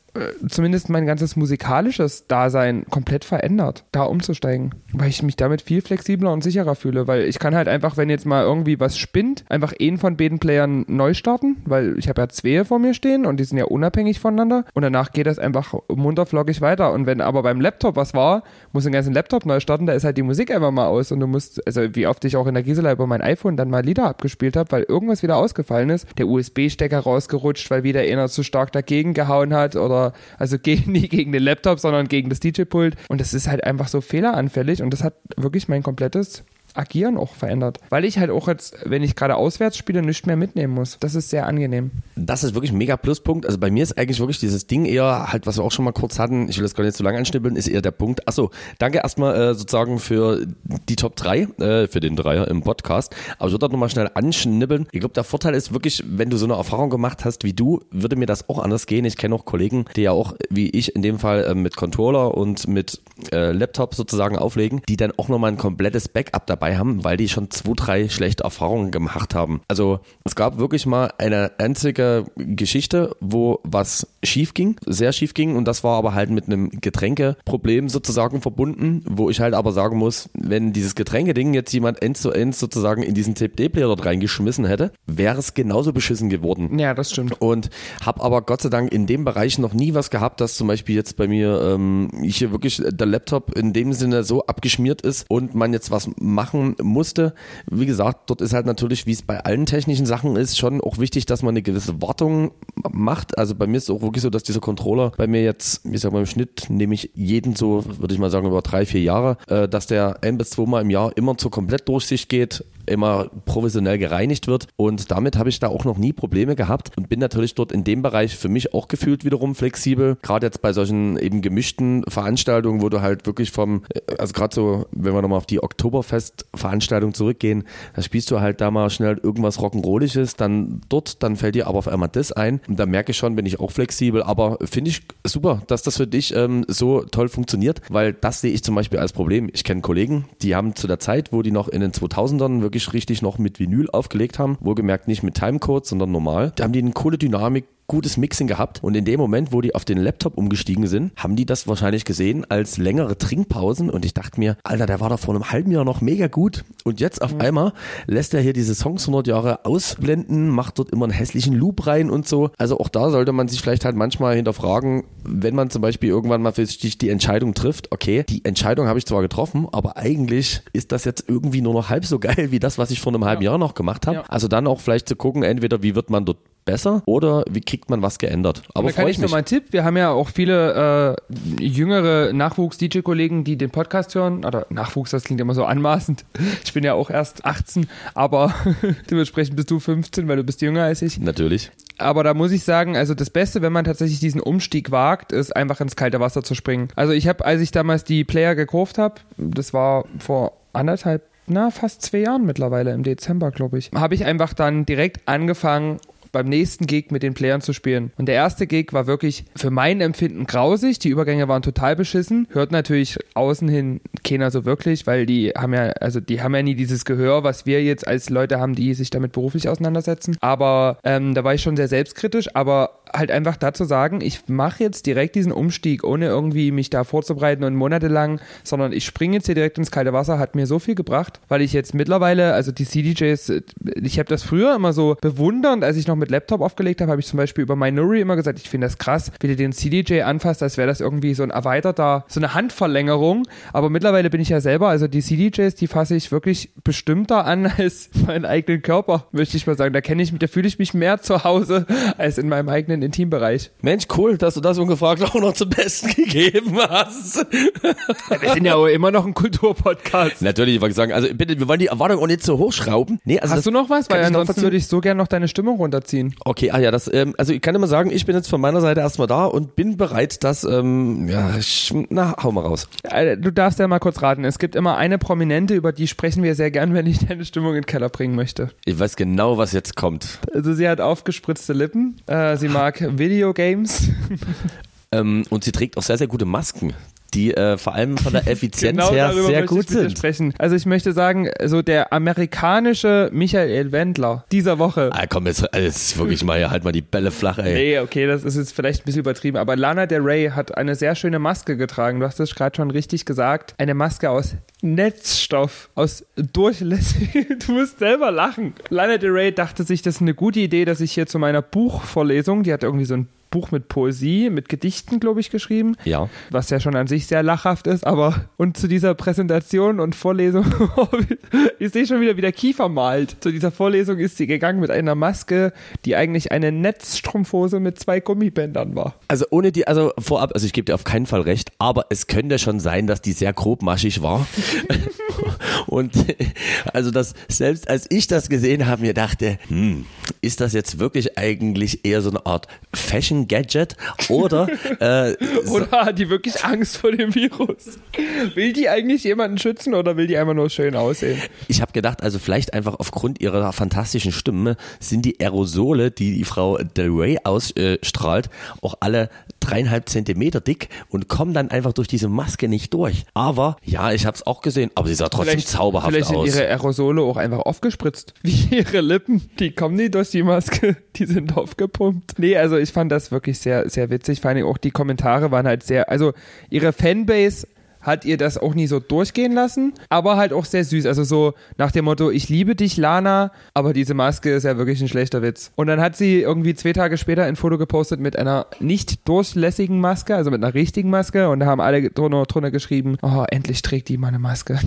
[0.49, 6.33] zumindest mein ganzes musikalisches Dasein komplett verändert, da umzusteigen, weil ich mich damit viel flexibler
[6.33, 9.73] und sicherer fühle, weil ich kann halt einfach, wenn jetzt mal irgendwie was spinnt, einfach
[9.81, 13.39] einen von beiden Playern neu starten, weil ich habe ja zwei vor mir stehen und
[13.39, 14.65] die sind ja unabhängig voneinander.
[14.75, 16.93] Und danach geht das einfach munterflockig weiter.
[16.93, 18.43] Und wenn aber beim Laptop was war,
[18.73, 21.13] muss den ganzen Laptop neu starten, da ist halt die Musik einfach mal aus.
[21.13, 23.71] Und du musst, also wie oft ich auch in der Gisela über mein iPhone dann
[23.71, 28.29] mal Lieder abgespielt habe, weil irgendwas wieder ausgefallen ist, der USB-Stecker rausgerutscht, weil wieder einer
[28.29, 30.08] zu stark dagegen gehauen hat oder
[30.39, 32.97] also gegen, nie gegen den Laptop, sondern gegen das DJ-Pult.
[33.09, 36.45] Und das ist halt einfach so fehleranfällig und das hat wirklich mein komplettes
[36.79, 37.79] Agieren auch verändert.
[37.91, 40.99] Weil ich halt auch jetzt, wenn ich gerade auswärts spiele, nichts mehr mitnehmen muss.
[41.01, 41.91] Das ist sehr angenehm.
[42.17, 43.47] Das ist wirklich ein mega Pluspunkt.
[43.47, 45.93] Also bei mir ist eigentlich wirklich dieses Ding eher, halt, was wir auch schon mal
[45.93, 48.27] kurz hatten, ich will das gar nicht zu lange anschnippeln, ist eher der Punkt.
[48.29, 50.47] Achso, danke erstmal äh, sozusagen für
[50.89, 53.15] die Top 3, äh, für den Dreier im Podcast.
[53.39, 54.87] Aber ich würde da nochmal schnell anschnippeln.
[54.93, 57.81] Ich glaube, der Vorteil ist wirklich, wenn du so eine Erfahrung gemacht hast wie du,
[57.91, 59.05] würde mir das auch anders gehen.
[59.05, 62.35] Ich kenne auch Kollegen, die ja auch, wie ich in dem Fall, äh, mit Controller
[62.37, 63.01] und mit
[63.33, 67.17] äh, Laptop sozusagen auflegen, die dann auch nochmal ein komplettes Backup dabei dabei haben, weil
[67.17, 69.61] die schon zwei, drei schlechte Erfahrungen gemacht haben.
[69.69, 75.57] Also es gab wirklich mal eine einzige Geschichte, wo was schief ging, sehr schief ging
[75.57, 79.97] und das war aber halt mit einem Getränkeproblem sozusagen verbunden, wo ich halt aber sagen
[79.97, 84.67] muss, wenn dieses Getränkeding jetzt jemand eins zu eins sozusagen in diesen TPD-Player dort reingeschmissen
[84.67, 86.79] hätte, wäre es genauso beschissen geworden.
[86.79, 87.41] Ja, das stimmt.
[87.41, 87.71] Und
[88.05, 90.95] habe aber Gott sei Dank in dem Bereich noch nie was gehabt, dass zum Beispiel
[90.95, 95.55] jetzt bei mir ähm, hier wirklich der Laptop in dem Sinne so abgeschmiert ist und
[95.55, 97.35] man jetzt was machen machen musste.
[97.71, 100.99] Wie gesagt, dort ist halt natürlich, wie es bei allen technischen Sachen ist, schon auch
[100.99, 102.53] wichtig, dass man eine gewisse Wartung
[102.91, 103.39] macht.
[103.39, 106.01] Also bei mir ist es auch wirklich so, dass dieser Controller bei mir jetzt, ich
[106.01, 109.03] sag mal im Schnitt, nehme ich jeden so, würde ich mal sagen, über drei, vier
[109.03, 113.99] Jahre, äh, dass der ein bis zweimal im Jahr immer zur Komplettdurchsicht geht, immer professionell
[113.99, 114.69] gereinigt wird.
[114.77, 117.85] Und damit habe ich da auch noch nie Probleme gehabt und bin natürlich dort in
[117.85, 120.17] dem Bereich für mich auch gefühlt wiederum flexibel.
[120.23, 123.83] Gerade jetzt bei solchen eben gemischten Veranstaltungen, wo du halt wirklich vom,
[124.19, 127.65] also gerade so, wenn wir nochmal auf die Oktoberfest-Veranstaltung zurückgehen,
[127.95, 131.79] da spielst du halt da mal schnell irgendwas Rock'n'Rollisches, dann dort, dann fällt dir aber
[131.79, 132.61] auf einmal das ein.
[132.69, 134.23] Und da merke ich schon, bin ich auch flexibel.
[134.23, 138.53] Aber finde ich super, dass das für dich ähm, so toll funktioniert, weil das sehe
[138.53, 139.49] ich zum Beispiel als Problem.
[139.53, 142.78] Ich kenne Kollegen, die haben zu der Zeit, wo die noch in den 2000ern wirklich
[142.79, 144.57] wirklich richtig noch mit Vinyl aufgelegt haben.
[144.61, 146.53] Wohlgemerkt nicht mit Timecode, sondern normal.
[146.55, 149.75] Da haben die eine coole Dynamik, gutes Mixing gehabt und in dem Moment, wo die
[149.75, 154.13] auf den Laptop umgestiegen sind, haben die das wahrscheinlich gesehen als längere Trinkpausen und ich
[154.13, 157.23] dachte mir, Alter, der war da vor einem halben Jahr noch mega gut und jetzt
[157.23, 157.41] auf mhm.
[157.41, 157.73] einmal
[158.07, 162.11] lässt er hier diese Songs 100 Jahre ausblenden, macht dort immer einen hässlichen Loop rein
[162.11, 162.51] und so.
[162.59, 166.43] Also auch da sollte man sich vielleicht halt manchmal hinterfragen, wenn man zum Beispiel irgendwann
[166.43, 170.61] mal für sich die Entscheidung trifft, okay, die Entscheidung habe ich zwar getroffen, aber eigentlich
[170.75, 173.25] ist das jetzt irgendwie nur noch halb so geil wie das, was ich vor einem
[173.25, 173.53] halben ja.
[173.53, 174.19] Jahr noch gemacht habe.
[174.19, 174.25] Ja.
[174.29, 176.39] Also dann auch vielleicht zu gucken, entweder wie wird man dort
[176.69, 178.63] besser oder wie kriegt man was geändert?
[178.75, 179.65] Aber da kann ich, ich nur mal einen Tipp.
[179.71, 184.45] Wir haben ja auch viele äh, jüngere Nachwuchs-DJ-Kollegen, die den Podcast hören.
[184.45, 186.25] Oder Nachwuchs, das klingt immer so anmaßend.
[186.65, 188.55] Ich bin ja auch erst 18, aber
[189.11, 191.19] dementsprechend bist du 15, weil du bist jünger als ich.
[191.19, 191.71] Natürlich.
[191.97, 195.57] Aber da muss ich sagen, also das Beste, wenn man tatsächlich diesen Umstieg wagt, ist
[195.57, 196.89] einfach ins kalte Wasser zu springen.
[196.95, 201.71] Also ich habe, als ich damals die Player gekauft habe, das war vor anderthalb na,
[201.71, 205.99] fast zwei Jahren mittlerweile, im Dezember, glaube ich, habe ich einfach dann direkt angefangen,
[206.33, 208.13] beim nächsten Gig mit den Playern zu spielen.
[208.17, 210.99] Und der erste Gig war wirklich für mein Empfinden grausig.
[210.99, 212.47] Die Übergänge waren total beschissen.
[212.51, 216.63] Hört natürlich außen hin keiner so wirklich, weil die haben ja, also die haben ja
[216.63, 220.37] nie dieses Gehör, was wir jetzt als Leute haben, die sich damit beruflich auseinandersetzen.
[220.41, 224.83] Aber ähm, da war ich schon sehr selbstkritisch, aber halt einfach dazu sagen, ich mache
[224.83, 229.47] jetzt direkt diesen Umstieg, ohne irgendwie mich da vorzubereiten und monatelang, sondern ich springe jetzt
[229.47, 232.73] hier direkt ins kalte Wasser, hat mir so viel gebracht, weil ich jetzt mittlerweile, also
[232.73, 233.63] die CDJs,
[234.01, 237.21] ich habe das früher immer so bewundernd, als ich noch mit Laptop aufgelegt habe, habe
[237.21, 240.23] ich zum Beispiel über Minori immer gesagt, ich finde das krass, wie du den CDJ
[240.23, 244.49] anfasst, als wäre das irgendwie so ein erweiterter, so eine Handverlängerung, aber mittlerweile bin ich
[244.49, 249.27] ja selber, also die CDJs, die fasse ich wirklich bestimmter an als meinen eigenen Körper,
[249.33, 249.93] möchte ich mal sagen.
[249.93, 251.87] Da kenne ich, da fühle ich mich mehr zu Hause
[252.17, 253.71] als in meinem eigenen Intimbereich.
[253.83, 257.47] Mensch, cool, dass du das ungefragt auch noch zum Besten gegeben hast.
[258.31, 260.43] Ja, wir sind ja auch immer noch ein Kulturpodcast.
[260.43, 263.21] Natürlich, ich wollte sagen, also bitte, wir wollen die Erwartung auch nicht so hochschrauben.
[263.25, 264.09] Nee, also Hast du noch was?
[264.11, 266.35] Weil ansonsten würde ich so gern noch deine Stimmung runterziehen.
[266.45, 268.81] Okay, ah ja, das, ähm, also ich kann immer sagen, ich bin jetzt von meiner
[268.81, 272.89] Seite erstmal da und bin bereit, dass, ähm, ja, ich, na, hau mal raus.
[273.05, 274.45] Äh, Du darfst ja mal kurz raten.
[274.45, 277.71] Es gibt immer eine Prominente, über die sprechen wir sehr gern, wenn ich deine Stimmung
[277.71, 278.71] in den Keller bringen möchte.
[278.85, 280.39] Ich weiß genau, was jetzt kommt.
[280.55, 284.09] Also sie hat aufgespritzte Lippen, äh, sie mag Videogames.
[285.11, 286.93] Ähm, und sie trägt auch sehr, sehr gute Masken,
[287.35, 290.13] die äh, vor allem von der Effizienz genau her sehr gut sind.
[290.13, 290.55] Sprechen.
[290.59, 295.11] Also ich möchte sagen, so der amerikanische Michael Wendler dieser Woche.
[295.13, 297.75] Ah, komm, jetzt, jetzt wirklich mal hier, halt mal die Bälle flach, ey.
[297.75, 300.95] Nee, okay, das ist jetzt vielleicht ein bisschen übertrieben, aber Lana Del Rey hat eine
[300.95, 302.21] sehr schöne Maske getragen.
[302.21, 303.75] Du hast es gerade schon richtig gesagt.
[303.79, 307.29] Eine Maske aus Netzstoff, aus durchlässig.
[307.67, 308.75] Du musst selber lachen.
[308.89, 311.63] Lana Del Rey dachte sich, das ist eine gute Idee, dass ich hier zu meiner
[311.63, 315.97] Buchvorlesung, die hat irgendwie so ein Buch mit Poesie, mit Gedichten, glaube ich, geschrieben.
[316.05, 316.29] Ja.
[316.51, 320.67] Was ja schon an sich sehr lachhaft ist, aber und zu dieser Präsentation und Vorlesung,
[321.79, 323.37] ich sehe schon wieder, wie der Kiefer malt.
[323.41, 325.73] Zu dieser Vorlesung ist sie gegangen mit einer Maske,
[326.05, 329.15] die eigentlich eine Netzstrumpfhose mit zwei Gummibändern war.
[329.29, 332.27] Also ohne die, also vorab, also ich gebe dir auf keinen Fall recht, aber es
[332.27, 334.47] könnte schon sein, dass die sehr grobmaschig war.
[335.87, 336.13] Und
[336.93, 340.05] also das, selbst als ich das gesehen habe, mir dachte, hm,
[340.41, 342.67] ist das jetzt wirklich eigentlich eher so eine Art
[343.39, 343.97] Fashion-Gadget
[344.29, 344.69] oder
[345.01, 345.37] äh,
[345.69, 347.99] Oder hat die wirklich Angst vor dem Virus?
[348.55, 351.41] Will die eigentlich jemanden schützen oder will die einfach nur schön aussehen?
[351.69, 356.45] ich habe gedacht, also vielleicht einfach aufgrund ihrer fantastischen Stimme sind die Aerosole, die die
[356.45, 358.51] Frau Del Rey ausstrahlt,
[358.83, 359.31] auch alle
[359.69, 363.25] dreieinhalb Zentimeter dick und kommen dann einfach durch diese Maske nicht durch.
[363.35, 366.51] Aber ja, ich habe es auch gesehen, aber sie sah trotzdem zauberhaft vielleicht aus.
[366.51, 368.35] sind ihre Aerosole auch einfach aufgespritzt.
[368.43, 369.51] Wie ihre Lippen.
[369.59, 370.97] Die kommen nicht durch die Maske.
[371.17, 372.39] Die sind aufgepumpt.
[372.39, 374.41] Nee, also ich fand das wirklich sehr, sehr witzig.
[374.41, 376.33] Vor allem auch die Kommentare waren halt sehr, also
[376.71, 377.67] ihre Fanbase
[378.01, 381.07] hat ihr das auch nie so durchgehen lassen, aber halt auch sehr süß.
[381.07, 385.01] Also so nach dem Motto, ich liebe dich, Lana, aber diese Maske ist ja wirklich
[385.01, 385.71] ein schlechter Witz.
[385.77, 390.01] Und dann hat sie irgendwie zwei Tage später ein Foto gepostet mit einer nicht durchlässigen
[390.01, 393.83] Maske, also mit einer richtigen Maske und da haben alle drunter, drunter geschrieben, oh, endlich
[393.83, 394.79] trägt die mal eine Maske.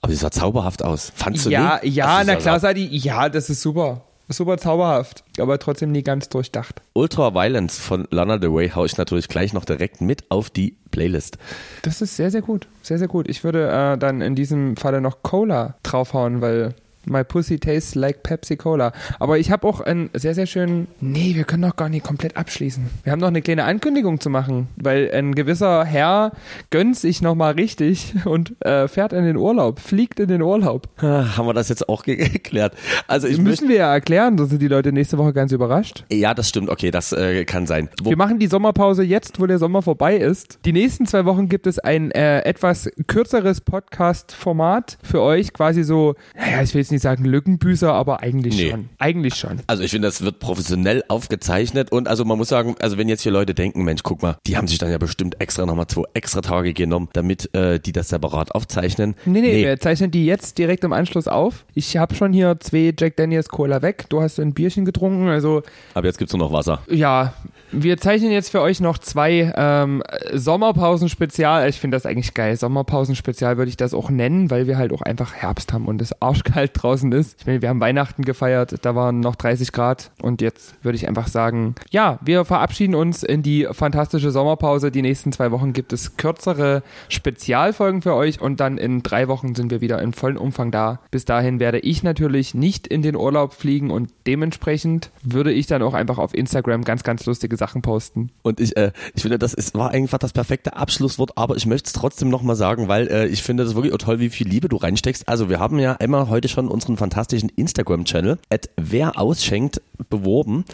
[0.00, 1.12] aber sie sah zauberhaft aus.
[1.14, 1.94] Fandst du Ja, nicht?
[1.96, 4.05] ja, Also, na klar sah- die, ja, das ist super.
[4.28, 6.82] Super zauberhaft, aber trotzdem nie ganz durchdacht.
[6.94, 10.76] Ultra Violence von Lana Del Rey hau ich natürlich gleich noch direkt mit auf die
[10.90, 11.38] Playlist.
[11.82, 12.66] Das ist sehr, sehr gut.
[12.82, 13.28] Sehr, sehr gut.
[13.28, 16.74] Ich würde äh, dann in diesem Falle noch Cola draufhauen, weil
[17.06, 18.92] My Pussy tastes like Pepsi Cola.
[19.18, 20.88] Aber ich habe auch einen sehr, sehr schönen.
[21.00, 22.84] Nee, wir können doch gar nicht komplett abschließen.
[23.04, 26.32] Wir haben noch eine kleine Ankündigung zu machen, weil ein gewisser Herr
[26.70, 30.88] gönnt sich nochmal richtig und äh, fährt in den Urlaub, fliegt in den Urlaub.
[30.98, 32.74] Ah, haben wir das jetzt auch ge- geklärt?
[33.06, 36.04] Also ich Müssen wir ja erklären, sonst sind die Leute nächste Woche ganz überrascht.
[36.10, 37.88] ja, das stimmt, okay, das äh, kann sein.
[38.02, 40.58] Wo, Wir machen die Sommerpause jetzt, wo der Sommer vorbei ist.
[40.64, 45.52] Die nächsten zwei Wochen gibt es ein äh, etwas kürzeres Podcast-Format für euch.
[45.52, 48.70] Quasi so, naja, ich will jetzt nicht sagen Lückenbüßer, aber eigentlich Nee.
[48.70, 48.88] schon.
[48.98, 49.60] Eigentlich schon.
[49.66, 53.22] Also ich finde, das wird professionell aufgezeichnet und also man muss sagen, also wenn jetzt
[53.22, 56.02] hier Leute denken, Mensch, guck mal, die haben sich dann ja bestimmt extra nochmal zwei
[56.14, 59.14] extra Tage genommen, damit äh, die das separat aufzeichnen.
[59.24, 61.64] Nee, nee, wir zeichnen die jetzt direkt im Anschluss auf.
[61.74, 64.06] Ich habe schon hier zwei Jack Daniels Cola weg.
[64.08, 65.62] Du hast ein Bierchen getrunken, also
[65.94, 66.80] aber jetzt gibt's nur noch Wasser.
[66.90, 67.34] ja,
[67.72, 70.02] wir zeichnen jetzt für euch noch zwei ähm,
[70.32, 71.68] Sommerpausen-Spezial.
[71.68, 72.56] Ich finde das eigentlich geil.
[72.56, 76.20] Sommerpausen-Spezial würde ich das auch nennen, weil wir halt auch einfach Herbst haben und es
[76.22, 77.40] arschkalt draußen ist.
[77.40, 81.08] Ich meine, wir haben Weihnachten gefeiert, da waren noch 30 Grad und jetzt würde ich
[81.08, 84.90] einfach sagen, ja, wir verabschieden uns in die fantastische Sommerpause.
[84.90, 89.54] Die nächsten zwei Wochen gibt es kürzere Spezialfolgen für euch und dann in drei Wochen
[89.54, 91.00] sind wir wieder in vollem Umfang da.
[91.10, 95.82] Bis dahin werde ich natürlich nicht in den Urlaub fliegen und dementsprechend würde ich dann
[95.82, 98.30] auch einfach auf Instagram ganz, ganz lustige lustige Sachen posten.
[98.42, 101.88] Und ich, äh, ich finde, das ist, war einfach das perfekte Abschlusswort, aber ich möchte
[101.88, 104.76] es trotzdem nochmal sagen, weil äh, ich finde das wirklich toll, wie viel Liebe du
[104.76, 105.28] reinsteckst.
[105.28, 109.80] Also wir haben ja immer heute schon unseren fantastischen Instagram-Channel, at wer ausschenkt,
[110.10, 110.64] beworben.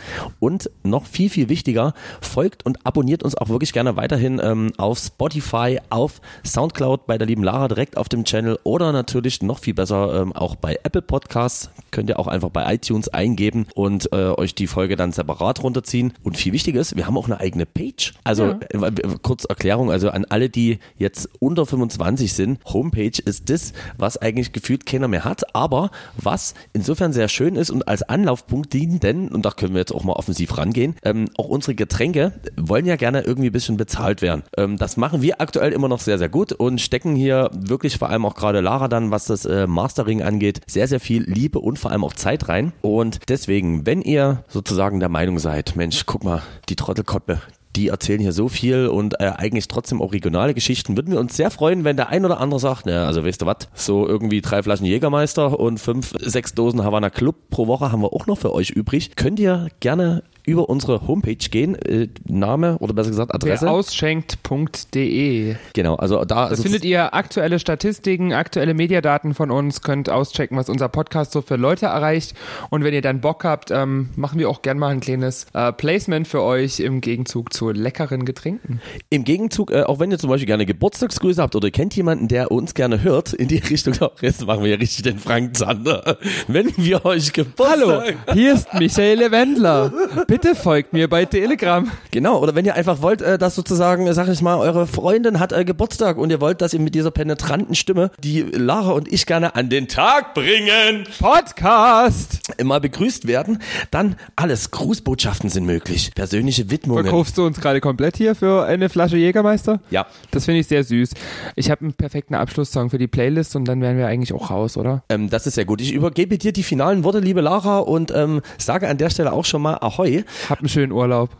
[0.41, 4.99] Und noch viel, viel wichtiger, folgt und abonniert uns auch wirklich gerne weiterhin ähm, auf
[4.99, 9.75] Spotify, auf Soundcloud bei der lieben Lara direkt auf dem Channel oder natürlich noch viel
[9.75, 11.71] besser ähm, auch bei Apple Podcasts.
[11.91, 16.15] Könnt ihr auch einfach bei iTunes eingeben und äh, euch die Folge dann separat runterziehen.
[16.23, 18.15] Und viel wichtiger ist, wir haben auch eine eigene Page.
[18.25, 18.59] Also Ja.
[18.89, 18.93] äh,
[19.23, 24.53] kurz Erklärung, also an alle, die jetzt unter 25 sind, Homepage ist das, was eigentlich
[24.53, 29.29] gefühlt keiner mehr hat, aber was insofern sehr schön ist und als Anlaufpunkt dient, denn,
[29.29, 32.97] und da können wir jetzt auch mal offensiv rangehen, ähm, auch unsere Getränke wollen ja
[32.97, 34.43] gerne irgendwie ein bisschen bezahlt werden.
[34.57, 38.11] Ähm, das machen wir aktuell immer noch sehr, sehr gut und stecken hier wirklich vor
[38.11, 41.79] allem auch gerade Lara dann, was das äh, Mastering angeht, sehr, sehr viel Liebe und
[41.79, 42.73] vor allem auch Zeit rein.
[42.83, 47.41] Und deswegen, wenn ihr sozusagen der Meinung seid, Mensch, guck mal, die Trottelkoppe,
[47.77, 50.97] die erzählen hier so viel und äh, eigentlich trotzdem auch regionale Geschichten.
[50.97, 53.47] Würden wir uns sehr freuen, wenn der ein oder andere sagt, na, also weißt du
[53.47, 58.03] was, so irgendwie drei Flaschen Jägermeister und fünf, sechs Dosen Havana Club pro Woche haben
[58.03, 59.17] wir auch noch für euch übrig.
[59.17, 63.71] Könnt ihr gerne über unsere Homepage gehen, äh, Name oder besser gesagt Adresse.
[63.71, 65.55] Ausschenkt.de.
[65.73, 70.69] genau, also da also findet ihr aktuelle Statistiken, aktuelle Mediadaten von uns, könnt auschecken, was
[70.69, 72.35] unser Podcast so für Leute erreicht.
[72.71, 75.73] Und wenn ihr dann Bock habt, ähm, machen wir auch gern mal ein kleines äh,
[75.73, 78.81] Placement für euch im Gegenzug zu leckeren Getränken.
[79.11, 82.51] Im Gegenzug, äh, auch wenn ihr zum Beispiel gerne Geburtstagsgrüße habt oder kennt jemanden, der
[82.51, 86.19] uns gerne hört, in die Richtung auch, jetzt machen wir ja richtig den Frank Zander.
[86.49, 88.17] Wenn wir euch Geburtstag...
[88.33, 89.93] hier ist Michael Wendler.
[90.33, 91.91] Bitte folgt mir bei Telegram.
[92.11, 95.39] Genau, oder wenn ihr einfach wollt, äh, dass sozusagen, äh, sag ich mal, eure Freundin
[95.39, 99.13] hat äh, Geburtstag und ihr wollt, dass ihr mit dieser penetranten Stimme, die Lara und
[99.13, 102.41] ich gerne an den Tag bringen, Podcast.
[102.65, 103.59] mal begrüßt werden,
[103.91, 104.71] dann alles.
[104.71, 107.05] Grußbotschaften sind möglich, persönliche Widmungen.
[107.05, 109.81] Verkaufst du uns gerade komplett hier für eine Flasche Jägermeister?
[109.91, 110.07] Ja.
[110.31, 111.11] Das finde ich sehr süß.
[111.57, 114.79] Ich habe einen perfekten Abschlusssong für die Playlist und dann wären wir eigentlich auch raus,
[114.79, 115.03] oder?
[115.11, 115.83] Ähm, das ist sehr gut.
[115.83, 119.45] Ich übergebe dir die finalen Worte, liebe Lara, und ähm, sage an der Stelle auch
[119.45, 120.22] schon mal Ahoi.
[120.49, 121.31] Hab einen schönen Urlaub.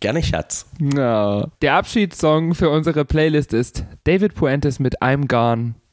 [0.00, 0.66] Gerne, Schatz.
[0.94, 1.48] Ja.
[1.62, 5.74] Der Abschiedssong für unsere Playlist ist David Puentes mit I'm Gone.